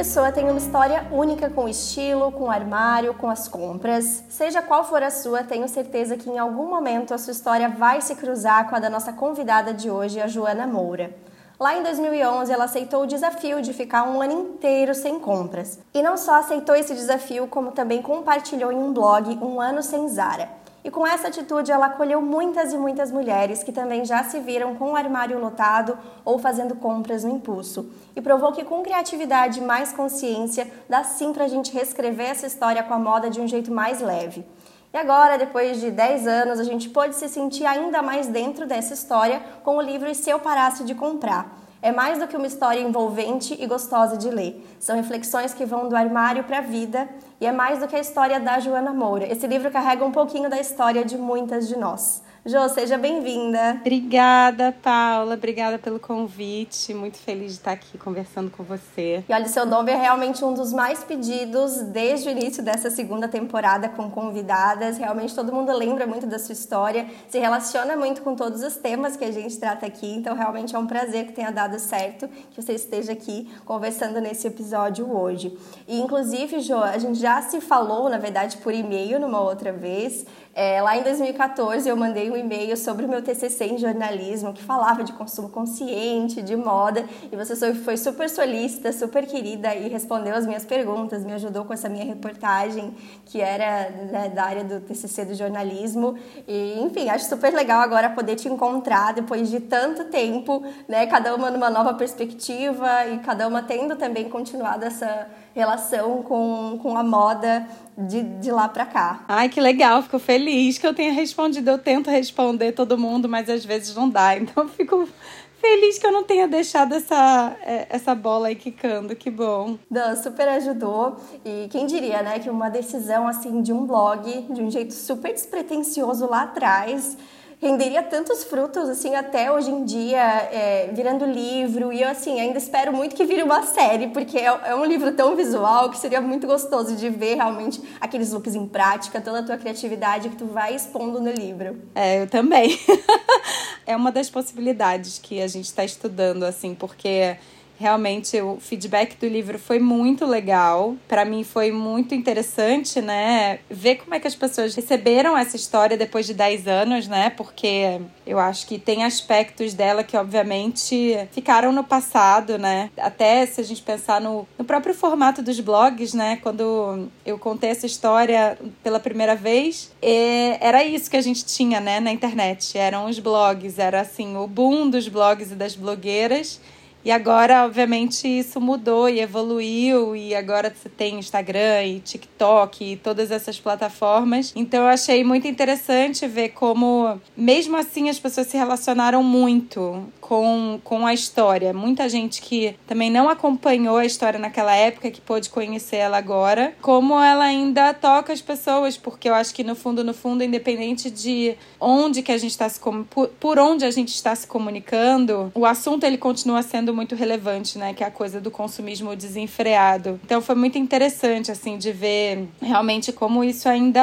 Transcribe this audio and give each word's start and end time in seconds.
Pessoa 0.00 0.32
tem 0.32 0.48
uma 0.48 0.56
história 0.56 1.06
única 1.12 1.50
com 1.50 1.64
o 1.64 1.68
estilo, 1.68 2.32
com 2.32 2.44
o 2.44 2.50
armário, 2.50 3.12
com 3.12 3.28
as 3.28 3.46
compras. 3.46 4.24
Seja 4.30 4.62
qual 4.62 4.82
for 4.82 5.02
a 5.02 5.10
sua, 5.10 5.44
tenho 5.44 5.68
certeza 5.68 6.16
que 6.16 6.30
em 6.30 6.38
algum 6.38 6.70
momento 6.70 7.12
a 7.12 7.18
sua 7.18 7.32
história 7.32 7.68
vai 7.68 8.00
se 8.00 8.14
cruzar 8.14 8.66
com 8.70 8.74
a 8.74 8.78
da 8.78 8.88
nossa 8.88 9.12
convidada 9.12 9.74
de 9.74 9.90
hoje, 9.90 10.18
a 10.18 10.26
Joana 10.26 10.66
Moura. 10.66 11.14
Lá 11.58 11.76
em 11.76 11.82
2011, 11.82 12.50
ela 12.50 12.64
aceitou 12.64 13.02
o 13.02 13.06
desafio 13.06 13.60
de 13.60 13.74
ficar 13.74 14.04
um 14.04 14.22
ano 14.22 14.32
inteiro 14.32 14.94
sem 14.94 15.20
compras. 15.20 15.78
E 15.92 16.02
não 16.02 16.16
só 16.16 16.36
aceitou 16.36 16.74
esse 16.74 16.94
desafio, 16.94 17.46
como 17.46 17.72
também 17.72 18.00
compartilhou 18.00 18.72
em 18.72 18.78
um 18.78 18.94
blog 18.94 19.38
Um 19.42 19.60
Ano 19.60 19.82
Sem 19.82 20.08
Zara. 20.08 20.48
E 20.82 20.90
com 20.90 21.06
essa 21.06 21.28
atitude, 21.28 21.70
ela 21.70 21.86
acolheu 21.86 22.22
muitas 22.22 22.72
e 22.72 22.78
muitas 22.78 23.12
mulheres 23.12 23.62
que 23.62 23.70
também 23.70 24.04
já 24.04 24.24
se 24.24 24.40
viram 24.40 24.74
com 24.74 24.92
o 24.92 24.96
armário 24.96 25.38
lotado 25.38 25.98
ou 26.24 26.38
fazendo 26.38 26.74
compras 26.74 27.22
no 27.22 27.30
impulso. 27.30 27.90
E 28.16 28.22
provou 28.22 28.50
que 28.52 28.64
com 28.64 28.82
criatividade 28.82 29.58
e 29.58 29.62
mais 29.62 29.92
consciência, 29.92 30.70
dá 30.88 31.04
sim 31.04 31.32
para 31.32 31.44
a 31.44 31.48
gente 31.48 31.72
reescrever 31.72 32.30
essa 32.30 32.46
história 32.46 32.82
com 32.82 32.94
a 32.94 32.98
moda 32.98 33.28
de 33.28 33.40
um 33.40 33.46
jeito 33.46 33.70
mais 33.70 34.00
leve. 34.00 34.44
E 34.92 34.96
agora, 34.96 35.38
depois 35.38 35.80
de 35.80 35.90
10 35.90 36.26
anos, 36.26 36.58
a 36.58 36.64
gente 36.64 36.88
pode 36.88 37.14
se 37.14 37.28
sentir 37.28 37.64
ainda 37.64 38.02
mais 38.02 38.26
dentro 38.26 38.66
dessa 38.66 38.94
história 38.94 39.40
com 39.62 39.76
o 39.76 39.82
livro 39.82 40.12
Se 40.14 40.30
Eu 40.30 40.40
Parasse 40.40 40.82
de 40.82 40.94
Comprar. 40.94 41.59
É 41.82 41.90
mais 41.90 42.18
do 42.18 42.28
que 42.28 42.36
uma 42.36 42.46
história 42.46 42.80
envolvente 42.80 43.56
e 43.58 43.66
gostosa 43.66 44.16
de 44.16 44.28
ler. 44.28 44.66
São 44.78 44.96
reflexões 44.96 45.54
que 45.54 45.64
vão 45.64 45.88
do 45.88 45.96
armário 45.96 46.44
para 46.44 46.58
a 46.58 46.62
vida 46.62 47.08
e 47.40 47.46
é 47.46 47.52
mais 47.52 47.78
do 47.80 47.88
que 47.88 47.96
a 47.96 48.00
história 48.00 48.38
da 48.38 48.60
Joana 48.60 48.92
Moura. 48.92 49.30
Esse 49.30 49.46
livro 49.46 49.70
carrega 49.70 50.04
um 50.04 50.12
pouquinho 50.12 50.50
da 50.50 50.60
história 50.60 51.04
de 51.04 51.16
muitas 51.16 51.68
de 51.68 51.76
nós. 51.76 52.22
Jô, 52.46 52.66
seja 52.70 52.96
bem-vinda. 52.96 53.76
Obrigada, 53.82 54.74
Paula. 54.82 55.34
Obrigada 55.34 55.78
pelo 55.78 56.00
convite. 56.00 56.94
Muito 56.94 57.18
feliz 57.18 57.52
de 57.52 57.58
estar 57.58 57.72
aqui 57.72 57.98
conversando 57.98 58.50
com 58.50 58.64
você. 58.64 59.22
E 59.28 59.32
olha, 59.34 59.46
seu 59.46 59.66
nome 59.66 59.92
é 59.92 59.94
realmente 59.94 60.42
um 60.42 60.54
dos 60.54 60.72
mais 60.72 61.04
pedidos 61.04 61.82
desde 61.82 62.30
o 62.30 62.30
início 62.30 62.62
dessa 62.62 62.88
segunda 62.88 63.28
temporada 63.28 63.90
com 63.90 64.10
convidadas. 64.10 64.96
Realmente 64.96 65.34
todo 65.34 65.52
mundo 65.52 65.70
lembra 65.76 66.06
muito 66.06 66.26
da 66.26 66.38
sua 66.38 66.54
história, 66.54 67.06
se 67.28 67.38
relaciona 67.38 67.94
muito 67.94 68.22
com 68.22 68.34
todos 68.34 68.62
os 68.62 68.74
temas 68.74 69.18
que 69.18 69.24
a 69.24 69.30
gente 69.30 69.58
trata 69.58 69.84
aqui. 69.84 70.10
Então, 70.10 70.34
realmente 70.34 70.74
é 70.74 70.78
um 70.78 70.86
prazer 70.86 71.26
que 71.26 71.32
tenha 71.32 71.50
dado 71.50 71.78
certo 71.78 72.26
que 72.26 72.62
você 72.62 72.72
esteja 72.72 73.12
aqui 73.12 73.50
conversando 73.66 74.18
nesse 74.18 74.46
episódio 74.46 75.14
hoje. 75.14 75.58
E, 75.86 76.00
inclusive, 76.00 76.60
Jô, 76.60 76.78
a 76.78 76.96
gente 76.96 77.20
já 77.20 77.42
se 77.42 77.60
falou, 77.60 78.08
na 78.08 78.16
verdade, 78.16 78.56
por 78.56 78.72
e-mail 78.72 79.20
numa 79.20 79.40
outra 79.40 79.72
vez. 79.72 80.24
É, 80.54 80.82
lá 80.82 80.96
em 80.96 81.02
2014 81.02 81.88
eu 81.88 81.96
mandei 81.96 82.29
um 82.30 82.36
e-mail 82.36 82.76
sobre 82.76 83.04
o 83.04 83.08
meu 83.08 83.22
TCC 83.22 83.66
em 83.66 83.78
jornalismo 83.78 84.52
que 84.52 84.62
falava 84.62 85.02
de 85.02 85.12
consumo 85.12 85.48
consciente, 85.48 86.42
de 86.42 86.56
moda, 86.56 87.04
e 87.30 87.36
você 87.36 87.74
foi 87.74 87.96
super 87.96 88.28
solícita, 88.28 88.92
super 88.92 89.26
querida 89.26 89.74
e 89.74 89.88
respondeu 89.88 90.34
as 90.34 90.46
minhas 90.46 90.64
perguntas, 90.64 91.24
me 91.24 91.32
ajudou 91.32 91.64
com 91.64 91.72
essa 91.72 91.88
minha 91.88 92.04
reportagem 92.04 92.94
que 93.26 93.40
era 93.40 93.90
né, 93.90 94.28
da 94.28 94.44
área 94.44 94.64
do 94.64 94.80
TCC 94.80 95.24
do 95.24 95.34
jornalismo. 95.34 96.16
E 96.46 96.80
enfim, 96.80 97.08
acho 97.08 97.26
super 97.26 97.52
legal 97.52 97.80
agora 97.80 98.10
poder 98.10 98.36
te 98.36 98.48
encontrar 98.48 99.12
depois 99.12 99.50
de 99.50 99.60
tanto 99.60 100.04
tempo, 100.04 100.64
né, 100.88 101.06
cada 101.06 101.34
uma 101.34 101.50
numa 101.50 101.70
nova 101.70 101.94
perspectiva 101.94 103.06
e 103.06 103.18
cada 103.18 103.46
uma 103.46 103.62
tendo 103.62 103.96
também 103.96 104.28
continuado 104.28 104.84
essa 104.84 105.28
relação 105.54 106.22
com, 106.22 106.78
com 106.82 106.96
a 106.96 107.02
moda 107.02 107.66
de, 107.96 108.22
de 108.22 108.50
lá 108.50 108.68
para 108.68 108.86
cá. 108.86 109.24
Ai, 109.28 109.48
que 109.48 109.60
legal, 109.60 110.02
fico 110.02 110.18
feliz 110.18 110.78
que 110.78 110.86
eu 110.86 110.94
tenha 110.94 111.12
respondido. 111.12 111.70
Eu 111.70 111.78
tento 111.78 112.10
responder 112.10 112.72
todo 112.72 112.96
mundo, 112.96 113.28
mas 113.28 113.48
às 113.48 113.64
vezes 113.64 113.94
não 113.94 114.08
dá. 114.08 114.36
Então 114.40 114.68
fico 114.68 115.08
feliz 115.60 115.98
que 115.98 116.06
eu 116.06 116.12
não 116.12 116.24
tenha 116.24 116.48
deixado 116.48 116.94
essa, 116.94 117.56
é, 117.62 117.86
essa 117.90 118.14
bola 118.14 118.48
aí 118.48 118.56
quicando, 118.56 119.14
que 119.14 119.30
bom. 119.30 119.76
Dan, 119.90 120.16
super 120.16 120.48
ajudou. 120.48 121.16
E 121.44 121.68
quem 121.68 121.86
diria, 121.86 122.22
né, 122.22 122.38
que 122.38 122.48
uma 122.48 122.70
decisão 122.70 123.28
assim 123.28 123.60
de 123.60 123.72
um 123.72 123.84
blog, 123.86 124.46
de 124.50 124.62
um 124.62 124.70
jeito 124.70 124.94
super 124.94 125.32
despretensioso 125.32 126.26
lá 126.26 126.42
atrás, 126.42 127.16
renderia 127.60 128.02
tantos 128.02 128.42
frutos, 128.42 128.88
assim, 128.88 129.14
até 129.14 129.52
hoje 129.52 129.70
em 129.70 129.84
dia, 129.84 130.18
é, 130.50 130.90
virando 130.92 131.26
livro. 131.26 131.92
E 131.92 132.00
eu, 132.00 132.08
assim, 132.08 132.40
ainda 132.40 132.58
espero 132.58 132.92
muito 132.92 133.14
que 133.14 133.24
vire 133.24 133.42
uma 133.42 133.62
série, 133.64 134.08
porque 134.08 134.38
é, 134.38 134.44
é, 134.44 134.74
um 134.74 134.84
livro 134.84 135.12
tão 135.12 135.36
visual 135.36 135.90
que 135.90 135.98
seria 135.98 136.20
muito 136.20 136.46
gostoso 136.46 136.96
de 136.96 137.10
ver 137.10 137.34
realmente 137.34 137.82
aqueles 138.00 138.32
looks 138.32 138.54
em 138.54 138.66
prática, 138.66 139.20
toda 139.20 139.40
a 139.40 139.42
tua 139.42 139.58
criatividade 139.58 140.30
que 140.30 140.36
tu 140.36 140.46
vai 140.46 140.74
expondo 140.74 141.20
no 141.20 141.30
livro. 141.30 141.76
É, 141.94 142.22
eu 142.22 142.26
também. 142.26 142.78
é 143.86 143.94
uma 143.94 144.10
das 144.10 144.30
possibilidades 144.30 145.18
que 145.18 145.42
a 145.42 145.46
gente 145.46 145.66
está 145.66 145.84
estudando, 145.84 146.44
assim, 146.44 146.74
porque 146.74 147.36
Realmente 147.80 148.38
o 148.42 148.58
feedback 148.60 149.16
do 149.16 149.26
livro 149.26 149.58
foi 149.58 149.78
muito 149.78 150.26
legal. 150.26 150.96
Para 151.08 151.24
mim 151.24 151.42
foi 151.42 151.72
muito 151.72 152.14
interessante, 152.14 153.00
né? 153.00 153.60
Ver 153.70 153.96
como 153.96 154.14
é 154.14 154.20
que 154.20 154.28
as 154.28 154.34
pessoas 154.34 154.74
receberam 154.74 155.34
essa 155.34 155.56
história 155.56 155.96
depois 155.96 156.26
de 156.26 156.34
10 156.34 156.68
anos, 156.68 157.08
né? 157.08 157.30
Porque 157.30 157.98
eu 158.26 158.38
acho 158.38 158.66
que 158.66 158.78
tem 158.78 159.02
aspectos 159.02 159.72
dela 159.72 160.04
que, 160.04 160.14
obviamente, 160.14 161.16
ficaram 161.32 161.72
no 161.72 161.82
passado, 161.82 162.58
né? 162.58 162.90
Até 162.98 163.46
se 163.46 163.62
a 163.62 163.64
gente 163.64 163.80
pensar 163.80 164.20
no, 164.20 164.46
no 164.58 164.64
próprio 164.66 164.92
formato 164.92 165.40
dos 165.40 165.58
blogs, 165.58 166.12
né? 166.12 166.38
Quando 166.42 167.08
eu 167.24 167.38
contei 167.38 167.70
essa 167.70 167.86
história 167.86 168.58
pela 168.82 169.00
primeira 169.00 169.34
vez, 169.34 169.90
era 170.60 170.84
isso 170.84 171.10
que 171.10 171.16
a 171.16 171.22
gente 171.22 171.46
tinha, 171.46 171.80
né? 171.80 171.98
Na 171.98 172.12
internet. 172.12 172.76
Eram 172.76 173.06
os 173.06 173.18
blogs, 173.18 173.78
era 173.78 174.02
assim, 174.02 174.36
o 174.36 174.46
boom 174.46 174.90
dos 174.90 175.08
blogs 175.08 175.50
e 175.50 175.54
das 175.54 175.74
blogueiras. 175.74 176.60
E 177.04 177.10
agora, 177.10 177.64
obviamente, 177.64 178.26
isso 178.26 178.60
mudou 178.60 179.08
e 179.08 179.20
evoluiu, 179.20 180.14
e 180.14 180.34
agora 180.34 180.72
você 180.74 180.88
tem 180.88 181.18
Instagram 181.18 181.84
e 181.84 182.00
TikTok 182.00 182.92
e 182.92 182.96
todas 182.96 183.30
essas 183.30 183.58
plataformas. 183.58 184.52
Então 184.54 184.82
eu 184.82 184.88
achei 184.88 185.24
muito 185.24 185.46
interessante 185.46 186.26
ver 186.26 186.50
como, 186.50 187.20
mesmo 187.36 187.76
assim, 187.76 188.08
as 188.08 188.18
pessoas 188.18 188.48
se 188.48 188.56
relacionaram 188.56 189.22
muito 189.22 190.06
com, 190.20 190.78
com 190.84 191.06
a 191.06 191.14
história. 191.14 191.72
Muita 191.72 192.08
gente 192.08 192.42
que 192.42 192.76
também 192.86 193.10
não 193.10 193.28
acompanhou 193.28 193.96
a 193.96 194.04
história 194.04 194.38
naquela 194.38 194.74
época, 194.74 195.10
que 195.10 195.20
pôde 195.20 195.48
conhecer 195.48 195.96
ela 195.96 196.18
agora, 196.18 196.74
como 196.80 197.18
ela 197.20 197.44
ainda 197.44 197.94
toca 197.94 198.32
as 198.32 198.42
pessoas, 198.42 198.96
porque 198.96 199.28
eu 199.28 199.34
acho 199.34 199.54
que 199.54 199.64
no 199.64 199.74
fundo, 199.74 200.04
no 200.04 200.14
fundo, 200.14 200.44
independente 200.44 201.10
de 201.10 201.56
onde 201.80 202.22
que 202.22 202.30
a 202.30 202.38
gente 202.38 202.50
está 202.50 202.68
se 202.68 202.78
por, 202.78 203.28
por 203.40 203.58
onde 203.58 203.84
a 203.84 203.90
gente 203.90 204.14
está 204.14 204.34
se 204.34 204.46
comunicando, 204.46 205.50
o 205.54 205.64
assunto 205.64 206.04
ele 206.04 206.18
continua 206.18 206.62
sendo 206.62 206.89
sendo 206.90 206.94
muito 206.94 207.14
relevante, 207.14 207.78
né? 207.78 207.94
Que 207.94 208.04
é 208.04 208.06
a 208.06 208.10
coisa 208.10 208.40
do 208.40 208.50
consumismo 208.50 209.14
desenfreado. 209.16 210.20
Então 210.24 210.40
foi 210.42 210.54
muito 210.54 210.76
interessante, 210.76 211.50
assim, 211.50 211.78
de 211.78 211.92
ver 211.92 212.48
realmente 212.60 213.12
como 213.12 213.42
isso 213.42 213.68
ainda 213.68 214.00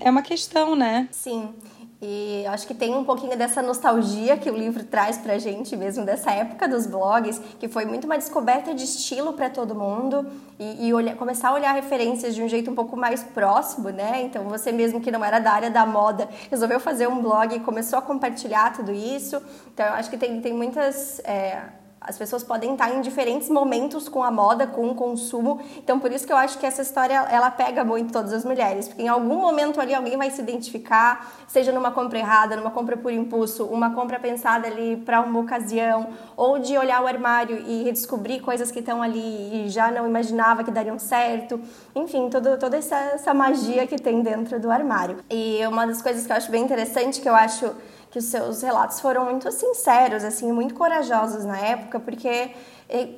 é 0.00 0.10
uma 0.10 0.22
questão, 0.22 0.74
né? 0.74 1.08
Sim. 1.10 1.48
E 2.00 2.46
acho 2.46 2.64
que 2.64 2.74
tem 2.74 2.94
um 2.94 3.02
pouquinho 3.02 3.36
dessa 3.36 3.60
nostalgia 3.60 4.36
que 4.36 4.48
o 4.48 4.56
livro 4.56 4.84
traz 4.84 5.18
pra 5.18 5.36
gente 5.36 5.76
mesmo, 5.76 6.04
dessa 6.04 6.30
época 6.30 6.68
dos 6.68 6.86
blogs, 6.86 7.40
que 7.58 7.66
foi 7.66 7.84
muito 7.86 8.04
uma 8.04 8.16
descoberta 8.16 8.72
de 8.72 8.84
estilo 8.84 9.32
para 9.32 9.50
todo 9.50 9.74
mundo 9.74 10.24
e, 10.60 10.86
e 10.86 10.94
olhar, 10.94 11.16
começar 11.16 11.48
a 11.48 11.54
olhar 11.54 11.72
referências 11.72 12.36
de 12.36 12.42
um 12.42 12.48
jeito 12.48 12.70
um 12.70 12.74
pouco 12.74 12.96
mais 12.96 13.24
próximo, 13.24 13.88
né? 13.90 14.22
Então 14.22 14.44
você 14.44 14.70
mesmo 14.70 15.00
que 15.00 15.10
não 15.10 15.24
era 15.24 15.40
da 15.40 15.50
área 15.50 15.70
da 15.70 15.84
moda, 15.84 16.28
resolveu 16.48 16.78
fazer 16.78 17.08
um 17.08 17.20
blog 17.20 17.56
e 17.56 17.58
começou 17.58 17.98
a 17.98 18.02
compartilhar 18.02 18.72
tudo 18.72 18.92
isso. 18.92 19.42
Então 19.74 19.84
eu 19.84 19.94
acho 19.94 20.08
que 20.08 20.16
tem, 20.16 20.40
tem 20.40 20.52
muitas. 20.52 21.18
É, 21.24 21.62
as 22.00 22.16
pessoas 22.16 22.44
podem 22.44 22.72
estar 22.72 22.94
em 22.94 23.00
diferentes 23.00 23.48
momentos 23.48 24.08
com 24.08 24.22
a 24.22 24.30
moda, 24.30 24.66
com 24.66 24.88
o 24.88 24.94
consumo. 24.94 25.60
Então, 25.76 25.98
por 25.98 26.12
isso 26.12 26.26
que 26.26 26.32
eu 26.32 26.36
acho 26.36 26.58
que 26.58 26.66
essa 26.66 26.82
história 26.82 27.26
ela 27.30 27.50
pega 27.50 27.84
muito 27.84 28.12
todas 28.12 28.32
as 28.32 28.44
mulheres, 28.44 28.88
porque 28.88 29.02
em 29.02 29.08
algum 29.08 29.36
momento 29.36 29.80
ali 29.80 29.94
alguém 29.94 30.16
vai 30.16 30.30
se 30.30 30.40
identificar, 30.40 31.32
seja 31.46 31.72
numa 31.72 31.90
compra 31.90 32.18
errada, 32.18 32.56
numa 32.56 32.70
compra 32.70 32.96
por 32.96 33.12
impulso, 33.12 33.64
uma 33.64 33.90
compra 33.94 34.18
pensada 34.18 34.66
ali 34.66 34.96
para 34.96 35.20
uma 35.20 35.40
ocasião, 35.40 36.08
ou 36.36 36.58
de 36.58 36.76
olhar 36.78 37.02
o 37.02 37.06
armário 37.06 37.58
e 37.66 37.82
redescobrir 37.82 38.42
coisas 38.42 38.70
que 38.70 38.78
estão 38.78 39.02
ali 39.02 39.66
e 39.66 39.68
já 39.68 39.90
não 39.90 40.06
imaginava 40.06 40.62
que 40.62 40.70
dariam 40.70 40.98
certo. 40.98 41.60
Enfim, 41.94 42.28
todo, 42.30 42.58
toda 42.58 42.76
essa, 42.76 42.96
essa 42.96 43.34
magia 43.34 43.86
que 43.86 43.96
tem 43.96 44.22
dentro 44.22 44.60
do 44.60 44.70
armário. 44.70 45.18
E 45.30 45.60
uma 45.66 45.86
das 45.86 46.00
coisas 46.00 46.26
que 46.26 46.32
eu 46.32 46.36
acho 46.36 46.50
bem 46.50 46.62
interessante, 46.62 47.20
que 47.20 47.28
eu 47.28 47.34
acho 47.34 47.74
que 48.10 48.18
os 48.18 48.24
seus 48.24 48.62
relatos 48.62 49.00
foram 49.00 49.24
muito 49.24 49.50
sinceros, 49.52 50.24
assim, 50.24 50.50
muito 50.52 50.74
corajosos 50.74 51.44
na 51.44 51.58
época, 51.58 52.00
porque 52.00 52.50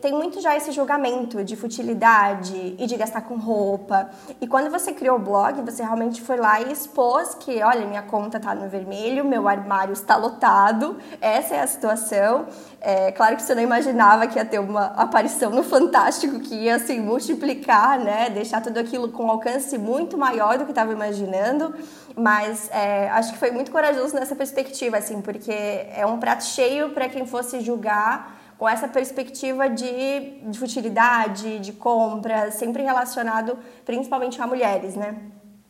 tem 0.02 0.12
muito 0.12 0.40
já 0.40 0.56
esse 0.56 0.72
julgamento 0.72 1.44
de 1.44 1.54
futilidade 1.54 2.74
e 2.76 2.86
de 2.86 2.96
gastar 2.96 3.20
com 3.20 3.36
roupa. 3.36 4.10
E 4.40 4.46
quando 4.48 4.68
você 4.68 4.92
criou 4.92 5.16
o 5.16 5.20
blog, 5.20 5.62
você 5.62 5.80
realmente 5.82 6.20
foi 6.20 6.36
lá 6.36 6.60
e 6.60 6.72
expôs 6.72 7.36
que, 7.36 7.62
olha, 7.62 7.86
minha 7.86 8.02
conta 8.02 8.40
tá 8.40 8.52
no 8.52 8.68
vermelho, 8.68 9.24
meu 9.24 9.46
armário 9.46 9.92
está 9.92 10.16
lotado, 10.16 10.98
essa 11.20 11.54
é 11.54 11.60
a 11.60 11.66
situação. 11.68 12.46
É, 12.80 13.12
claro 13.12 13.36
que 13.36 13.42
você 13.42 13.54
não 13.54 13.62
imaginava 13.62 14.26
que 14.26 14.38
ia 14.38 14.44
ter 14.44 14.58
uma 14.58 14.86
aparição 14.86 15.50
no 15.50 15.62
Fantástico 15.62 16.40
que 16.40 16.54
ia 16.54 16.74
assim 16.74 16.98
multiplicar, 16.98 17.98
né, 18.00 18.28
deixar 18.28 18.60
tudo 18.60 18.78
aquilo 18.78 19.10
com 19.10 19.26
um 19.26 19.30
alcance 19.30 19.78
muito 19.78 20.18
maior 20.18 20.58
do 20.58 20.64
que 20.64 20.72
estava 20.72 20.92
imaginando. 20.92 21.72
Mas 22.16 22.68
é, 22.72 23.08
acho 23.10 23.32
que 23.32 23.38
foi 23.38 23.52
muito 23.52 23.70
corajoso 23.70 24.16
nessa 24.16 24.34
perspectiva, 24.34 24.96
assim, 24.96 25.20
porque 25.20 25.52
é 25.52 26.04
um 26.04 26.18
prato 26.18 26.42
cheio 26.42 26.90
para 26.90 27.08
quem 27.08 27.24
fosse 27.24 27.60
julgar 27.60 28.39
com 28.60 28.68
essa 28.68 28.86
perspectiva 28.86 29.70
de, 29.70 30.42
de 30.42 30.58
futilidade, 30.58 31.60
de 31.60 31.72
compra, 31.72 32.50
sempre 32.50 32.82
relacionado 32.82 33.58
principalmente 33.86 34.40
a 34.42 34.46
mulheres, 34.46 34.94
né? 34.94 35.16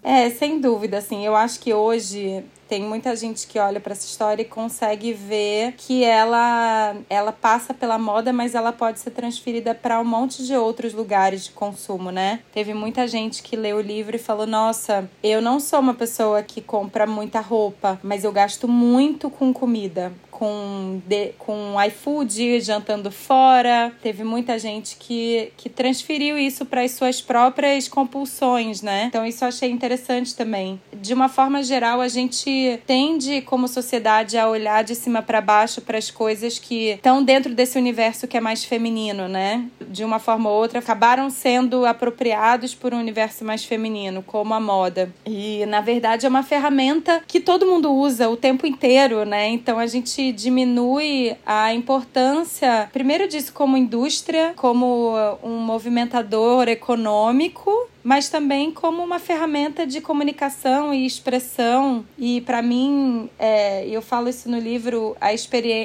É, 0.02 0.28
sem 0.30 0.60
dúvida, 0.60 0.98
assim, 0.98 1.24
eu 1.24 1.36
acho 1.36 1.60
que 1.60 1.72
hoje 1.72 2.44
tem 2.68 2.82
muita 2.82 3.14
gente 3.14 3.46
que 3.46 3.60
olha 3.60 3.78
para 3.78 3.92
essa 3.92 4.06
história 4.06 4.42
e 4.42 4.44
consegue 4.44 5.12
ver 5.12 5.74
que 5.76 6.02
ela 6.02 6.96
ela 7.08 7.30
passa 7.30 7.72
pela 7.72 7.98
moda, 7.98 8.32
mas 8.32 8.56
ela 8.56 8.72
pode 8.72 8.98
ser 8.98 9.10
transferida 9.10 9.72
para 9.72 10.00
um 10.00 10.04
monte 10.04 10.44
de 10.44 10.56
outros 10.56 10.92
lugares 10.92 11.44
de 11.44 11.52
consumo, 11.52 12.10
né? 12.10 12.40
Teve 12.52 12.74
muita 12.74 13.06
gente 13.06 13.40
que 13.40 13.54
leu 13.56 13.76
o 13.76 13.80
livro 13.80 14.16
e 14.16 14.18
falou: 14.18 14.46
"Nossa, 14.46 15.08
eu 15.22 15.40
não 15.40 15.60
sou 15.60 15.78
uma 15.78 15.94
pessoa 15.94 16.42
que 16.42 16.60
compra 16.60 17.06
muita 17.06 17.40
roupa, 17.40 18.00
mas 18.02 18.24
eu 18.24 18.32
gasto 18.32 18.66
muito 18.66 19.28
com 19.30 19.52
comida 19.52 20.12
com, 20.40 21.02
de, 21.06 21.32
com 21.38 21.74
iFood, 21.86 22.60
jantando 22.62 23.10
fora. 23.10 23.92
Teve 24.02 24.24
muita 24.24 24.58
gente 24.58 24.96
que, 24.96 25.52
que 25.54 25.68
transferiu 25.68 26.38
isso 26.38 26.64
para 26.64 26.80
as 26.80 26.92
suas 26.92 27.20
próprias 27.20 27.86
compulsões, 27.86 28.80
né? 28.80 29.04
Então, 29.08 29.26
isso 29.26 29.44
eu 29.44 29.48
achei 29.48 29.70
interessante 29.70 30.34
também. 30.34 30.80
De 30.94 31.12
uma 31.12 31.28
forma 31.28 31.62
geral, 31.62 32.00
a 32.00 32.08
gente 32.08 32.80
tende, 32.86 33.42
como 33.42 33.68
sociedade, 33.68 34.38
a 34.38 34.48
olhar 34.48 34.82
de 34.82 34.94
cima 34.94 35.20
para 35.20 35.42
baixo 35.42 35.82
para 35.82 35.98
as 35.98 36.10
coisas 36.10 36.58
que 36.58 36.92
estão 36.92 37.22
dentro 37.22 37.54
desse 37.54 37.76
universo 37.76 38.26
que 38.26 38.38
é 38.38 38.40
mais 38.40 38.64
feminino, 38.64 39.28
né? 39.28 39.66
De 39.90 40.02
uma 40.04 40.18
forma 40.18 40.48
ou 40.48 40.56
outra, 40.56 40.78
acabaram 40.78 41.28
sendo 41.28 41.84
apropriados 41.84 42.74
por 42.74 42.94
um 42.94 42.98
universo 42.98 43.44
mais 43.44 43.62
feminino, 43.62 44.22
como 44.22 44.54
a 44.54 44.60
moda. 44.60 45.12
E, 45.26 45.66
na 45.66 45.82
verdade, 45.82 46.24
é 46.24 46.28
uma 46.30 46.42
ferramenta 46.42 47.22
que 47.26 47.40
todo 47.40 47.66
mundo 47.66 47.92
usa 47.92 48.30
o 48.30 48.38
tempo 48.38 48.66
inteiro, 48.66 49.26
né? 49.26 49.46
Então, 49.46 49.78
a 49.78 49.86
gente 49.86 50.29
diminui 50.32 51.36
a 51.44 51.72
importância, 51.72 52.88
primeiro 52.92 53.28
disso 53.28 53.52
como 53.52 53.76
indústria, 53.76 54.52
como 54.56 55.14
um 55.42 55.58
movimentador 55.58 56.68
econômico 56.68 57.89
mas 58.02 58.28
também 58.28 58.70
como 58.70 59.02
uma 59.02 59.18
ferramenta 59.18 59.86
de 59.86 60.00
comunicação 60.00 60.92
e 60.92 61.04
expressão. 61.06 62.04
E 62.18 62.40
para 62.42 62.62
mim, 62.62 63.28
é, 63.38 63.86
eu 63.86 64.02
falo 64.02 64.28
isso 64.28 64.50
no 64.50 64.58
livro, 64.58 65.16
a 65.20 65.30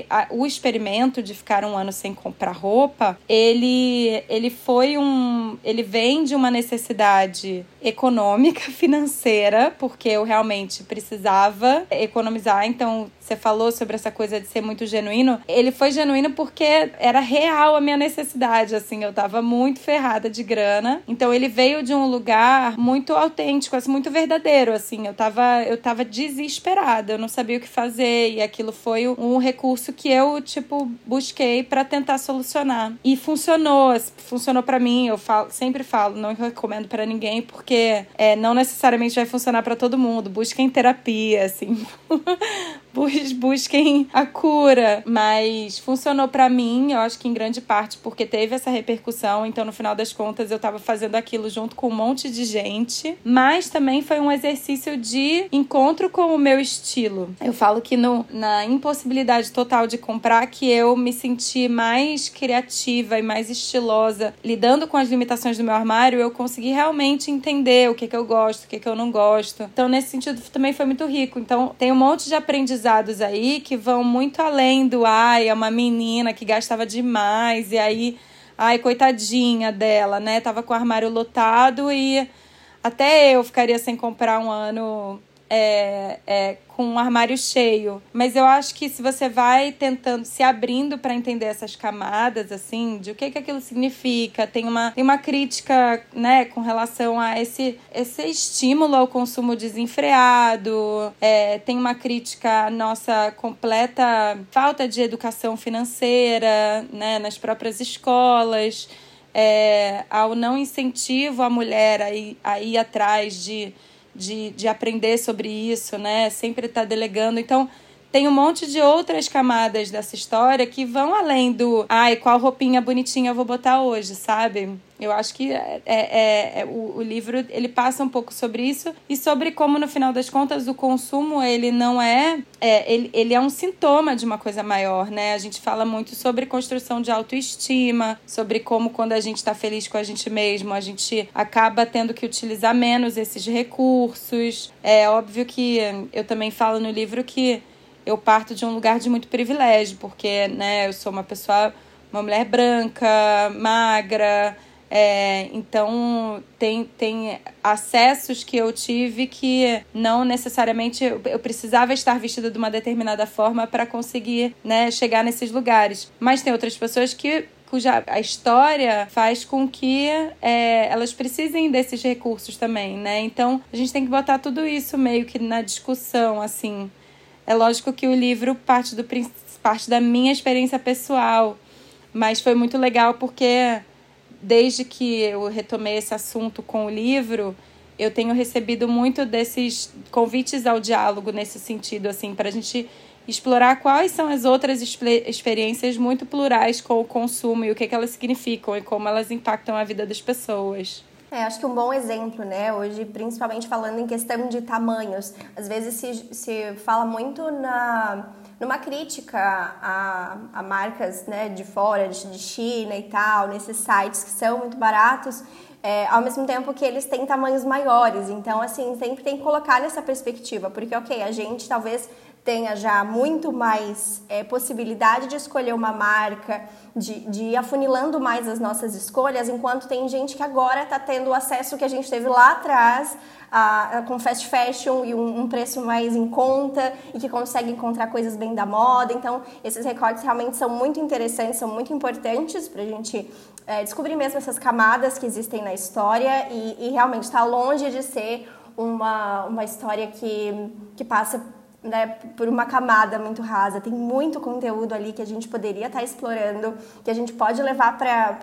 a, 0.10 0.28
o 0.32 0.46
experimento 0.46 1.22
de 1.22 1.34
ficar 1.34 1.64
um 1.64 1.78
ano 1.78 1.92
sem 1.92 2.14
comprar 2.14 2.52
roupa, 2.52 3.18
ele, 3.28 4.24
ele 4.28 4.50
foi 4.50 4.98
um. 4.98 5.58
ele 5.64 5.84
vem 5.84 6.24
de 6.24 6.36
uma 6.36 6.52
necessidade 6.52 7.66
econômica, 7.82 8.62
financeira, 8.72 9.74
porque 9.78 10.10
eu 10.10 10.24
realmente 10.24 10.84
precisava 10.84 11.86
economizar. 11.90 12.66
Então, 12.66 13.10
você 13.20 13.36
falou 13.36 13.72
sobre 13.72 13.96
essa 13.96 14.12
coisa 14.12 14.40
de 14.40 14.48
ser 14.48 14.62
muito 14.62 14.86
genuíno. 14.86 15.42
Ele 15.48 15.72
foi 15.72 15.92
genuíno 15.92 16.32
porque 16.32 16.92
era 17.00 17.20
real 17.20 17.76
a 17.76 17.82
minha 17.82 17.98
necessidade, 17.98 18.76
assim, 18.76 19.04
eu 19.04 19.14
tava 19.14 19.42
muito 19.42 19.80
ferrada 19.80 20.30
de 20.30 20.44
grana. 20.44 21.02
Então, 21.08 21.34
ele 21.34 21.48
veio 21.48 21.82
de 21.82 21.94
um 21.94 22.06
lugar 22.16 22.78
muito 22.78 23.14
autêntico, 23.14 23.76
assim, 23.76 23.92
muito 23.92 24.10
verdadeiro, 24.10 24.74
assim. 24.74 25.08
Eu 25.08 25.14
tava, 25.14 25.64
eu 25.64 25.78
tava 25.78 26.04
desesperada, 26.04 27.14
eu 27.14 27.18
não 27.18 27.28
sabia 27.28 27.58
o 27.58 27.60
que 27.62 27.68
fazer 27.68 28.32
e 28.32 28.42
aquilo 28.42 28.72
foi 28.72 29.08
um 29.08 29.38
recurso 29.38 29.94
que 29.94 30.10
eu, 30.10 30.42
tipo, 30.42 30.90
busquei 31.06 31.64
para 31.64 31.84
tentar 31.84 32.18
solucionar. 32.18 32.94
E 33.04 33.16
funcionou, 33.16 34.00
funcionou 34.18 34.64
para 34.64 34.80
mim. 34.80 35.08
Eu 35.08 35.18
falo, 35.18 35.50
sempre 35.52 35.84
falo, 35.84 36.16
não 36.16 36.34
recomendo 36.34 36.88
para 36.88 37.06
ninguém 37.06 37.42
porque 37.42 38.06
é, 38.18 38.36
não 38.36 38.54
necessariamente 38.54 39.16
vai 39.16 39.26
funcionar 39.26 39.64
para 39.64 39.76
todo 39.76 39.98
mundo. 39.98 40.30
Busquem 40.30 40.70
terapia, 40.70 41.46
assim. 41.46 41.86
busquem 43.36 44.08
a 44.14 44.26
cura. 44.26 45.04
Mas 45.06 45.78
funcionou 45.78 46.28
para 46.28 46.50
mim, 46.50 46.94
eu 46.94 47.00
acho 47.00 47.20
que 47.20 47.28
em 47.28 47.34
grande 47.34 47.62
parte 47.62 47.98
porque 47.98 48.26
teve 48.26 48.56
essa 48.56 48.70
repercussão. 48.70 49.46
Então, 49.46 49.66
no 49.66 49.72
final 49.72 49.96
das 49.96 50.14
contas, 50.14 50.52
eu 50.52 50.60
tava 50.60 50.80
fazendo 50.80 51.16
aquilo 51.16 51.50
junto 51.50 51.76
com 51.76 51.90
monte 51.96 52.30
de 52.30 52.46
gente. 52.46 53.18
Mas 53.24 53.70
também 53.70 54.02
foi 54.02 54.20
um 54.20 54.32
exercício 54.32 54.98
de 54.98 55.46
encontro 55.52 56.10
com 56.10 56.36
o 56.36 56.38
meu 56.38 56.60
estilo. 56.60 57.34
Eu 57.42 57.54
falo 57.54 57.82
que 57.82 57.98
no, 57.98 58.26
na 58.30 58.66
impossibilidade 58.66 59.52
total 59.52 59.88
de 59.88 59.98
comprar, 59.98 60.46
que 60.48 60.70
eu 60.70 60.96
me 60.96 61.14
senti 61.14 61.68
mais 61.68 62.30
criativa 62.30 63.18
e 63.18 63.22
mais 63.22 63.50
estilosa 63.50 64.34
lidando 64.44 64.88
com 64.88 64.98
as 64.98 65.10
limitações 65.10 65.58
do 65.58 65.64
meu 65.64 65.74
armário, 65.74 66.20
eu 66.20 66.32
consegui 66.32 66.70
realmente 66.70 67.32
entender 67.32 67.90
o 67.90 67.96
que, 67.96 68.08
que 68.08 68.16
eu 68.16 68.26
gosto, 68.26 68.66
o 68.66 68.68
que, 68.68 68.80
que 68.80 68.88
eu 68.88 68.96
não 68.96 69.12
gosto. 69.12 69.64
Então, 69.64 69.88
nesse 69.88 70.10
sentido, 70.10 70.42
também 70.52 70.74
foi 70.74 70.86
muito 70.86 71.06
rico. 71.06 71.40
Então, 71.40 71.74
tem 71.78 71.92
um 71.92 71.96
monte 71.96 72.28
de 72.28 72.36
aprendizado 72.36 72.76
aprendizados 72.76 73.22
aí 73.22 73.60
que 73.60 73.78
vão 73.78 74.04
muito 74.04 74.42
além 74.42 74.88
do 74.88 75.06
ai, 75.06 75.48
é 75.48 75.54
uma 75.54 75.70
menina 75.72 76.34
que 76.34 76.44
gastava 76.44 76.86
demais 76.86 77.72
e 77.72 77.78
aí, 77.78 78.18
ai, 78.58 78.80
coitadinha 78.80 79.72
dela, 79.72 80.20
né? 80.20 80.40
Tava 80.42 80.64
com 80.64 80.74
o 80.74 80.76
armário 80.76 81.10
lotado 81.10 81.92
e 81.92 82.30
até 82.84 83.36
eu 83.36 83.44
ficaria 83.44 83.80
sem 83.80 83.96
comprar 83.96 84.40
um 84.40 84.50
ano 84.50 85.22
é, 85.50 86.20
é, 86.26 86.58
com 86.68 86.86
um 86.86 87.00
armário 87.00 87.38
cheio. 87.38 88.02
Mas 88.12 88.36
eu 88.36 88.46
acho 88.46 88.74
que 88.74 88.90
se 88.90 89.02
você 89.02 89.30
vai 89.30 89.72
tentando, 89.72 90.26
se 90.26 90.44
abrindo 90.44 90.98
para 90.98 91.14
entender 91.14 91.46
essas 91.46 91.76
camadas, 91.76 92.52
assim, 92.52 92.98
de 92.98 93.12
o 93.12 93.16
que, 93.16 93.32
que 93.32 93.38
aquilo 93.38 93.62
significa, 93.62 94.48
tem 94.48 94.66
uma, 94.68 94.92
tem 94.92 95.04
uma 95.04 95.18
crítica, 95.18 96.04
né, 96.14 96.46
com 96.46 96.62
relação 96.62 97.20
a 97.20 97.40
esse, 97.40 97.80
esse 97.94 98.24
estímulo 98.24 98.96
ao 98.96 99.08
consumo 99.08 99.56
desenfreado, 99.56 101.14
é, 101.22 101.60
tem 101.60 101.78
uma 101.78 101.96
crítica 101.96 102.66
à 102.66 102.70
nossa 102.70 103.32
completa 103.32 104.38
falta 104.52 104.88
de 104.88 105.02
educação 105.02 105.56
financeira, 105.56 106.86
né, 106.92 107.20
nas 107.20 107.38
próprias 107.38 107.80
escolas. 107.80 108.90
É, 109.38 110.06
ao 110.10 110.34
não 110.34 110.58
incentivo 110.58 111.44
à 111.44 111.50
mulher 111.50 112.02
a 112.02 112.10
ir, 112.14 112.38
a 112.42 112.62
ir 112.62 112.78
atrás 112.78 113.44
de 113.44 113.74
de, 114.16 114.52
de 114.52 114.68
aprender 114.68 115.18
sobre 115.18 115.50
isso, 115.50 115.98
né? 115.98 116.30
Sempre 116.30 116.68
tá 116.68 116.86
delegando. 116.86 117.40
Então, 117.40 117.70
tem 118.16 118.30
um 118.30 118.32
monte 118.32 118.66
de 118.66 118.80
outras 118.80 119.28
camadas 119.28 119.92
dessa 119.92 120.16
história 120.16 120.66
que 120.66 120.86
vão 120.86 121.14
além 121.14 121.52
do 121.52 121.86
ai, 121.90 122.16
qual 122.16 122.40
roupinha 122.40 122.80
bonitinha 122.80 123.32
eu 123.32 123.36
vou 123.36 123.44
botar 123.44 123.82
hoje, 123.82 124.16
sabe? 124.16 124.70
Eu 124.98 125.12
acho 125.12 125.34
que 125.34 125.52
é, 125.52 125.82
é, 125.86 125.96
é, 125.96 126.62
é, 126.62 126.66
o, 126.66 126.96
o, 126.96 127.02
livro 127.02 127.46
ele 127.50 127.68
passa 127.68 128.02
um 128.02 128.08
pouco 128.08 128.34
sobre 128.34 128.64
isso 128.64 128.96
e 129.10 129.18
sobre 129.18 129.52
como 129.52 129.78
no 129.78 129.86
final 129.90 130.14
das 130.14 130.30
contas 130.30 130.66
o 130.70 130.74
consumo 130.74 131.44
ele 131.44 131.70
não 131.70 132.02
é, 132.02 132.42
é 132.62 132.90
ele, 132.90 133.10
ele 133.12 133.34
é 133.34 133.42
um 133.42 133.50
sintoma 133.50 134.16
de 134.16 134.24
uma 134.24 134.38
coisa 134.38 134.64
maior, 134.64 135.12
né? 135.12 135.34
A 135.34 135.38
gente 135.38 135.60
fala 135.60 135.84
muito 135.84 136.16
sobre 136.16 136.46
construção 136.46 137.02
de 137.02 137.12
autoestima, 137.12 138.18
sobre 138.26 138.62
como 138.62 138.92
quando 138.92 139.12
a 139.12 139.20
gente 139.20 139.36
está 139.36 139.54
feliz 139.54 139.90
com 139.90 139.98
a 139.98 140.04
gente 140.04 140.30
mesmo 140.30 140.74
a 140.74 140.80
gente 140.80 141.28
acaba 141.36 141.86
tendo 141.86 142.14
que 142.14 142.26
utilizar 142.26 142.74
menos 142.74 143.18
esses 143.18 143.46
recursos. 143.46 144.72
É 144.82 145.10
óbvio 145.10 145.46
que 145.46 145.80
eu 146.14 146.24
também 146.24 146.50
falo 146.50 146.80
no 146.80 146.90
livro 146.90 147.22
que 147.22 147.62
eu 148.06 148.18
parto 148.18 148.54
de 148.54 148.66
um 148.66 148.74
lugar 148.74 149.00
de 149.00 149.10
muito 149.10 149.28
privilégio, 149.28 149.98
porque, 150.00 150.48
né, 150.50 150.88
eu 150.88 150.94
sou 150.94 151.12
uma 151.12 151.24
pessoa, 151.24 151.74
uma 152.12 152.22
mulher 152.22 152.46
branca, 152.46 153.08
magra, 153.56 154.56
é, 154.90 155.50
então 155.52 156.44
tem, 156.60 156.86
tem 156.98 157.40
acessos 157.64 158.44
que 158.44 158.56
eu 158.56 158.72
tive 158.72 159.28
que 159.28 159.82
não 159.94 160.24
necessariamente 160.24 161.04
eu 161.04 161.40
precisava 161.40 161.94
estar 161.94 162.20
vestida 162.20 162.52
de 162.52 162.58
uma 162.58 162.70
determinada 162.70 163.26
forma 163.26 163.66
para 163.66 163.86
conseguir 163.86 164.56
né, 164.64 164.92
chegar 164.92 165.24
nesses 165.24 165.52
lugares. 165.52 166.12
Mas 166.20 166.42
tem 166.42 166.54
outras 166.54 166.78
pessoas 166.78 167.14
que 167.14 167.46
cuja 167.70 168.04
a 168.08 168.20
história 168.20 169.08
faz 169.10 169.44
com 169.44 169.68
que 169.68 170.08
é, 170.42 170.88
elas 170.88 171.12
precisem 171.12 171.72
desses 171.72 172.02
recursos 172.02 172.56
também, 172.56 172.96
né? 172.96 173.20
Então 173.22 173.62
a 173.74 173.76
gente 173.76 173.92
tem 173.92 174.06
que 174.06 174.10
botar 174.10 174.40
tudo 174.40 174.66
isso 174.66 174.98
meio 174.98 175.26
que 175.26 175.40
na 175.40 175.62
discussão, 175.62 176.42
assim. 176.42 176.90
É 177.48 177.54
lógico 177.54 177.94
que 177.94 178.08
o 178.08 178.16
livro 178.16 178.56
parte, 178.56 178.96
do, 178.96 179.06
parte 179.62 179.90
da 179.90 180.02
minha 180.02 180.32
experiência 180.32 180.80
pessoal, 180.80 181.58
mas 182.12 182.42
foi 182.42 182.56
muito 182.56 182.78
legal 182.78 183.16
porque 183.16 183.82
desde 184.42 184.84
que 184.84 185.22
eu 185.22 185.48
retomei 185.48 185.98
esse 185.98 186.14
assunto 186.14 186.64
com 186.64 186.86
o 186.86 186.90
livro, 186.90 187.56
eu 187.98 188.12
tenho 188.12 188.34
recebido 188.34 188.88
muito 188.88 189.26
desses 189.26 189.94
convites 190.12 190.66
ao 190.66 190.80
diálogo 190.80 191.32
nesse 191.32 191.60
sentido, 191.60 192.08
assim, 192.08 192.36
para 192.36 192.50
a 192.50 192.52
gente 192.52 192.90
explorar 193.28 193.78
quais 193.78 194.12
são 194.12 194.28
as 194.28 194.46
outras 194.46 194.82
experiências 194.82 195.98
muito 195.98 196.26
plurais 196.26 196.80
com 196.80 197.00
o 197.00 197.06
consumo 197.06 197.66
e 197.66 197.72
o 197.72 197.76
que, 197.76 197.88
que 197.88 197.96
elas 197.96 198.12
significam 198.12 198.78
e 198.78 198.82
como 198.82 199.08
elas 199.08 199.32
impactam 199.32 199.76
a 199.76 199.84
vida 199.84 200.06
das 200.06 200.22
pessoas. 200.22 201.04
É, 201.32 201.44
acho 201.44 201.60
que 201.60 201.66
um 201.66 201.74
bom 201.74 201.92
exemplo, 201.92 202.46
né? 202.46 202.72
Hoje, 202.72 203.04
principalmente 203.06 203.68
falando 203.68 204.00
em 204.00 204.08
questão 204.08 204.48
de 204.48 204.62
tamanhos, 204.62 205.34
às 205.56 205.68
vezes 205.68 205.96
se, 205.96 206.34
se 206.34 206.76
fala 206.78 207.06
muito 207.06 207.52
na 207.52 208.30
numa 208.60 208.78
crítica 208.78 209.38
a, 209.82 210.38
a 210.54 210.64
marcas 210.64 211.26
né, 211.26 211.50
de 211.50 211.64
fora, 211.64 212.08
de, 212.08 212.26
de 212.32 212.40
China 212.40 212.96
e 212.96 213.04
tal, 213.04 213.50
nesses 213.50 213.78
sites 213.78 214.24
que 214.24 214.30
são 214.30 214.60
muito 214.60 214.78
baratos, 214.78 215.44
é, 215.84 216.08
ao 216.08 216.22
mesmo 216.22 216.46
tempo 216.48 216.74
que 216.74 216.84
eles 216.84 217.06
têm 217.06 217.26
tamanhos 217.26 217.64
maiores. 217.64 218.30
Então, 218.30 218.62
assim, 218.62 218.98
sempre 218.98 219.24
tem 219.24 219.38
que 219.38 219.44
colocar 219.44 219.82
nessa 219.82 220.02
perspectiva, 220.02 220.70
porque, 220.70 220.96
ok, 220.96 221.22
a 221.22 221.32
gente 221.32 221.68
talvez 221.68 222.10
tenha 222.46 222.76
já 222.76 223.04
muito 223.04 223.52
mais 223.52 224.22
é, 224.30 224.44
possibilidade 224.44 225.26
de 225.26 225.36
escolher 225.36 225.74
uma 225.74 225.92
marca, 225.92 226.62
de, 226.96 227.22
de 227.22 227.44
ir 227.46 227.56
afunilando 227.56 228.22
mais 228.22 228.48
as 228.48 228.60
nossas 228.60 228.94
escolhas, 228.94 229.50
enquanto 229.50 229.88
tem 229.88 230.08
gente 230.08 230.36
que 230.36 230.44
agora 230.44 230.84
está 230.84 231.00
tendo 231.00 231.32
o 231.32 231.34
acesso 231.34 231.76
que 231.76 231.84
a 231.84 231.88
gente 231.88 232.08
teve 232.08 232.28
lá 232.30 232.52
atrás 232.52 233.18
a, 233.52 233.98
a, 233.98 234.02
com 234.04 234.20
fast 234.20 234.48
fashion 234.48 235.04
e 235.04 235.16
um, 235.16 235.42
um, 235.42 235.50
preço 235.50 235.82
mais 235.82 236.16
em 236.16 236.28
conta 236.28 236.94
e 237.16 237.20
que 237.20 237.28
consegue 237.28 237.72
encontrar 237.72 238.08
coisas 238.08 238.38
bem 238.38 238.54
da 238.54 238.66
moda. 238.66 239.12
Então, 239.12 239.42
esses 239.64 239.84
recortes 239.84 240.22
realmente 240.22 240.56
são 240.56 240.70
muito 240.70 241.00
interessantes, 241.00 241.58
são 241.58 241.68
muito 241.68 241.92
importantes 241.92 242.68
para 242.68 242.84
a 242.84 242.86
gente 242.86 243.28
é, 243.66 243.84
descobrir 243.84 244.16
mesmo 244.16 244.38
essas 244.38 244.60
camadas 244.60 245.18
que 245.18 245.26
existem 245.26 245.64
na 245.64 245.74
história 245.74 246.48
e, 246.52 246.90
e 246.90 246.92
realmente 246.92 247.24
está 247.24 247.44
longe 247.44 247.90
de 247.90 248.04
ser 248.04 248.48
uma, 248.78 249.46
uma 249.46 249.64
história 249.64 250.06
que, 250.08 250.72
que 250.96 251.04
passa 251.04 251.55
né, 251.86 252.18
por 252.36 252.48
uma 252.48 252.66
camada 252.66 253.18
muito 253.20 253.42
rasa. 253.42 253.80
Tem 253.80 253.94
muito 253.94 254.40
conteúdo 254.40 254.94
ali 254.94 255.14
que 255.14 255.22
a 255.22 255.26
gente 255.26 255.48
poderia 255.48 255.88
estar 255.88 256.00
tá 256.00 256.06
explorando, 256.06 256.78
que 257.04 257.10
a 257.10 257.14
gente 257.14 257.32
pode 257.34 257.62
levar 257.62 257.98
para 257.98 258.40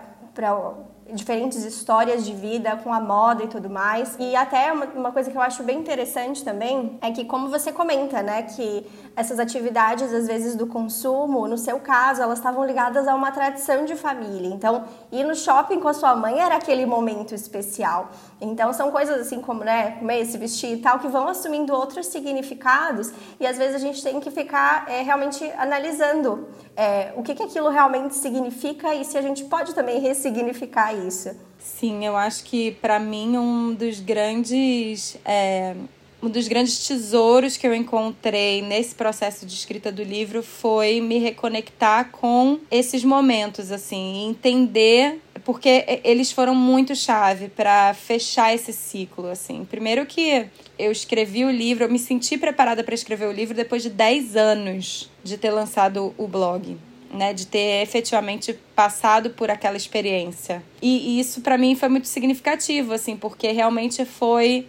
diferentes 1.11 1.63
histórias 1.63 2.25
de 2.25 2.33
vida 2.33 2.77
com 2.77 2.93
a 2.93 2.99
moda 2.99 3.43
e 3.43 3.47
tudo 3.47 3.69
mais. 3.69 4.15
E 4.19 4.35
até 4.35 4.71
uma, 4.71 4.85
uma, 4.85 5.11
coisa 5.11 5.29
que 5.29 5.37
eu 5.37 5.41
acho 5.41 5.63
bem 5.63 5.79
interessante 5.79 6.43
também 6.43 6.97
é 7.01 7.11
que, 7.11 7.25
como 7.25 7.49
você 7.49 7.71
comenta, 7.71 8.21
né, 8.21 8.43
que 8.43 8.85
essas 9.15 9.39
atividades, 9.39 10.13
às 10.13 10.27
vezes, 10.27 10.55
do 10.55 10.67
consumo, 10.67 11.47
no 11.47 11.57
seu 11.57 11.79
caso, 11.79 12.21
elas 12.21 12.39
estavam 12.39 12.65
ligadas 12.65 13.07
a 13.07 13.15
uma 13.15 13.31
tradição 13.31 13.85
de 13.85 13.95
família. 13.95 14.47
Então, 14.47 14.85
ir 15.11 15.23
no 15.23 15.35
shopping 15.35 15.79
com 15.79 15.87
a 15.87 15.93
sua 15.93 16.15
mãe 16.15 16.39
era 16.39 16.55
aquele 16.55 16.85
momento 16.85 17.35
especial. 17.35 18.09
Então, 18.39 18.73
são 18.73 18.91
coisas 18.91 19.21
assim 19.21 19.41
como, 19.41 19.63
né, 19.63 19.91
comer, 19.99 20.25
se 20.25 20.37
vestir 20.37 20.73
e 20.73 20.77
tal, 20.77 20.99
que 20.99 21.07
vão 21.07 21.27
assumindo 21.27 21.73
outros 21.73 22.07
significados 22.07 23.11
e 23.39 23.45
às 23.45 23.57
vezes 23.57 23.75
a 23.75 23.79
gente 23.79 24.01
tem 24.01 24.19
que 24.19 24.31
ficar 24.31 24.85
é, 24.87 25.01
realmente 25.01 25.43
analisando 25.57 26.47
é, 26.75 27.13
o 27.15 27.23
que, 27.23 27.35
que 27.35 27.43
aquilo 27.43 27.69
realmente 27.69 28.15
significa 28.15 28.93
e 28.95 29.05
se 29.05 29.17
a 29.17 29.21
gente 29.21 29.45
pode 29.45 29.73
também 29.73 29.99
ressignificar 29.99 30.92
isso. 30.93 31.31
Sim, 31.59 32.05
eu 32.05 32.15
acho 32.15 32.43
que 32.43 32.71
para 32.71 32.99
mim 32.99 33.37
um 33.37 33.73
dos 33.73 33.99
grandes 33.99 35.17
é, 35.23 35.75
um 36.21 36.29
dos 36.29 36.47
grandes 36.47 36.87
tesouros 36.87 37.57
que 37.57 37.67
eu 37.67 37.75
encontrei 37.75 38.61
nesse 38.61 38.95
processo 38.95 39.45
de 39.45 39.53
escrita 39.53 39.91
do 39.91 40.03
livro 40.03 40.41
foi 40.41 41.01
me 41.01 41.19
reconectar 41.19 42.11
com 42.11 42.59
esses 42.71 43.03
momentos, 43.03 43.71
assim, 43.71 44.29
entender 44.29 45.19
porque 45.43 46.01
eles 46.05 46.31
foram 46.31 46.55
muito 46.55 46.95
chave 46.95 47.49
para 47.49 47.93
fechar 47.93 48.53
esse 48.55 48.71
ciclo, 48.71 49.27
assim. 49.27 49.65
Primeiro 49.65 50.05
que 50.05 50.45
eu 50.79 50.91
escrevi 50.91 51.43
o 51.43 51.51
livro, 51.51 51.83
eu 51.83 51.91
me 51.91 51.99
senti 51.99 52.37
preparada 52.37 52.83
para 52.83 52.95
escrever 52.95 53.27
o 53.27 53.31
livro 53.31 53.53
depois 53.53 53.83
de 53.83 53.89
10 53.89 54.37
anos 54.37 55.09
de 55.21 55.37
ter 55.37 55.51
lançado 55.51 56.13
o 56.17 56.27
blog. 56.27 56.77
Né, 57.13 57.31
de 57.31 57.45
ter 57.45 57.83
efetivamente 57.83 58.53
passado 58.75 59.29
por 59.29 59.51
aquela 59.51 59.77
experiência. 59.77 60.63
E, 60.81 61.11
e 61.11 61.19
isso 61.19 61.41
para 61.41 61.59
mim 61.59 61.75
foi 61.75 61.87
muito 61.87 62.07
significativo, 62.07 62.91
assim, 62.91 63.15
porque 63.15 63.51
realmente 63.51 64.03
foi 64.03 64.65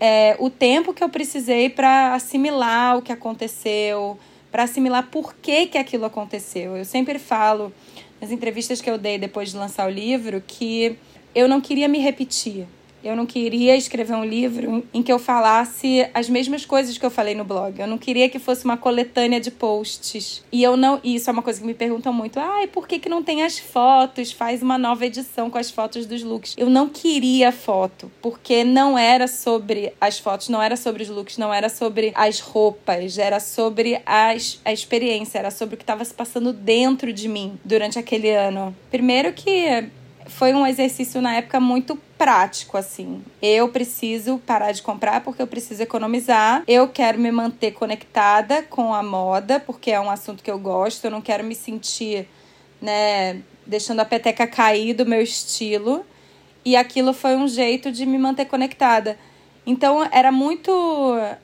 é, 0.00 0.34
o 0.38 0.48
tempo 0.48 0.94
que 0.94 1.04
eu 1.04 1.08
precisei 1.08 1.68
para 1.68 2.14
assimilar 2.14 2.96
o 2.96 3.02
que 3.02 3.12
aconteceu, 3.12 4.18
para 4.50 4.62
assimilar 4.62 5.08
por 5.10 5.34
que, 5.34 5.66
que 5.66 5.78
aquilo 5.78 6.04
aconteceu. 6.04 6.76
Eu 6.76 6.84
sempre 6.84 7.18
falo 7.18 7.72
nas 8.20 8.30
entrevistas 8.30 8.80
que 8.80 8.88
eu 8.88 8.96
dei 8.96 9.18
depois 9.18 9.50
de 9.50 9.56
lançar 9.56 9.86
o 9.86 9.90
livro 9.90 10.42
que 10.46 10.96
eu 11.34 11.48
não 11.48 11.60
queria 11.60 11.88
me 11.88 11.98
repetir. 11.98 12.66
Eu 13.04 13.14
não 13.14 13.26
queria 13.26 13.76
escrever 13.76 14.14
um 14.14 14.24
livro 14.24 14.82
em 14.92 15.02
que 15.02 15.12
eu 15.12 15.18
falasse 15.18 16.08
as 16.14 16.26
mesmas 16.28 16.64
coisas 16.64 16.96
que 16.96 17.04
eu 17.04 17.10
falei 17.10 17.34
no 17.34 17.44
blog. 17.44 17.78
Eu 17.78 17.86
não 17.86 17.98
queria 17.98 18.30
que 18.30 18.38
fosse 18.38 18.64
uma 18.64 18.78
coletânea 18.78 19.38
de 19.38 19.50
posts. 19.50 20.42
E 20.50 20.62
eu 20.62 20.74
não. 20.74 20.98
E 21.04 21.16
isso 21.16 21.28
é 21.28 21.32
uma 21.32 21.42
coisa 21.42 21.60
que 21.60 21.66
me 21.66 21.74
perguntam 21.74 22.14
muito. 22.14 22.40
Ai, 22.40 22.66
por 22.66 22.88
que, 22.88 22.98
que 22.98 23.08
não 23.08 23.22
tem 23.22 23.42
as 23.42 23.58
fotos? 23.58 24.32
Faz 24.32 24.62
uma 24.62 24.78
nova 24.78 25.04
edição 25.04 25.50
com 25.50 25.58
as 25.58 25.70
fotos 25.70 26.06
dos 26.06 26.22
looks. 26.22 26.54
Eu 26.56 26.70
não 26.70 26.88
queria 26.88 27.52
foto, 27.52 28.10
porque 28.22 28.64
não 28.64 28.98
era 28.98 29.28
sobre 29.28 29.92
as 30.00 30.18
fotos, 30.18 30.48
não 30.48 30.62
era 30.62 30.76
sobre 30.76 31.02
os 31.02 31.10
looks, 31.10 31.36
não 31.36 31.52
era 31.52 31.68
sobre 31.68 32.10
as 32.14 32.40
roupas, 32.40 33.18
era 33.18 33.38
sobre 33.38 34.00
as, 34.06 34.60
a 34.64 34.72
experiência, 34.72 35.38
era 35.38 35.50
sobre 35.50 35.74
o 35.74 35.76
que 35.76 35.82
estava 35.82 36.04
se 36.04 36.14
passando 36.14 36.54
dentro 36.54 37.12
de 37.12 37.28
mim 37.28 37.58
durante 37.62 37.98
aquele 37.98 38.30
ano. 38.30 38.74
Primeiro 38.90 39.32
que 39.34 39.90
foi 40.26 40.52
um 40.54 40.66
exercício 40.66 41.20
na 41.20 41.34
época 41.34 41.60
muito 41.60 41.96
prático, 42.18 42.76
assim. 42.76 43.22
Eu 43.40 43.68
preciso 43.68 44.38
parar 44.38 44.72
de 44.72 44.82
comprar 44.82 45.22
porque 45.22 45.42
eu 45.42 45.46
preciso 45.46 45.82
economizar. 45.82 46.62
Eu 46.66 46.88
quero 46.88 47.18
me 47.18 47.30
manter 47.30 47.72
conectada 47.72 48.62
com 48.62 48.94
a 48.94 49.02
moda, 49.02 49.60
porque 49.60 49.90
é 49.90 50.00
um 50.00 50.10
assunto 50.10 50.42
que 50.42 50.50
eu 50.50 50.58
gosto. 50.58 51.04
Eu 51.04 51.10
não 51.10 51.20
quero 51.20 51.44
me 51.44 51.54
sentir, 51.54 52.28
né, 52.80 53.42
deixando 53.66 54.00
a 54.00 54.04
peteca 54.04 54.46
cair 54.46 54.94
do 54.94 55.06
meu 55.06 55.20
estilo. 55.20 56.04
E 56.64 56.76
aquilo 56.76 57.12
foi 57.12 57.36
um 57.36 57.46
jeito 57.46 57.92
de 57.92 58.06
me 58.06 58.18
manter 58.18 58.46
conectada. 58.46 59.18
Então 59.66 60.06
era 60.10 60.30
muito, 60.30 60.70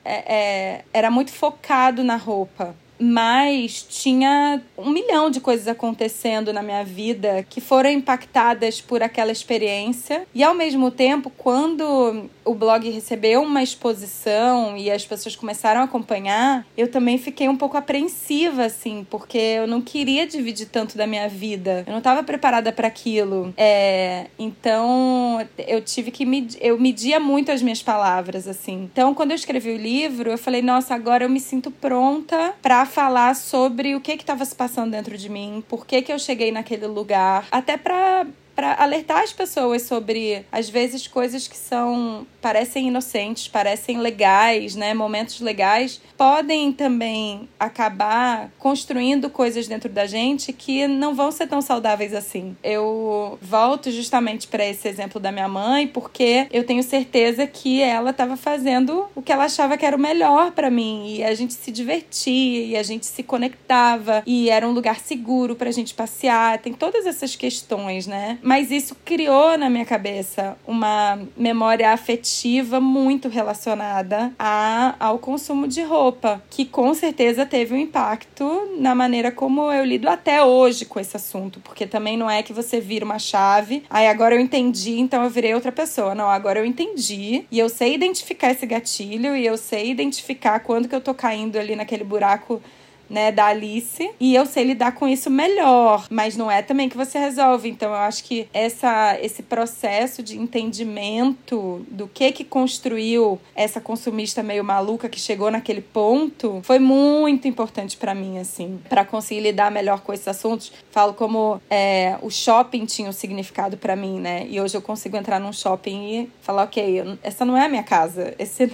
é, 0.05 0.35
é, 0.35 0.85
era 0.93 1.11
muito 1.11 1.33
focado 1.33 2.03
na 2.05 2.17
roupa 2.17 2.75
mas 3.00 3.83
tinha 3.88 4.61
um 4.76 4.90
milhão 4.90 5.30
de 5.30 5.40
coisas 5.40 5.66
acontecendo 5.66 6.52
na 6.52 6.62
minha 6.62 6.85
vida 6.85 7.45
que 7.49 7.61
foram 7.61 7.88
impactadas 7.88 8.80
por 8.80 9.02
aquela 9.02 9.33
experiência. 9.33 10.26
E 10.35 10.45
ao 10.45 10.54
mesmo 10.54 10.90
tempo, 10.90 11.33
quando 11.38 12.28
o 12.50 12.54
blog 12.54 12.90
recebeu 12.90 13.42
uma 13.42 13.62
exposição 13.62 14.76
e 14.76 14.90
as 14.90 15.07
pessoas 15.07 15.37
começaram 15.37 15.83
a 15.83 15.85
acompanhar, 15.85 16.66
eu 16.76 16.90
também 16.90 17.16
fiquei 17.16 17.49
um 17.49 17.57
pouco 17.57 17.76
apreensiva, 17.76 18.64
assim, 18.64 19.07
porque 19.09 19.38
eu 19.38 19.69
não 19.69 19.80
queria 19.80 20.26
dividir 20.26 20.66
tanto 20.66 20.99
da 20.99 21.07
minha 21.07 21.28
vida. 21.28 21.85
Eu 21.87 21.92
não 21.92 21.99
estava 21.99 22.25
preparada 22.25 22.73
para 22.73 22.88
aquilo. 22.88 23.54
É, 23.57 24.26
então, 24.37 25.47
eu 25.59 25.80
tive 25.80 26.11
que 26.11 26.26
medir, 26.26 26.59
eu 26.61 26.76
media 26.76 27.21
muito 27.21 27.52
as 27.52 27.62
minhas 27.62 27.83
palavras, 27.83 28.49
assim. 28.49 28.88
Então, 28.92 29.14
quando 29.14 29.30
eu 29.30 29.37
escrevi 29.37 29.71
o 29.71 29.76
livro, 29.76 30.30
eu 30.30 30.38
falei, 30.38 30.61
nossa, 30.61 30.92
agora 30.92 31.25
eu 31.25 31.28
me 31.28 31.38
sinto 31.38 31.71
pronta 31.71 32.52
para 32.61 32.85
falar 32.85 33.37
sobre 33.37 33.95
o 33.95 34.00
que 34.00 34.11
estava 34.12 34.45
se 34.45 34.57
passando 34.57 34.90
dentro 34.90 35.16
de 35.16 35.28
mim, 35.28 35.62
por 35.69 35.87
que, 35.87 36.02
que 36.02 36.12
eu 36.12 36.19
cheguei 36.19 36.50
naquele 36.50 36.88
lugar, 36.88 37.47
até 37.52 37.76
para 37.76 38.26
para 38.61 38.75
alertar 38.75 39.23
as 39.23 39.33
pessoas 39.33 39.81
sobre, 39.85 40.45
às 40.52 40.69
vezes, 40.69 41.07
coisas 41.07 41.49
que 41.49 41.57
são 41.57 42.26
parecem 42.40 42.88
inocentes, 42.88 43.49
parecem 43.49 43.99
legais, 43.99 44.75
né? 44.75 44.95
Momentos 44.95 45.40
legais 45.40 46.00
podem 46.17 46.73
também 46.73 47.49
acabar 47.59 48.50
construindo 48.59 49.31
coisas 49.31 49.69
dentro 49.69 49.88
da 49.88 50.07
gente 50.07 50.52
que 50.52 50.87
não 50.87 51.14
vão 51.14 51.31
ser 51.31 51.47
tão 51.47 51.61
saudáveis 51.61 52.14
assim. 52.14 52.57
Eu 52.62 53.38
volto 53.40 53.90
justamente 53.90 54.49
para 54.49 54.64
esse 54.64 54.88
exemplo 54.88 55.21
da 55.21 55.31
minha 55.31 55.49
mãe, 55.49 55.87
porque 55.87 56.47
eu 56.50 56.64
tenho 56.64 56.83
certeza 56.83 57.47
que 57.47 57.81
ela 57.81 58.11
estava 58.11 58.37
fazendo 58.37 59.07
o 59.14 59.23
que 59.23 59.33
ela 59.33 59.45
achava 59.45 59.76
que 59.76 59.87
era 59.87 59.97
o 59.97 60.00
melhor 60.00 60.52
para 60.52 60.71
mim 60.71 61.14
e 61.14 61.25
a 61.25 61.35
gente 61.35 61.55
se 61.55 61.71
divertia 61.71 62.64
e 62.64 62.76
a 62.76 62.83
gente 62.83 63.07
se 63.07 63.23
conectava 63.23 64.23
e 64.26 64.50
era 64.50 64.67
um 64.67 64.73
lugar 64.73 64.99
seguro 65.00 65.55
para 65.55 65.69
a 65.69 65.73
gente 65.73 65.95
passear. 65.95 66.59
Tem 66.59 66.73
todas 66.73 67.07
essas 67.07 67.37
questões, 67.37 68.07
né? 68.07 68.38
Mas 68.50 68.73
isso 68.73 68.97
criou 69.04 69.57
na 69.57 69.71
minha 69.71 69.85
cabeça 69.85 70.59
uma 70.66 71.21
memória 71.37 71.92
afetiva 71.92 72.80
muito 72.80 73.28
relacionada 73.28 74.33
a, 74.37 74.97
ao 74.99 75.21
consumo 75.21 75.69
de 75.69 75.83
roupa 75.83 76.42
que 76.50 76.64
com 76.64 76.92
certeza 76.92 77.47
teve 77.47 77.73
um 77.73 77.76
impacto 77.76 78.76
na 78.76 78.92
maneira 78.92 79.30
como 79.30 79.71
eu 79.71 79.85
lido 79.85 80.09
até 80.09 80.42
hoje 80.42 80.85
com 80.85 80.99
esse 80.99 81.16
assunto, 81.16 81.61
porque 81.61 81.87
também 81.87 82.16
não 82.16 82.28
é 82.28 82.42
que 82.42 82.52
você 82.52 82.80
vira 82.80 83.04
uma 83.04 83.21
chave, 83.21 83.85
aí 83.88 84.09
agora 84.09 84.35
eu 84.35 84.40
entendi, 84.40 84.99
então 84.99 85.23
eu 85.23 85.30
virei 85.30 85.54
outra 85.54 85.71
pessoa. 85.71 86.12
Não, 86.16 86.28
agora 86.28 86.59
eu 86.59 86.64
entendi 86.64 87.45
e 87.52 87.57
eu 87.57 87.69
sei 87.69 87.95
identificar 87.95 88.50
esse 88.50 88.66
gatilho 88.66 89.37
e 89.37 89.47
eu 89.47 89.57
sei 89.57 89.92
identificar 89.92 90.59
quando 90.59 90.88
que 90.88 90.95
eu 90.97 91.00
tô 91.00 91.14
caindo 91.14 91.57
ali 91.57 91.76
naquele 91.76 92.02
buraco 92.02 92.61
né, 93.11 93.33
da 93.33 93.47
Alice, 93.47 94.11
e 94.21 94.35
eu 94.35 94.47
sei 94.47 94.64
lidar 94.64 94.93
com 94.93 95.09
isso 95.09 95.29
melhor, 95.29 96.07
mas 96.09 96.37
não 96.37 96.50
é 96.50 96.62
também 96.62 96.88
que 96.88 96.97
você 96.97 97.19
resolve. 97.19 97.69
Então 97.69 97.90
eu 97.90 97.97
acho 97.97 98.25
que 98.25 98.49
essa 98.55 99.19
esse 99.21 99.43
processo 99.43 100.23
de 100.23 100.38
entendimento 100.38 101.85
do 101.90 102.07
que 102.07 102.31
que 102.31 102.45
construiu 102.45 103.38
essa 103.55 103.81
consumista 103.81 104.43
meio 104.43 104.64
maluca 104.64 105.09
que 105.09 105.19
chegou 105.19 105.50
naquele 105.50 105.81
ponto 105.81 106.61
foi 106.62 106.79
muito 106.79 107.49
importante 107.49 107.97
para 107.97 108.14
mim 108.14 108.38
assim, 108.38 108.81
para 108.88 109.05
conseguir 109.05 109.40
lidar 109.40 109.71
melhor 109.71 110.00
com 110.00 110.12
esses 110.12 110.29
assuntos. 110.29 110.73
Falo 110.90 111.14
como 111.14 111.61
é, 111.69 112.17
o 112.23 112.31
shopping 112.31 112.85
tinha 112.85 113.09
um 113.09 113.12
significado 113.12 113.76
para 113.76 113.97
mim, 113.97 114.21
né? 114.21 114.47
E 114.49 114.61
hoje 114.61 114.76
eu 114.76 114.83
consigo 114.83 115.17
entrar 115.17 115.40
num 115.40 115.52
shopping 115.52 116.14
e 116.14 116.33
falar, 116.43 116.64
ok, 116.64 117.19
essa 117.23 117.45
não 117.45 117.57
é 117.57 117.67
a 117.67 117.69
minha 117.69 117.83
casa. 117.83 118.35
Esse, 118.38 118.73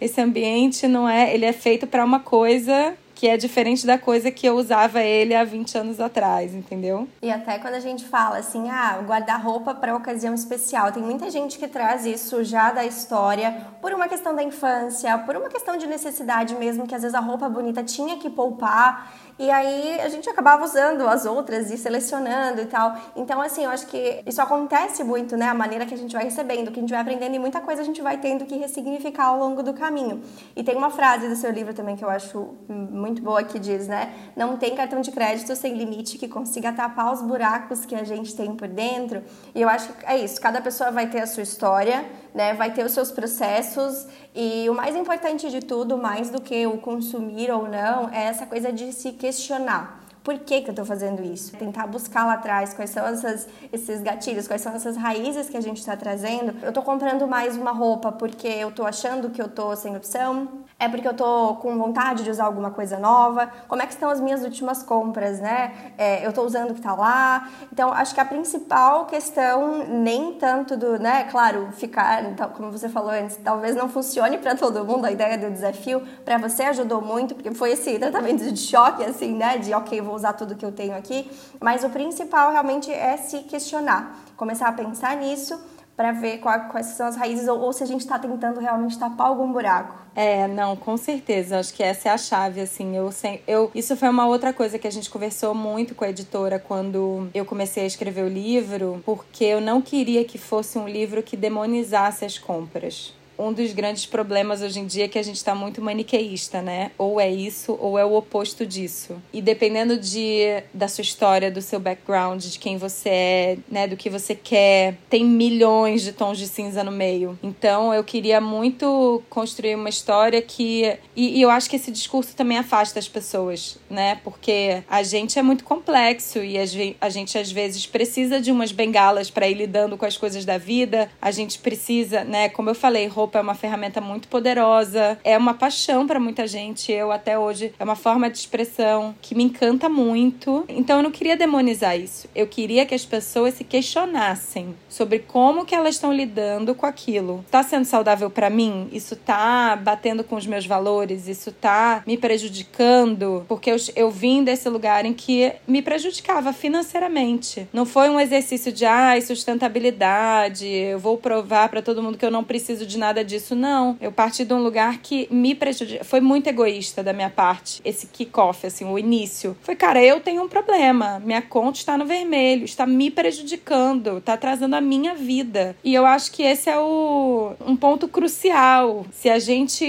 esse 0.00 0.20
ambiente 0.20 0.86
não 0.88 1.08
é. 1.08 1.32
Ele 1.34 1.44
é 1.44 1.52
feito 1.52 1.86
para 1.86 2.04
uma 2.04 2.20
coisa 2.20 2.96
que 3.20 3.28
é 3.28 3.36
diferente 3.36 3.86
da 3.86 3.98
coisa 3.98 4.30
que 4.30 4.46
eu 4.46 4.56
usava 4.56 5.02
ele 5.02 5.34
há 5.34 5.44
20 5.44 5.76
anos 5.76 6.00
atrás, 6.00 6.54
entendeu? 6.54 7.06
E 7.20 7.30
até 7.30 7.58
quando 7.58 7.74
a 7.74 7.78
gente 7.78 8.06
fala 8.06 8.38
assim, 8.38 8.70
ah, 8.70 8.98
guarda-roupa 9.06 9.74
para 9.74 9.94
ocasião 9.94 10.32
especial, 10.32 10.90
tem 10.90 11.02
muita 11.02 11.30
gente 11.30 11.58
que 11.58 11.68
traz 11.68 12.06
isso 12.06 12.42
já 12.42 12.72
da 12.72 12.82
história 12.86 13.66
por 13.82 13.92
uma 13.92 14.08
questão 14.08 14.34
da 14.34 14.42
infância, 14.42 15.18
por 15.18 15.36
uma 15.36 15.50
questão 15.50 15.76
de 15.76 15.86
necessidade 15.86 16.54
mesmo, 16.54 16.86
que 16.86 16.94
às 16.94 17.02
vezes 17.02 17.14
a 17.14 17.20
roupa 17.20 17.46
bonita 17.46 17.84
tinha 17.84 18.16
que 18.16 18.30
poupar 18.30 19.12
e 19.40 19.50
aí 19.50 19.98
a 20.02 20.08
gente 20.10 20.28
acabava 20.28 20.62
usando 20.62 21.08
as 21.08 21.24
outras 21.24 21.70
e 21.70 21.78
selecionando 21.78 22.60
e 22.60 22.66
tal. 22.66 22.94
Então, 23.16 23.40
assim, 23.40 23.64
eu 23.64 23.70
acho 23.70 23.86
que 23.86 24.22
isso 24.26 24.42
acontece 24.42 25.02
muito, 25.02 25.34
né? 25.34 25.46
A 25.46 25.54
maneira 25.54 25.86
que 25.86 25.94
a 25.94 25.96
gente 25.96 26.12
vai 26.12 26.24
recebendo, 26.24 26.70
que 26.70 26.78
a 26.78 26.82
gente 26.82 26.90
vai 26.90 27.00
aprendendo 27.00 27.34
e 27.34 27.38
muita 27.38 27.58
coisa 27.58 27.80
a 27.80 27.84
gente 27.84 28.02
vai 28.02 28.18
tendo 28.18 28.44
que 28.44 28.58
ressignificar 28.58 29.28
ao 29.28 29.38
longo 29.38 29.62
do 29.62 29.72
caminho. 29.72 30.22
E 30.54 30.62
tem 30.62 30.76
uma 30.76 30.90
frase 30.90 31.26
do 31.26 31.34
seu 31.36 31.50
livro 31.50 31.72
também 31.72 31.96
que 31.96 32.04
eu 32.04 32.10
acho 32.10 32.54
muito 32.68 33.22
boa 33.22 33.42
que 33.42 33.58
diz, 33.58 33.88
né? 33.88 34.12
Não 34.36 34.58
tem 34.58 34.76
cartão 34.76 35.00
de 35.00 35.10
crédito 35.10 35.56
sem 35.56 35.74
limite 35.74 36.18
que 36.18 36.28
consiga 36.28 36.70
tapar 36.70 37.10
os 37.10 37.22
buracos 37.22 37.86
que 37.86 37.94
a 37.94 38.04
gente 38.04 38.36
tem 38.36 38.54
por 38.54 38.68
dentro. 38.68 39.22
E 39.54 39.62
eu 39.62 39.70
acho 39.70 39.90
que 39.94 40.04
é 40.04 40.18
isso. 40.18 40.38
Cada 40.38 40.60
pessoa 40.60 40.90
vai 40.90 41.06
ter 41.06 41.20
a 41.20 41.26
sua 41.26 41.42
história, 41.42 42.04
né? 42.34 42.54
Vai 42.54 42.72
ter 42.72 42.84
os 42.84 42.92
seus 42.92 43.10
processos 43.10 44.06
e 44.34 44.68
o 44.68 44.74
mais 44.74 44.94
importante 44.94 45.50
de 45.50 45.60
tudo, 45.60 45.96
mais 45.96 46.30
do 46.30 46.40
que 46.40 46.66
o 46.66 46.78
consumir 46.78 47.50
ou 47.50 47.68
não, 47.68 48.08
é 48.10 48.24
essa 48.24 48.46
coisa 48.46 48.72
de 48.72 48.92
se 48.92 49.12
questionar. 49.12 50.00
Por 50.22 50.38
que, 50.38 50.60
que 50.60 50.68
eu 50.68 50.72
estou 50.72 50.84
fazendo 50.84 51.22
isso? 51.24 51.56
Tentar 51.56 51.86
buscar 51.86 52.26
lá 52.26 52.34
atrás 52.34 52.74
quais 52.74 52.90
são 52.90 53.06
essas, 53.06 53.48
esses 53.72 54.02
gatilhos, 54.02 54.46
quais 54.46 54.60
são 54.60 54.74
essas 54.74 54.96
raízes 54.96 55.48
que 55.48 55.56
a 55.56 55.62
gente 55.62 55.78
está 55.78 55.96
trazendo. 55.96 56.54
Eu 56.62 56.68
estou 56.68 56.82
comprando 56.82 57.26
mais 57.26 57.56
uma 57.56 57.72
roupa 57.72 58.12
porque 58.12 58.46
eu 58.46 58.68
estou 58.68 58.86
achando 58.86 59.30
que 59.30 59.40
eu 59.40 59.46
estou 59.46 59.74
sem 59.74 59.96
opção? 59.96 60.59
É 60.80 60.88
porque 60.88 61.06
eu 61.06 61.12
tô 61.12 61.56
com 61.56 61.76
vontade 61.76 62.24
de 62.24 62.30
usar 62.30 62.46
alguma 62.46 62.70
coisa 62.70 62.98
nova? 62.98 63.50
Como 63.68 63.82
é 63.82 63.86
que 63.86 63.92
estão 63.92 64.08
as 64.08 64.18
minhas 64.18 64.42
últimas 64.42 64.82
compras, 64.82 65.38
né? 65.38 65.92
É, 65.98 66.26
eu 66.26 66.32
tô 66.32 66.42
usando 66.42 66.70
o 66.70 66.74
que 66.74 66.80
tá 66.80 66.94
lá? 66.94 67.50
Então, 67.70 67.92
acho 67.92 68.14
que 68.14 68.20
a 68.20 68.24
principal 68.24 69.04
questão, 69.04 69.84
nem 69.86 70.32
tanto 70.38 70.78
do, 70.78 70.98
né? 70.98 71.24
Claro, 71.24 71.68
ficar, 71.72 72.24
então, 72.24 72.48
como 72.48 72.72
você 72.72 72.88
falou 72.88 73.10
antes, 73.10 73.36
talvez 73.44 73.76
não 73.76 73.90
funcione 73.90 74.38
para 74.38 74.54
todo 74.54 74.82
mundo 74.82 75.04
a 75.04 75.12
ideia 75.12 75.36
do 75.36 75.50
desafio. 75.50 76.00
Para 76.24 76.38
você 76.38 76.62
ajudou 76.62 77.02
muito, 77.02 77.34
porque 77.34 77.52
foi 77.52 77.72
esse 77.72 77.98
tratamento 77.98 78.50
de 78.50 78.58
choque, 78.58 79.04
assim, 79.04 79.36
né? 79.36 79.58
De, 79.58 79.74
ok, 79.74 80.00
vou 80.00 80.14
usar 80.14 80.32
tudo 80.32 80.54
que 80.54 80.64
eu 80.64 80.72
tenho 80.72 80.96
aqui. 80.96 81.30
Mas 81.60 81.84
o 81.84 81.90
principal 81.90 82.52
realmente 82.52 82.90
é 82.90 83.18
se 83.18 83.40
questionar. 83.40 84.16
Começar 84.34 84.68
a 84.68 84.72
pensar 84.72 85.14
nisso 85.16 85.60
para 86.00 86.12
ver 86.12 86.38
quais 86.38 86.86
são 86.86 87.06
as 87.06 87.14
raízes 87.14 87.46
ou, 87.46 87.60
ou 87.60 87.74
se 87.74 87.82
a 87.82 87.86
gente 87.86 88.00
está 88.00 88.18
tentando 88.18 88.58
realmente 88.58 88.98
tapar 88.98 89.26
algum 89.26 89.52
buraco. 89.52 89.94
É, 90.16 90.48
não, 90.48 90.74
com 90.74 90.96
certeza. 90.96 91.58
Acho 91.58 91.74
que 91.74 91.82
essa 91.82 92.08
é 92.08 92.12
a 92.12 92.16
chave, 92.16 92.58
assim. 92.62 92.96
Eu, 92.96 93.10
eu, 93.46 93.70
isso 93.74 93.94
foi 93.94 94.08
uma 94.08 94.26
outra 94.26 94.50
coisa 94.50 94.78
que 94.78 94.86
a 94.88 94.90
gente 94.90 95.10
conversou 95.10 95.54
muito 95.54 95.94
com 95.94 96.02
a 96.02 96.08
editora 96.08 96.58
quando 96.58 97.28
eu 97.34 97.44
comecei 97.44 97.84
a 97.84 97.86
escrever 97.86 98.24
o 98.24 98.28
livro, 98.28 99.02
porque 99.04 99.44
eu 99.44 99.60
não 99.60 99.82
queria 99.82 100.24
que 100.24 100.38
fosse 100.38 100.78
um 100.78 100.88
livro 100.88 101.22
que 101.22 101.36
demonizasse 101.36 102.24
as 102.24 102.38
compras 102.38 103.14
um 103.40 103.52
dos 103.52 103.72
grandes 103.72 104.04
problemas 104.04 104.60
hoje 104.60 104.80
em 104.80 104.86
dia 104.86 105.04
é 105.06 105.08
que 105.08 105.18
a 105.18 105.22
gente 105.22 105.36
está 105.36 105.54
muito 105.54 105.80
maniqueísta, 105.80 106.60
né? 106.60 106.90
Ou 106.98 107.20
é 107.20 107.30
isso 107.30 107.76
ou 107.80 107.98
é 107.98 108.04
o 108.04 108.14
oposto 108.14 108.66
disso. 108.66 109.16
E 109.32 109.40
dependendo 109.40 109.98
de, 109.98 110.62
da 110.74 110.88
sua 110.88 111.02
história, 111.02 111.50
do 111.50 111.62
seu 111.62 111.80
background, 111.80 112.44
de 112.44 112.58
quem 112.58 112.76
você 112.76 113.08
é, 113.08 113.58
né, 113.70 113.88
do 113.88 113.96
que 113.96 114.10
você 114.10 114.34
quer, 114.34 114.96
tem 115.08 115.24
milhões 115.24 116.02
de 116.02 116.12
tons 116.12 116.38
de 116.38 116.46
cinza 116.46 116.84
no 116.84 116.92
meio. 116.92 117.38
Então 117.42 117.94
eu 117.94 118.04
queria 118.04 118.40
muito 118.40 119.22
construir 119.30 119.74
uma 119.74 119.88
história 119.88 120.42
que. 120.42 120.98
E, 121.16 121.38
e 121.38 121.42
eu 121.42 121.50
acho 121.50 121.70
que 121.70 121.76
esse 121.76 121.90
discurso 121.90 122.36
também 122.36 122.58
afasta 122.58 122.98
as 122.98 123.08
pessoas, 123.08 123.78
né? 123.88 124.20
Porque 124.22 124.82
a 124.88 125.02
gente 125.02 125.38
é 125.38 125.42
muito 125.42 125.64
complexo 125.64 126.38
e 126.40 126.56
a 127.00 127.08
gente 127.08 127.38
às 127.38 127.50
vezes 127.50 127.86
precisa 127.86 128.40
de 128.40 128.52
umas 128.52 128.72
bengalas 128.72 129.30
para 129.30 129.48
ir 129.48 129.54
lidando 129.54 129.96
com 129.96 130.04
as 130.04 130.16
coisas 130.16 130.44
da 130.44 130.58
vida. 130.58 131.10
A 131.20 131.30
gente 131.30 131.58
precisa, 131.58 132.24
né? 132.24 132.48
Como 132.48 132.68
eu 132.68 132.74
falei, 132.74 133.06
roupa 133.06 133.29
roupa 133.30 133.38
é 133.38 133.42
uma 133.42 133.54
ferramenta 133.54 134.00
muito 134.00 134.26
poderosa, 134.26 135.16
é 135.22 135.38
uma 135.38 135.54
paixão 135.54 136.04
para 136.04 136.18
muita 136.18 136.48
gente. 136.48 136.90
Eu 136.90 137.12
até 137.12 137.38
hoje 137.38 137.72
é 137.78 137.84
uma 137.84 137.94
forma 137.94 138.28
de 138.28 138.36
expressão 138.36 139.14
que 139.22 139.36
me 139.36 139.44
encanta 139.44 139.88
muito. 139.88 140.64
Então 140.68 140.96
eu 140.96 141.02
não 141.02 141.12
queria 141.12 141.36
demonizar 141.36 141.96
isso. 141.96 142.28
Eu 142.34 142.48
queria 142.48 142.84
que 142.84 142.94
as 142.94 143.04
pessoas 143.04 143.54
se 143.54 143.62
questionassem 143.62 144.74
sobre 144.88 145.20
como 145.20 145.64
que 145.64 145.74
elas 145.74 145.94
estão 145.94 146.12
lidando 146.12 146.74
com 146.74 146.86
aquilo. 146.86 147.44
Tá 147.50 147.62
sendo 147.62 147.84
saudável 147.84 148.28
para 148.28 148.50
mim? 148.50 148.88
Isso 148.92 149.14
tá 149.14 149.76
batendo 149.76 150.24
com 150.24 150.34
os 150.34 150.46
meus 150.46 150.66
valores? 150.66 151.28
Isso 151.28 151.52
tá 151.52 152.02
me 152.04 152.16
prejudicando? 152.16 153.44
Porque 153.46 153.70
eu, 153.70 153.76
eu 153.94 154.10
vim 154.10 154.42
desse 154.42 154.68
lugar 154.68 155.04
em 155.04 155.12
que 155.14 155.52
me 155.68 155.82
prejudicava 155.82 156.52
financeiramente. 156.52 157.68
Não 157.72 157.86
foi 157.86 158.10
um 158.10 158.18
exercício 158.18 158.72
de 158.72 158.84
ai, 158.84 159.20
sustentabilidade, 159.20 160.66
eu 160.66 160.98
vou 160.98 161.16
provar 161.16 161.68
para 161.68 161.80
todo 161.80 162.02
mundo 162.02 162.18
que 162.18 162.26
eu 162.26 162.30
não 162.30 162.42
preciso 162.42 162.84
de 162.84 162.98
nada 162.98 163.19
nada 163.20 163.24
disso, 163.24 163.54
não. 163.54 163.96
Eu 164.00 164.10
parti 164.10 164.44
de 164.44 164.52
um 164.52 164.62
lugar 164.62 164.98
que 164.98 165.28
me 165.30 165.54
prejudicou. 165.54 166.04
Foi 166.04 166.20
muito 166.20 166.48
egoísta 166.48 167.02
da 167.02 167.12
minha 167.12 167.30
parte, 167.30 167.80
esse 167.84 168.06
kick-off, 168.06 168.66
assim, 168.66 168.84
o 168.84 168.98
início. 168.98 169.56
Foi, 169.62 169.76
cara, 169.76 170.02
eu 170.02 170.20
tenho 170.20 170.42
um 170.42 170.48
problema. 170.48 171.20
Minha 171.24 171.42
conta 171.42 171.78
está 171.78 171.96
no 171.96 172.06
vermelho, 172.06 172.64
está 172.64 172.86
me 172.86 173.10
prejudicando, 173.10 174.18
está 174.18 174.34
atrasando 174.34 174.76
a 174.76 174.80
minha 174.80 175.14
vida. 175.14 175.76
E 175.84 175.94
eu 175.94 176.06
acho 176.06 176.32
que 176.32 176.42
esse 176.42 176.68
é 176.68 176.78
o, 176.78 177.52
um 177.66 177.76
ponto 177.76 178.08
crucial. 178.08 179.06
Se 179.12 179.28
a 179.28 179.38
gente 179.38 179.86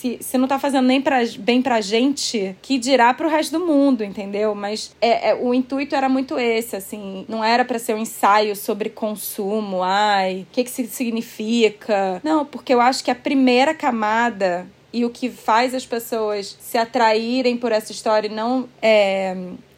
se, 0.00 0.16
se 0.22 0.38
não 0.38 0.48
tá 0.48 0.58
fazendo 0.58 0.86
nem 0.86 1.00
pra, 1.00 1.18
bem 1.38 1.60
pra 1.60 1.82
gente, 1.82 2.56
que 2.62 2.78
dirá 2.78 3.12
pro 3.12 3.28
resto 3.28 3.58
do 3.58 3.66
mundo, 3.66 4.02
entendeu? 4.02 4.54
Mas 4.54 4.96
é, 4.98 5.28
é 5.30 5.34
o 5.34 5.52
intuito 5.52 5.94
era 5.94 6.08
muito 6.08 6.38
esse, 6.38 6.74
assim. 6.74 7.26
Não 7.28 7.44
era 7.44 7.66
para 7.66 7.78
ser 7.78 7.94
um 7.94 7.98
ensaio 7.98 8.56
sobre 8.56 8.88
consumo, 8.88 9.82
ai, 9.82 10.46
o 10.50 10.52
que, 10.52 10.64
que 10.64 10.70
significa. 10.70 12.18
Não, 12.24 12.46
porque 12.46 12.72
eu 12.72 12.80
acho 12.80 13.04
que 13.04 13.10
a 13.10 13.14
primeira 13.14 13.74
camada 13.74 14.66
e 14.90 15.04
o 15.04 15.10
que 15.10 15.28
faz 15.28 15.74
as 15.74 15.84
pessoas 15.84 16.56
se 16.58 16.78
atraírem 16.78 17.58
por 17.58 17.70
essa 17.70 17.92
história 17.92 18.26
e 18.26 18.34
não 18.34 18.68
é, 18.80 19.36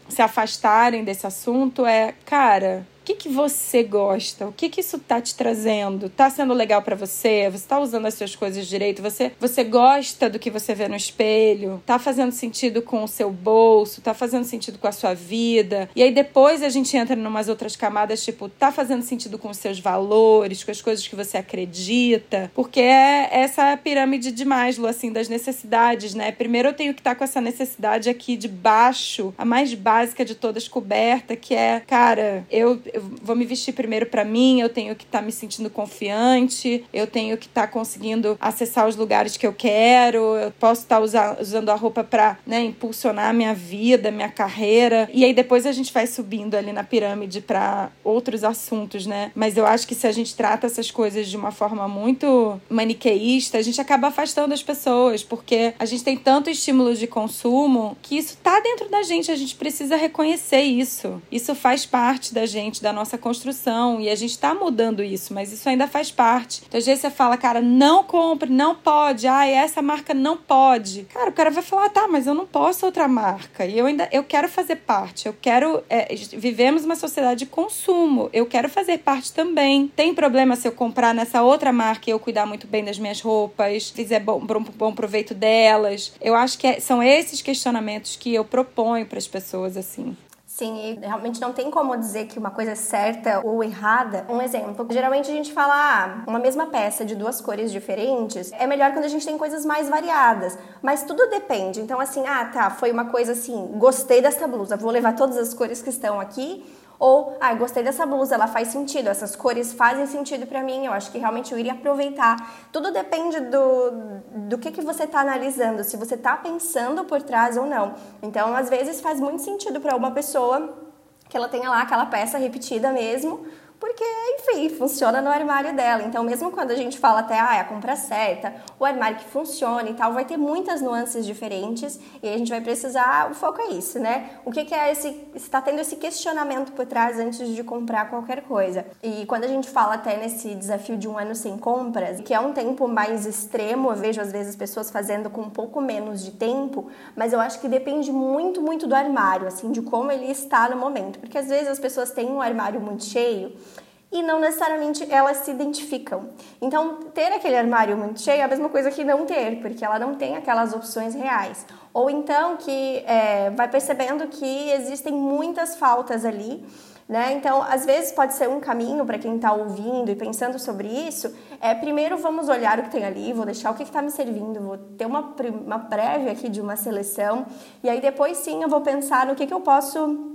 se 0.08 0.22
afastarem 0.22 1.02
desse 1.02 1.26
assunto 1.26 1.84
é, 1.84 2.14
cara, 2.24 2.86
o 3.02 3.04
que, 3.04 3.14
que 3.14 3.28
você 3.28 3.82
gosta? 3.82 4.46
O 4.46 4.52
que, 4.52 4.68
que 4.68 4.80
isso 4.80 4.96
tá 4.96 5.20
te 5.20 5.34
trazendo? 5.34 6.08
Tá 6.08 6.30
sendo 6.30 6.54
legal 6.54 6.80
para 6.82 6.94
você? 6.94 7.50
Você 7.50 7.66
tá 7.66 7.80
usando 7.80 8.06
as 8.06 8.14
suas 8.14 8.36
coisas 8.36 8.64
direito? 8.68 9.02
Você, 9.02 9.32
você 9.40 9.64
gosta 9.64 10.30
do 10.30 10.38
que 10.38 10.48
você 10.52 10.72
vê 10.72 10.86
no 10.86 10.94
espelho? 10.94 11.82
Tá 11.84 11.98
fazendo 11.98 12.30
sentido 12.30 12.80
com 12.80 13.02
o 13.02 13.08
seu 13.08 13.28
bolso? 13.28 14.00
Tá 14.00 14.14
fazendo 14.14 14.44
sentido 14.44 14.78
com 14.78 14.86
a 14.86 14.92
sua 14.92 15.14
vida? 15.14 15.90
E 15.96 16.02
aí 16.02 16.12
depois 16.12 16.62
a 16.62 16.68
gente 16.68 16.96
entra 16.96 17.16
em 17.16 17.26
umas 17.26 17.48
outras 17.48 17.74
camadas, 17.74 18.24
tipo, 18.24 18.48
tá 18.48 18.70
fazendo 18.70 19.02
sentido 19.02 19.36
com 19.36 19.50
os 19.50 19.56
seus 19.56 19.80
valores, 19.80 20.62
com 20.62 20.70
as 20.70 20.80
coisas 20.80 21.06
que 21.06 21.16
você 21.16 21.38
acredita? 21.38 22.52
Porque 22.54 22.80
é 22.80 23.30
essa 23.32 23.76
pirâmide 23.76 24.30
de 24.30 24.44
Maslow, 24.44 24.88
assim, 24.88 25.10
das 25.10 25.28
necessidades, 25.28 26.14
né? 26.14 26.30
Primeiro 26.30 26.68
eu 26.68 26.72
tenho 26.72 26.94
que 26.94 27.00
estar 27.00 27.10
tá 27.10 27.16
com 27.16 27.24
essa 27.24 27.40
necessidade 27.40 28.08
aqui 28.08 28.36
de 28.36 28.46
baixo, 28.46 29.34
a 29.36 29.44
mais 29.44 29.74
básica 29.74 30.24
de 30.24 30.36
todas 30.36 30.68
coberta, 30.68 31.34
que 31.34 31.52
é, 31.52 31.80
cara, 31.80 32.46
eu 32.48 32.80
eu 32.92 33.02
vou 33.22 33.34
me 33.34 33.44
vestir 33.44 33.72
primeiro 33.72 34.06
para 34.06 34.24
mim, 34.24 34.60
eu 34.60 34.68
tenho 34.68 34.94
que 34.94 35.04
estar 35.04 35.20
tá 35.20 35.24
me 35.24 35.32
sentindo 35.32 35.70
confiante, 35.70 36.84
eu 36.92 37.06
tenho 37.06 37.36
que 37.36 37.46
estar 37.46 37.62
tá 37.62 37.68
conseguindo 37.68 38.36
acessar 38.40 38.86
os 38.86 38.96
lugares 38.96 39.36
que 39.36 39.46
eu 39.46 39.52
quero, 39.52 40.36
eu 40.36 40.50
posso 40.52 40.82
estar 40.82 41.00
tá 41.00 41.36
usando 41.40 41.68
a 41.70 41.74
roupa 41.74 42.04
para 42.04 42.38
né, 42.46 42.62
impulsionar 42.64 43.30
a 43.30 43.32
minha 43.32 43.54
vida, 43.54 44.10
minha 44.10 44.28
carreira. 44.28 45.08
E 45.12 45.24
aí 45.24 45.32
depois 45.32 45.66
a 45.66 45.72
gente 45.72 45.92
vai 45.92 46.06
subindo 46.06 46.54
ali 46.54 46.72
na 46.72 46.84
pirâmide 46.84 47.40
para 47.40 47.90
outros 48.04 48.44
assuntos, 48.44 49.06
né? 49.06 49.32
Mas 49.34 49.56
eu 49.56 49.66
acho 49.66 49.86
que 49.86 49.94
se 49.94 50.06
a 50.06 50.12
gente 50.12 50.34
trata 50.34 50.66
essas 50.66 50.90
coisas 50.90 51.28
de 51.28 51.36
uma 51.36 51.50
forma 51.50 51.88
muito 51.88 52.60
maniqueísta, 52.68 53.58
a 53.58 53.62
gente 53.62 53.80
acaba 53.80 54.08
afastando 54.08 54.52
as 54.52 54.62
pessoas, 54.62 55.22
porque 55.22 55.74
a 55.78 55.84
gente 55.84 56.04
tem 56.04 56.16
tanto 56.16 56.50
estímulo 56.50 56.94
de 56.94 57.06
consumo 57.06 57.96
que 58.02 58.16
isso 58.16 58.36
tá 58.42 58.60
dentro 58.60 58.88
da 58.88 59.02
gente, 59.02 59.30
a 59.30 59.36
gente 59.36 59.54
precisa 59.54 59.96
reconhecer 59.96 60.60
isso. 60.60 61.22
Isso 61.30 61.54
faz 61.54 61.86
parte 61.86 62.34
da 62.34 62.46
gente 62.46 62.81
da 62.82 62.92
nossa 62.92 63.16
construção 63.16 64.00
e 64.00 64.08
a 64.08 64.14
gente 64.14 64.32
está 64.32 64.54
mudando 64.54 65.02
isso, 65.02 65.32
mas 65.32 65.52
isso 65.52 65.68
ainda 65.68 65.86
faz 65.86 66.10
parte. 66.10 66.62
Então, 66.66 66.78
às 66.78 66.86
vezes 66.86 67.00
você 67.00 67.10
fala, 67.10 67.36
cara, 67.36 67.60
não 67.60 68.04
compre, 68.04 68.50
não 68.50 68.74
pode, 68.74 69.26
ah, 69.26 69.46
essa 69.46 69.80
marca 69.80 70.12
não 70.12 70.36
pode. 70.36 71.04
Cara, 71.04 71.30
o 71.30 71.32
cara 71.32 71.50
vai 71.50 71.62
falar, 71.62 71.88
tá, 71.88 72.06
mas 72.08 72.26
eu 72.26 72.34
não 72.34 72.46
posso 72.46 72.84
outra 72.84 73.08
marca 73.08 73.64
e 73.64 73.78
eu 73.78 73.86
ainda 73.86 74.08
eu 74.12 74.24
quero 74.24 74.48
fazer 74.48 74.76
parte, 74.76 75.26
eu 75.26 75.34
quero. 75.40 75.82
É, 75.88 76.14
vivemos 76.36 76.84
uma 76.84 76.96
sociedade 76.96 77.40
de 77.40 77.46
consumo, 77.46 78.28
eu 78.32 78.46
quero 78.46 78.68
fazer 78.68 78.98
parte 78.98 79.32
também. 79.32 79.88
Tem 79.94 80.14
problema 80.14 80.56
se 80.56 80.66
eu 80.66 80.72
comprar 80.72 81.14
nessa 81.14 81.42
outra 81.42 81.72
marca 81.72 82.10
e 82.10 82.12
eu 82.12 82.18
cuidar 82.18 82.46
muito 82.46 82.66
bem 82.66 82.84
das 82.84 82.98
minhas 82.98 83.20
roupas, 83.20 83.90
fizer 83.90 84.20
bom, 84.20 84.40
bom, 84.40 84.62
bom 84.62 84.92
proveito 84.92 85.34
delas? 85.34 86.12
Eu 86.20 86.34
acho 86.34 86.58
que 86.58 86.66
é, 86.66 86.80
são 86.80 87.02
esses 87.02 87.40
questionamentos 87.40 88.16
que 88.16 88.34
eu 88.34 88.44
proponho 88.44 89.06
para 89.06 89.18
as 89.18 89.28
pessoas 89.28 89.76
assim. 89.76 90.16
Sim, 90.54 90.76
e 90.78 90.94
realmente 91.00 91.40
não 91.40 91.50
tem 91.50 91.70
como 91.70 91.96
dizer 91.96 92.26
que 92.26 92.38
uma 92.38 92.50
coisa 92.50 92.72
é 92.72 92.74
certa 92.74 93.40
ou 93.42 93.64
errada. 93.64 94.26
Um 94.28 94.38
exemplo, 94.38 94.86
geralmente 94.90 95.30
a 95.30 95.32
gente 95.34 95.50
fala, 95.50 95.72
ah, 95.74 96.24
uma 96.28 96.38
mesma 96.38 96.66
peça 96.66 97.06
de 97.06 97.14
duas 97.14 97.40
cores 97.40 97.72
diferentes 97.72 98.52
é 98.52 98.66
melhor 98.66 98.92
quando 98.92 99.06
a 99.06 99.08
gente 99.08 99.24
tem 99.24 99.38
coisas 99.38 99.64
mais 99.64 99.88
variadas. 99.88 100.58
Mas 100.82 101.04
tudo 101.04 101.26
depende. 101.30 101.80
Então, 101.80 101.98
assim, 101.98 102.26
ah, 102.26 102.44
tá, 102.44 102.68
foi 102.68 102.92
uma 102.92 103.06
coisa 103.06 103.32
assim, 103.32 103.66
gostei 103.78 104.20
dessa 104.20 104.46
blusa, 104.46 104.76
vou 104.76 104.90
levar 104.90 105.16
todas 105.16 105.38
as 105.38 105.54
cores 105.54 105.80
que 105.80 105.88
estão 105.88 106.20
aqui 106.20 106.62
ou, 107.02 107.36
ah, 107.40 107.52
gostei 107.54 107.82
dessa 107.82 108.06
blusa, 108.06 108.36
ela 108.36 108.46
faz 108.46 108.68
sentido, 108.68 109.08
essas 109.08 109.34
cores 109.34 109.72
fazem 109.72 110.06
sentido 110.06 110.46
para 110.46 110.62
mim, 110.62 110.86
eu 110.86 110.92
acho 110.92 111.10
que 111.10 111.18
realmente 111.18 111.50
eu 111.50 111.58
iria 111.58 111.72
aproveitar. 111.72 112.68
Tudo 112.70 112.92
depende 112.92 113.40
do, 113.40 113.90
do 114.46 114.56
que, 114.56 114.70
que 114.70 114.80
você 114.80 115.02
está 115.02 115.18
analisando, 115.18 115.82
se 115.82 115.96
você 115.96 116.14
está 116.14 116.36
pensando 116.36 117.04
por 117.04 117.20
trás 117.20 117.56
ou 117.56 117.66
não. 117.66 117.96
Então, 118.22 118.54
às 118.54 118.70
vezes 118.70 119.00
faz 119.00 119.18
muito 119.18 119.42
sentido 119.42 119.80
para 119.80 119.96
uma 119.96 120.12
pessoa 120.12 120.78
que 121.28 121.36
ela 121.36 121.48
tenha 121.48 121.68
lá 121.68 121.82
aquela 121.82 122.06
peça 122.06 122.38
repetida 122.38 122.92
mesmo, 122.92 123.48
porque, 123.82 124.04
enfim, 124.38 124.68
funciona 124.68 125.20
no 125.20 125.28
armário 125.28 125.74
dela. 125.74 126.04
Então, 126.04 126.22
mesmo 126.22 126.52
quando 126.52 126.70
a 126.70 126.76
gente 126.76 127.00
fala 127.00 127.18
até 127.18 127.40
ah, 127.40 127.56
é 127.56 127.60
a 127.62 127.64
compra 127.64 127.96
certa, 127.96 128.54
o 128.78 128.84
armário 128.84 129.18
que 129.18 129.24
funciona 129.24 129.90
e 129.90 129.94
tal, 129.94 130.12
vai 130.12 130.24
ter 130.24 130.36
muitas 130.36 130.80
nuances 130.80 131.26
diferentes 131.26 131.98
e 132.22 132.28
a 132.28 132.38
gente 132.38 132.48
vai 132.48 132.60
precisar. 132.60 133.28
O 133.28 133.34
foco 133.34 133.60
é 133.60 133.70
isso, 133.70 133.98
né? 133.98 134.38
O 134.44 134.52
que, 134.52 134.64
que 134.64 134.72
é 134.72 134.92
esse. 134.92 135.26
está 135.34 135.60
tendo 135.60 135.80
esse 135.80 135.96
questionamento 135.96 136.70
por 136.70 136.86
trás 136.86 137.18
antes 137.18 137.48
de 137.48 137.64
comprar 137.64 138.08
qualquer 138.08 138.42
coisa. 138.42 138.86
E 139.02 139.26
quando 139.26 139.42
a 139.42 139.48
gente 139.48 139.68
fala 139.68 139.94
até 139.94 140.16
nesse 140.16 140.54
desafio 140.54 140.96
de 140.96 141.08
um 141.08 141.18
ano 141.18 141.34
sem 141.34 141.58
compras, 141.58 142.20
que 142.20 142.32
é 142.32 142.38
um 142.38 142.52
tempo 142.52 142.86
mais 142.86 143.26
extremo, 143.26 143.90
eu 143.90 143.96
vejo 143.96 144.20
às 144.20 144.30
vezes 144.30 144.54
pessoas 144.54 144.92
fazendo 144.92 145.28
com 145.28 145.40
um 145.40 145.50
pouco 145.50 145.80
menos 145.80 146.24
de 146.24 146.30
tempo, 146.30 146.86
mas 147.16 147.32
eu 147.32 147.40
acho 147.40 147.60
que 147.60 147.66
depende 147.66 148.12
muito, 148.12 148.62
muito 148.62 148.86
do 148.86 148.94
armário, 148.94 149.48
assim, 149.48 149.72
de 149.72 149.82
como 149.82 150.12
ele 150.12 150.30
está 150.30 150.68
no 150.68 150.76
momento. 150.76 151.18
Porque 151.18 151.36
às 151.36 151.48
vezes 151.48 151.66
as 151.66 151.80
pessoas 151.80 152.12
têm 152.12 152.30
um 152.30 152.40
armário 152.40 152.80
muito 152.80 153.02
cheio 153.02 153.52
e 154.12 154.22
não 154.22 154.38
necessariamente 154.38 155.10
elas 155.10 155.38
se 155.38 155.50
identificam. 155.50 156.28
Então, 156.60 156.96
ter 157.14 157.32
aquele 157.32 157.56
armário 157.56 157.96
muito 157.96 158.20
cheio 158.20 158.40
é 158.40 158.44
a 158.44 158.48
mesma 158.48 158.68
coisa 158.68 158.90
que 158.90 159.02
não 159.02 159.24
ter, 159.24 159.60
porque 159.60 159.84
ela 159.84 159.98
não 159.98 160.14
tem 160.14 160.36
aquelas 160.36 160.74
opções 160.74 161.14
reais. 161.14 161.66
Ou 161.94 162.10
então 162.10 162.56
que 162.58 163.02
é, 163.06 163.50
vai 163.50 163.68
percebendo 163.68 164.26
que 164.28 164.70
existem 164.70 165.12
muitas 165.14 165.76
faltas 165.76 166.24
ali. 166.24 166.64
Né? 167.08 167.32
Então, 167.32 167.62
às 167.62 167.84
vezes 167.84 168.12
pode 168.12 168.32
ser 168.32 168.48
um 168.48 168.60
caminho 168.60 169.04
para 169.04 169.18
quem 169.18 169.36
está 169.36 169.52
ouvindo 169.52 170.10
e 170.10 170.14
pensando 170.14 170.58
sobre 170.58 170.88
isso. 170.88 171.34
É 171.60 171.74
primeiro 171.74 172.16
vamos 172.16 172.48
olhar 172.48 172.78
o 172.78 172.84
que 172.84 172.90
tem 172.90 173.04
ali, 173.04 173.32
vou 173.32 173.44
deixar 173.44 173.70
o 173.70 173.74
que 173.74 173.82
está 173.82 174.00
me 174.00 174.10
servindo, 174.10 174.60
vou 174.60 174.78
ter 174.78 175.04
uma, 175.04 175.34
uma 175.64 175.78
prévia 175.80 176.32
aqui 176.32 176.48
de 176.48 176.60
uma 176.60 176.76
seleção 176.76 177.44
e 177.82 177.90
aí 177.90 178.00
depois 178.00 178.38
sim 178.38 178.62
eu 178.62 178.68
vou 178.68 178.80
pensar 178.80 179.26
no 179.26 179.34
que, 179.34 179.46
que 179.46 179.52
eu 179.52 179.60
posso 179.60 180.31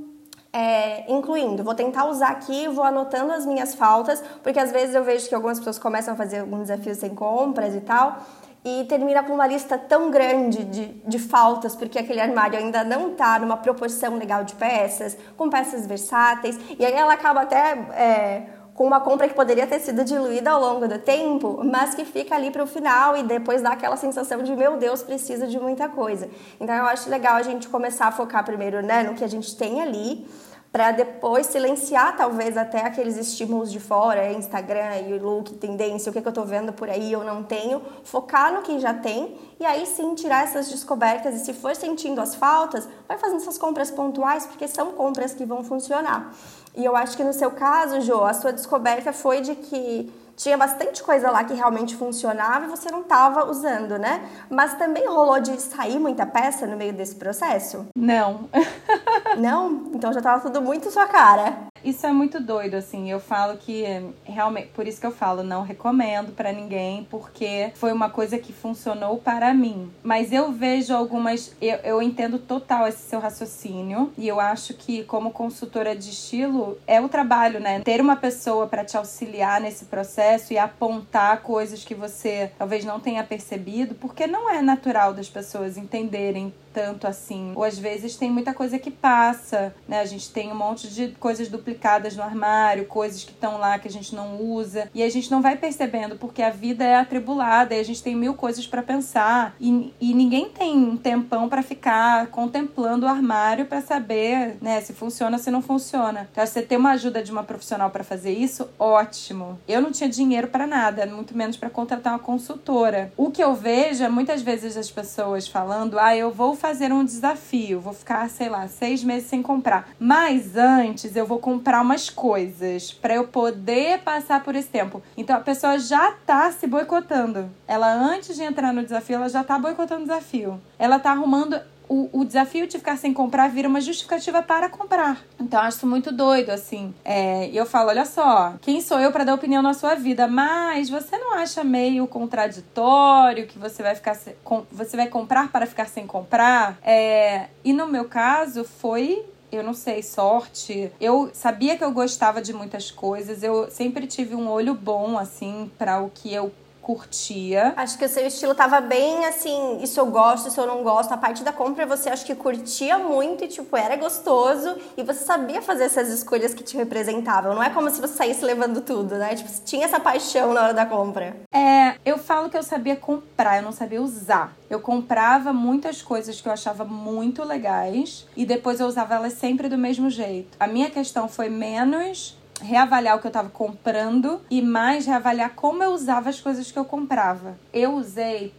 é, 0.51 1.11
incluindo. 1.11 1.63
Vou 1.63 1.75
tentar 1.75 2.05
usar 2.05 2.29
aqui, 2.29 2.67
vou 2.67 2.83
anotando 2.83 3.31
as 3.33 3.45
minhas 3.45 3.75
faltas, 3.75 4.23
porque 4.41 4.59
às 4.59 4.71
vezes 4.71 4.95
eu 4.95 5.03
vejo 5.03 5.27
que 5.27 5.35
algumas 5.35 5.57
pessoas 5.57 5.79
começam 5.79 6.13
a 6.13 6.17
fazer 6.17 6.39
alguns 6.39 6.67
desafios 6.67 6.97
sem 6.97 7.13
compras 7.13 7.75
e 7.75 7.81
tal, 7.81 8.17
e 8.65 8.83
termina 8.85 9.23
com 9.23 9.33
uma 9.33 9.47
lista 9.47 9.77
tão 9.77 10.11
grande 10.11 10.63
de, 10.65 10.87
de 10.87 11.19
faltas, 11.19 11.75
porque 11.75 11.97
aquele 11.97 12.19
armário 12.19 12.57
ainda 12.57 12.83
não 12.83 13.11
está 13.11 13.39
numa 13.39 13.55
proporção 13.57 14.17
legal 14.17 14.43
de 14.43 14.55
peças, 14.55 15.17
com 15.37 15.49
peças 15.49 15.87
versáteis, 15.87 16.59
e 16.77 16.85
aí 16.85 16.93
ela 16.93 17.13
acaba 17.13 17.41
até. 17.41 17.71
É, 17.93 18.56
com 18.77 18.85
uma 18.85 18.99
compra 18.99 19.27
que 19.27 19.33
poderia 19.33 19.65
ter 19.65 19.79
sido 19.79 20.05
diluída 20.05 20.51
ao 20.51 20.61
longo 20.61 20.87
do 20.87 20.99
tempo, 20.99 21.59
mas 21.63 21.95
que 21.95 22.05
fica 22.05 22.35
ali 22.35 22.51
para 22.51 22.63
o 22.63 22.67
final 22.67 23.17
e 23.17 23.23
depois 23.23 23.59
dá 23.59 23.71
aquela 23.71 23.97
sensação 23.97 24.43
de 24.43 24.55
meu 24.55 24.77
Deus, 24.77 25.01
precisa 25.01 25.47
de 25.47 25.59
muita 25.59 25.89
coisa. 25.89 26.29
Então 26.61 26.75
eu 26.75 26.85
acho 26.85 27.09
legal 27.09 27.37
a 27.37 27.41
gente 27.41 27.67
começar 27.67 28.05
a 28.05 28.11
focar 28.11 28.45
primeiro 28.45 28.83
né, 28.83 29.01
no 29.01 29.15
que 29.15 29.23
a 29.23 29.27
gente 29.27 29.57
tem 29.57 29.81
ali 29.81 30.27
para 30.71 30.91
depois 30.91 31.47
silenciar 31.47 32.15
talvez 32.15 32.55
até 32.55 32.85
aqueles 32.85 33.17
estímulos 33.17 33.71
de 33.71 33.79
fora, 33.79 34.31
Instagram, 34.31 34.97
e 35.07 35.17
look, 35.17 35.55
tendência, 35.55 36.11
o 36.11 36.13
que, 36.13 36.21
que 36.21 36.27
eu 36.27 36.29
estou 36.29 36.45
vendo 36.45 36.71
por 36.71 36.87
aí 36.87 37.11
eu 37.11 37.23
não 37.23 37.41
tenho, 37.41 37.81
focar 38.03 38.53
no 38.53 38.61
que 38.61 38.77
já 38.77 38.93
tem 38.93 39.39
e 39.59 39.65
aí 39.65 39.87
sim 39.87 40.13
tirar 40.13 40.43
essas 40.43 40.69
descobertas 40.69 41.33
e 41.33 41.39
se 41.39 41.51
for 41.51 41.75
sentindo 41.75 42.21
as 42.21 42.35
faltas, 42.35 42.87
vai 43.07 43.17
fazendo 43.17 43.41
essas 43.41 43.57
compras 43.57 43.89
pontuais 43.89 44.45
porque 44.45 44.67
são 44.67 44.91
compras 44.91 45.33
que 45.33 45.45
vão 45.45 45.63
funcionar. 45.63 46.31
E 46.77 46.85
eu 46.85 46.95
acho 46.95 47.17
que 47.17 47.23
no 47.23 47.33
seu 47.33 47.49
caso, 47.49 48.01
Jo, 48.01 48.23
a 48.23 48.33
sua 48.35 48.53
descoberta 48.53 49.11
foi 49.11 49.41
de 49.41 49.55
que 49.55 50.13
tinha 50.37 50.55
bastante 50.55 51.01
coisa 51.01 51.31
lá 51.31 51.43
que 51.43 51.55
realmente 51.55 51.95
funcionava 51.95 52.65
e 52.65 52.69
você 52.69 52.91
não 52.91 53.01
estava 53.01 53.49
usando, 53.49 53.97
né? 53.97 54.21
Mas 54.49 54.75
também 54.75 55.07
rolou 55.07 55.41
de 55.41 55.59
sair 55.59 55.99
muita 55.99 56.27
peça 56.27 56.67
no 56.67 56.77
meio 56.77 56.93
desse 56.93 57.15
processo? 57.15 57.87
Não. 57.97 58.47
não? 59.35 59.89
Então 59.93 60.13
já 60.13 60.19
estava 60.19 60.39
tudo 60.39 60.61
muito 60.61 60.91
sua 60.91 61.07
cara. 61.07 61.67
Isso 61.83 62.05
é 62.05 62.11
muito 62.11 62.39
doido, 62.39 62.75
assim. 62.75 63.09
Eu 63.09 63.19
falo 63.19 63.57
que 63.57 63.83
realmente, 64.25 64.67
por 64.69 64.87
isso 64.87 64.99
que 64.99 65.07
eu 65.07 65.11
falo, 65.11 65.43
não 65.43 65.63
recomendo 65.63 66.33
para 66.33 66.51
ninguém, 66.51 67.07
porque 67.09 67.71
foi 67.75 67.91
uma 67.91 68.09
coisa 68.09 68.37
que 68.37 68.51
funcionou 68.51 69.17
para 69.17 69.53
mim. 69.53 69.91
Mas 70.03 70.31
eu 70.31 70.51
vejo 70.51 70.93
algumas. 70.93 71.55
Eu, 71.61 71.77
eu 71.77 72.01
entendo 72.01 72.39
total 72.39 72.87
esse 72.87 73.07
seu 73.07 73.19
raciocínio, 73.19 74.11
e 74.17 74.27
eu 74.27 74.39
acho 74.39 74.73
que, 74.73 75.03
como 75.03 75.31
consultora 75.31 75.95
de 75.95 76.09
estilo, 76.09 76.77
é 76.85 76.99
o 76.99 77.07
trabalho, 77.07 77.59
né? 77.59 77.79
Ter 77.79 78.01
uma 78.01 78.15
pessoa 78.15 78.67
para 78.67 78.83
te 78.83 78.97
auxiliar 78.97 79.61
nesse 79.61 79.85
processo 79.85 80.26
e 80.53 80.57
apontar 80.57 81.41
coisas 81.41 81.83
que 81.83 81.95
você 81.95 82.51
talvez 82.57 82.83
não 82.83 82.99
tenha 82.99 83.23
percebido, 83.23 83.95
porque 83.95 84.27
não 84.27 84.49
é 84.49 84.61
natural 84.61 85.13
das 85.13 85.29
pessoas 85.29 85.77
entenderem 85.77 86.53
tanto 86.77 87.07
assim. 87.07 87.53
Ou 87.55 87.63
às 87.63 87.79
vezes 87.79 88.15
tem 88.15 88.29
muita 88.29 88.53
coisa 88.53 88.77
que 88.77 88.91
passa, 88.91 89.73
né? 89.87 89.99
A 89.99 90.05
gente 90.05 90.29
tem 90.29 90.51
um 90.51 90.55
monte 90.55 90.87
de 90.87 91.07
coisas 91.19 91.47
duplicadas 91.47 92.15
no 92.15 92.21
armário, 92.21 92.85
coisas 92.85 93.23
que 93.23 93.31
estão 93.31 93.57
lá 93.57 93.79
que 93.79 93.87
a 93.87 93.91
gente 93.91 94.13
não 94.13 94.39
usa 94.39 94.87
e 94.93 95.01
a 95.01 95.09
gente 95.09 95.31
não 95.31 95.41
vai 95.41 95.57
percebendo 95.57 96.17
porque 96.17 96.43
a 96.43 96.51
vida 96.51 96.83
é 96.83 96.95
atribulada 96.95 97.73
e 97.73 97.79
a 97.79 97.83
gente 97.83 98.03
tem 98.03 98.15
mil 98.15 98.35
coisas 98.35 98.67
para 98.67 98.83
pensar 98.83 99.55
e, 99.59 99.91
e 99.99 100.13
ninguém 100.13 100.49
tem 100.49 100.77
um 100.77 100.95
tempão 100.95 101.49
para 101.49 101.63
ficar 101.63 102.27
contemplando 102.27 103.07
o 103.07 103.09
armário 103.09 103.65
para 103.65 103.81
saber, 103.81 104.57
né, 104.61 104.79
se 104.79 104.93
funciona 104.93 105.39
se 105.39 105.49
não 105.49 105.63
funciona. 105.63 106.29
Então, 106.31 106.45
você 106.45 106.61
ter 106.61 106.77
uma 106.77 106.91
ajuda 106.91 107.23
de 107.23 107.31
uma 107.31 107.43
profissional 107.43 107.89
para 107.89 108.03
fazer 108.03 108.33
isso, 108.33 108.69
ótimo. 108.77 109.59
Eu 109.67 109.81
não 109.81 109.91
tinha 109.91 110.07
dinheiro 110.07 110.47
para 110.47 110.67
nada, 110.67 111.07
muito 111.07 111.35
menos 111.35 111.57
para 111.57 111.71
contratar 111.71 112.13
uma 112.13 112.19
consultora. 112.19 113.11
O 113.17 113.31
que 113.31 113.43
eu 113.43 113.55
vejo 113.55 114.03
é 114.03 114.09
muitas 114.09 114.43
vezes 114.43 114.77
as 114.77 114.91
pessoas 114.91 115.47
falando: 115.47 115.97
"Ah, 115.97 116.15
eu 116.15 116.31
vou 116.31 116.55
fazer 116.55 116.66
fazer 116.67 116.91
um 116.91 117.05
desafio, 117.05 117.79
vou 117.79 117.93
ficar, 117.93 118.29
sei 118.29 118.49
lá, 118.49 118.67
seis 118.67 119.01
meses 119.01 119.29
sem 119.29 119.41
comprar. 119.41 119.87
Mas 119.97 120.57
antes 120.57 121.15
eu 121.15 121.25
vou 121.25 121.39
comprar 121.39 121.81
umas 121.81 122.09
coisas 122.09 122.91
para 122.91 123.15
eu 123.15 123.25
poder 123.25 123.99
passar 123.99 124.43
por 124.43 124.53
esse 124.53 124.67
tempo. 124.67 125.01
Então 125.15 125.37
a 125.37 125.39
pessoa 125.39 125.79
já 125.79 126.11
tá 126.25 126.51
se 126.51 126.67
boicotando. 126.67 127.49
Ela, 127.65 127.93
antes 127.93 128.35
de 128.35 128.43
entrar 128.43 128.73
no 128.73 128.83
desafio, 128.83 129.15
ela 129.15 129.29
já 129.29 129.45
tá 129.45 129.57
boicotando 129.57 130.01
o 130.01 130.07
desafio. 130.07 130.59
Ela 130.77 130.99
tá 130.99 131.11
arrumando 131.11 131.57
o, 131.89 132.09
o 132.11 132.25
desafio 132.25 132.67
de 132.67 132.77
ficar 132.77 132.97
sem 132.97 133.13
comprar 133.13 133.49
vira 133.49 133.67
uma 133.67 133.81
justificativa 133.81 134.41
para 134.41 134.69
comprar. 134.69 135.21
Então, 135.39 135.59
acho 135.59 135.87
muito 135.87 136.11
doido, 136.11 136.49
assim. 136.49 136.93
É, 137.03 137.49
eu 137.53 137.65
falo, 137.65 137.89
olha 137.89 138.05
só, 138.05 138.55
quem 138.61 138.81
sou 138.81 138.99
eu 138.99 139.11
para 139.11 139.23
dar 139.23 139.33
opinião 139.33 139.61
na 139.61 139.73
sua 139.73 139.95
vida? 139.95 140.27
Mas 140.27 140.89
você 140.89 141.17
não 141.17 141.33
acha 141.33 141.63
meio 141.63 142.07
contraditório 142.07 143.47
que 143.47 143.57
você 143.57 143.81
vai 143.81 143.95
ficar 143.95 144.15
se, 144.15 144.35
com, 144.43 144.63
você 144.71 144.97
vai 144.97 145.07
comprar 145.07 145.51
para 145.51 145.65
ficar 145.65 145.87
sem 145.87 146.05
comprar? 146.05 146.77
É, 146.83 147.47
e 147.63 147.73
no 147.73 147.87
meu 147.87 148.05
caso, 148.05 148.63
foi 148.63 149.25
eu 149.51 149.63
não 149.63 149.73
sei, 149.73 150.03
sorte. 150.03 150.91
Eu 150.99 151.29
sabia 151.33 151.77
que 151.77 151.83
eu 151.83 151.91
gostava 151.91 152.41
de 152.41 152.53
muitas 152.53 152.91
coisas, 152.91 153.43
eu 153.43 153.69
sempre 153.71 154.05
tive 154.05 154.35
um 154.35 154.49
olho 154.49 154.73
bom, 154.73 155.17
assim, 155.17 155.71
para 155.77 156.01
o 156.01 156.09
que 156.09 156.33
eu 156.33 156.51
curtia. 156.87 157.73
Acho 157.75 157.97
que 157.97 158.05
o 158.05 158.07
seu 158.07 158.25
estilo 158.25 158.55
tava 158.55 158.79
bem 158.79 159.25
assim, 159.25 159.79
isso 159.83 159.99
eu 159.99 160.05
gosto, 160.05 160.47
isso 160.47 160.61
eu 160.61 160.65
não 160.65 160.83
gosto. 160.83 161.11
A 161.11 161.17
parte 161.17 161.43
da 161.43 161.51
compra 161.51 161.85
você 161.85 162.09
acho 162.09 162.25
que 162.25 162.33
curtia 162.33 162.97
muito 162.97 163.43
e 163.43 163.47
tipo, 163.49 163.75
era 163.75 163.97
gostoso 163.97 164.73
e 164.95 165.03
você 165.03 165.25
sabia 165.25 165.61
fazer 165.61 165.83
essas 165.83 166.07
escolhas 166.07 166.53
que 166.53 166.63
te 166.63 166.77
representavam. 166.77 167.53
Não 167.53 167.61
é 167.61 167.69
como 167.69 167.89
se 167.89 167.99
você 167.99 168.13
saísse 168.13 168.45
levando 168.45 168.79
tudo, 168.79 169.15
né? 169.15 169.35
Tipo, 169.35 169.49
tinha 169.65 169.85
essa 169.85 169.99
paixão 169.99 170.53
na 170.53 170.63
hora 170.63 170.73
da 170.73 170.85
compra. 170.85 171.35
É, 171.53 171.95
eu 172.05 172.17
falo 172.17 172.49
que 172.49 172.55
eu 172.55 172.63
sabia 172.63 172.95
comprar, 172.95 173.57
eu 173.57 173.63
não 173.63 173.73
sabia 173.73 174.01
usar. 174.01 174.55
Eu 174.69 174.79
comprava 174.79 175.51
muitas 175.51 176.01
coisas 176.01 176.39
que 176.39 176.47
eu 176.47 176.53
achava 176.53 176.85
muito 176.85 177.43
legais 177.43 178.25
e 178.33 178.45
depois 178.45 178.79
eu 178.79 178.87
usava 178.87 179.15
elas 179.15 179.33
sempre 179.33 179.67
do 179.67 179.77
mesmo 179.77 180.09
jeito. 180.09 180.55
A 180.57 180.67
minha 180.67 180.89
questão 180.89 181.27
foi 181.27 181.49
menos 181.49 182.37
reavaliar 182.61 183.15
o 183.15 183.19
que 183.19 183.27
eu 183.27 183.29
estava 183.29 183.49
comprando 183.49 184.41
e 184.49 184.61
mais 184.61 185.05
reavaliar 185.05 185.53
como 185.55 185.83
eu 185.83 185.91
usava 185.91 186.29
as 186.29 186.39
coisas 186.39 186.71
que 186.71 186.79
eu 186.79 186.85
comprava. 186.85 187.57
Eu 187.73 187.93
usei 187.93 188.53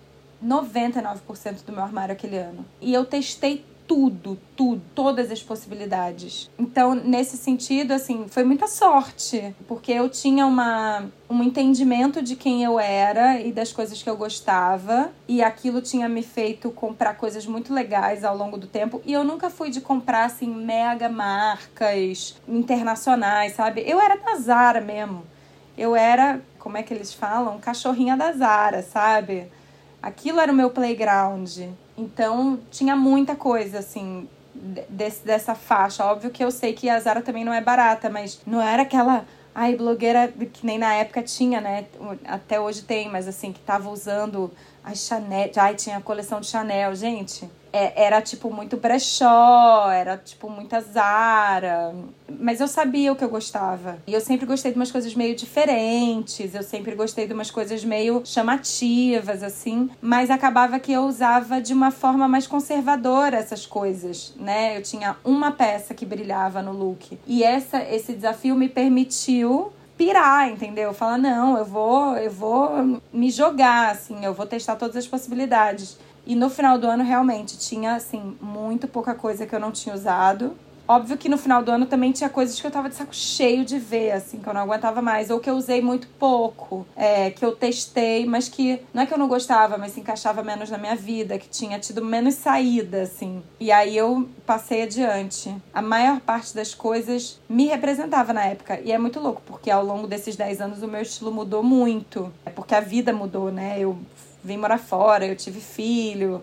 99% 0.44 1.64
do 1.64 1.72
meu 1.72 1.82
armário 1.82 2.12
aquele 2.12 2.38
ano. 2.38 2.64
E 2.80 2.94
eu 2.94 3.04
testei 3.04 3.64
tudo, 3.88 4.38
tudo, 4.54 4.82
todas 4.94 5.32
as 5.32 5.42
possibilidades. 5.42 6.50
Então, 6.58 6.94
nesse 6.94 7.38
sentido, 7.38 7.92
assim, 7.92 8.26
foi 8.28 8.44
muita 8.44 8.68
sorte, 8.68 9.56
porque 9.66 9.90
eu 9.90 10.10
tinha 10.10 10.46
uma, 10.46 11.06
um 11.28 11.42
entendimento 11.42 12.20
de 12.20 12.36
quem 12.36 12.62
eu 12.62 12.78
era 12.78 13.40
e 13.40 13.50
das 13.50 13.72
coisas 13.72 14.02
que 14.02 14.08
eu 14.08 14.16
gostava, 14.16 15.10
e 15.26 15.42
aquilo 15.42 15.80
tinha 15.80 16.06
me 16.06 16.22
feito 16.22 16.70
comprar 16.70 17.14
coisas 17.14 17.46
muito 17.46 17.72
legais 17.72 18.24
ao 18.24 18.36
longo 18.36 18.58
do 18.58 18.66
tempo, 18.66 19.00
e 19.06 19.12
eu 19.14 19.24
nunca 19.24 19.48
fui 19.48 19.70
de 19.70 19.80
comprar, 19.80 20.26
assim, 20.26 20.54
mega 20.54 21.08
marcas 21.08 22.36
internacionais, 22.46 23.54
sabe? 23.54 23.82
Eu 23.86 23.98
era 23.98 24.16
da 24.16 24.36
Zara 24.36 24.82
mesmo. 24.82 25.24
Eu 25.78 25.96
era, 25.96 26.42
como 26.58 26.76
é 26.76 26.82
que 26.82 26.92
eles 26.92 27.14
falam? 27.14 27.58
Cachorrinha 27.58 28.16
da 28.16 28.32
Zara, 28.32 28.82
sabe? 28.82 29.46
Aquilo 30.02 30.40
era 30.40 30.52
o 30.52 30.54
meu 30.54 30.70
playground. 30.70 31.48
Então, 31.98 32.60
tinha 32.70 32.94
muita 32.94 33.34
coisa, 33.34 33.80
assim, 33.80 34.28
desse, 34.88 35.26
dessa 35.26 35.54
faixa. 35.54 36.04
Óbvio 36.04 36.30
que 36.30 36.44
eu 36.44 36.50
sei 36.50 36.72
que 36.72 36.88
a 36.88 36.98
Zara 37.00 37.20
também 37.20 37.44
não 37.44 37.52
é 37.52 37.60
barata, 37.60 38.08
mas 38.08 38.40
não 38.46 38.62
era 38.62 38.82
aquela. 38.82 39.24
Ai, 39.52 39.74
blogueira 39.74 40.28
que 40.52 40.64
nem 40.64 40.78
na 40.78 40.94
época 40.94 41.20
tinha, 41.22 41.60
né? 41.60 41.86
Até 42.24 42.60
hoje 42.60 42.82
tem, 42.82 43.08
mas 43.10 43.26
assim, 43.26 43.52
que 43.52 43.58
tava 43.58 43.90
usando 43.90 44.52
a 44.82 44.94
Chanel. 44.94 45.50
Ai, 45.56 45.74
tinha 45.74 45.96
a 45.96 46.00
coleção 46.00 46.40
de 46.40 46.46
Chanel, 46.46 46.94
gente 46.94 47.48
é, 47.72 48.04
era 48.04 48.20
tipo 48.20 48.52
muito 48.52 48.76
brechó, 48.76 49.90
era 49.90 50.16
tipo 50.16 50.50
muita 50.50 50.80
Zara. 50.80 51.94
Mas 52.40 52.60
eu 52.60 52.68
sabia 52.68 53.12
o 53.12 53.16
que 53.16 53.24
eu 53.24 53.28
gostava. 53.28 53.98
E 54.06 54.12
eu 54.12 54.20
sempre 54.20 54.46
gostei 54.46 54.72
de 54.72 54.78
umas 54.78 54.90
coisas 54.90 55.14
meio 55.14 55.34
diferentes, 55.34 56.54
eu 56.54 56.62
sempre 56.62 56.94
gostei 56.94 57.26
de 57.26 57.32
umas 57.32 57.50
coisas 57.50 57.84
meio 57.84 58.22
chamativas, 58.24 59.42
assim. 59.42 59.90
Mas 60.00 60.30
acabava 60.30 60.78
que 60.78 60.92
eu 60.92 61.02
usava 61.02 61.60
de 61.60 61.72
uma 61.72 61.90
forma 61.90 62.28
mais 62.28 62.46
conservadora 62.46 63.36
essas 63.36 63.66
coisas, 63.66 64.34
né? 64.36 64.76
Eu 64.76 64.82
tinha 64.82 65.16
uma 65.24 65.52
peça 65.52 65.94
que 65.94 66.04
brilhava 66.04 66.62
no 66.62 66.72
look. 66.72 67.18
E 67.26 67.42
essa, 67.42 67.82
esse 67.82 68.12
desafio 68.12 68.54
me 68.54 68.68
permitiu 68.68 69.72
pirar, 69.98 70.48
entendeu? 70.48 70.94
Falar, 70.94 71.18
não, 71.18 71.58
eu 71.58 71.64
vou, 71.64 72.16
eu 72.16 72.30
vou 72.30 73.00
me 73.12 73.30
jogar, 73.30 73.90
assim, 73.90 74.24
eu 74.24 74.32
vou 74.32 74.46
testar 74.46 74.76
todas 74.76 74.96
as 74.96 75.06
possibilidades. 75.06 75.98
E 76.24 76.36
no 76.36 76.48
final 76.48 76.78
do 76.78 76.86
ano, 76.86 77.02
realmente, 77.02 77.58
tinha, 77.58 77.96
assim, 77.96 78.36
muito 78.40 78.86
pouca 78.86 79.14
coisa 79.14 79.44
que 79.44 79.54
eu 79.54 79.60
não 79.60 79.72
tinha 79.72 79.94
usado. 79.94 80.56
Óbvio 80.88 81.18
que 81.18 81.28
no 81.28 81.36
final 81.36 81.62
do 81.62 81.70
ano 81.70 81.84
também 81.84 82.12
tinha 82.12 82.30
coisas 82.30 82.58
que 82.58 82.66
eu 82.66 82.70
tava 82.70 82.88
de 82.88 82.94
saco 82.94 83.14
cheio 83.14 83.62
de 83.62 83.78
ver, 83.78 84.12
assim, 84.12 84.38
que 84.38 84.48
eu 84.48 84.54
não 84.54 84.62
aguentava 84.62 85.02
mais. 85.02 85.28
Ou 85.28 85.38
que 85.38 85.50
eu 85.50 85.54
usei 85.54 85.82
muito 85.82 86.08
pouco, 86.18 86.86
é, 86.96 87.30
que 87.30 87.44
eu 87.44 87.54
testei, 87.54 88.24
mas 88.24 88.48
que 88.48 88.80
não 88.94 89.02
é 89.02 89.06
que 89.06 89.12
eu 89.12 89.18
não 89.18 89.28
gostava, 89.28 89.76
mas 89.76 89.92
se 89.92 90.00
encaixava 90.00 90.42
menos 90.42 90.70
na 90.70 90.78
minha 90.78 90.96
vida, 90.96 91.38
que 91.38 91.46
tinha 91.46 91.78
tido 91.78 92.02
menos 92.02 92.36
saída, 92.36 93.02
assim. 93.02 93.42
E 93.60 93.70
aí 93.70 93.94
eu 93.94 94.26
passei 94.46 94.84
adiante. 94.84 95.54
A 95.74 95.82
maior 95.82 96.20
parte 96.20 96.54
das 96.54 96.74
coisas 96.74 97.38
me 97.46 97.66
representava 97.66 98.32
na 98.32 98.46
época. 98.46 98.80
E 98.82 98.90
é 98.90 98.96
muito 98.96 99.20
louco, 99.20 99.42
porque 99.44 99.70
ao 99.70 99.84
longo 99.84 100.06
desses 100.06 100.36
10 100.36 100.62
anos 100.62 100.82
o 100.82 100.88
meu 100.88 101.02
estilo 101.02 101.30
mudou 101.30 101.62
muito. 101.62 102.32
É 102.46 102.50
porque 102.50 102.74
a 102.74 102.80
vida 102.80 103.12
mudou, 103.12 103.52
né? 103.52 103.76
Eu 103.78 103.98
vim 104.42 104.56
morar 104.56 104.78
fora, 104.78 105.26
eu 105.26 105.36
tive 105.36 105.60
filho, 105.60 106.40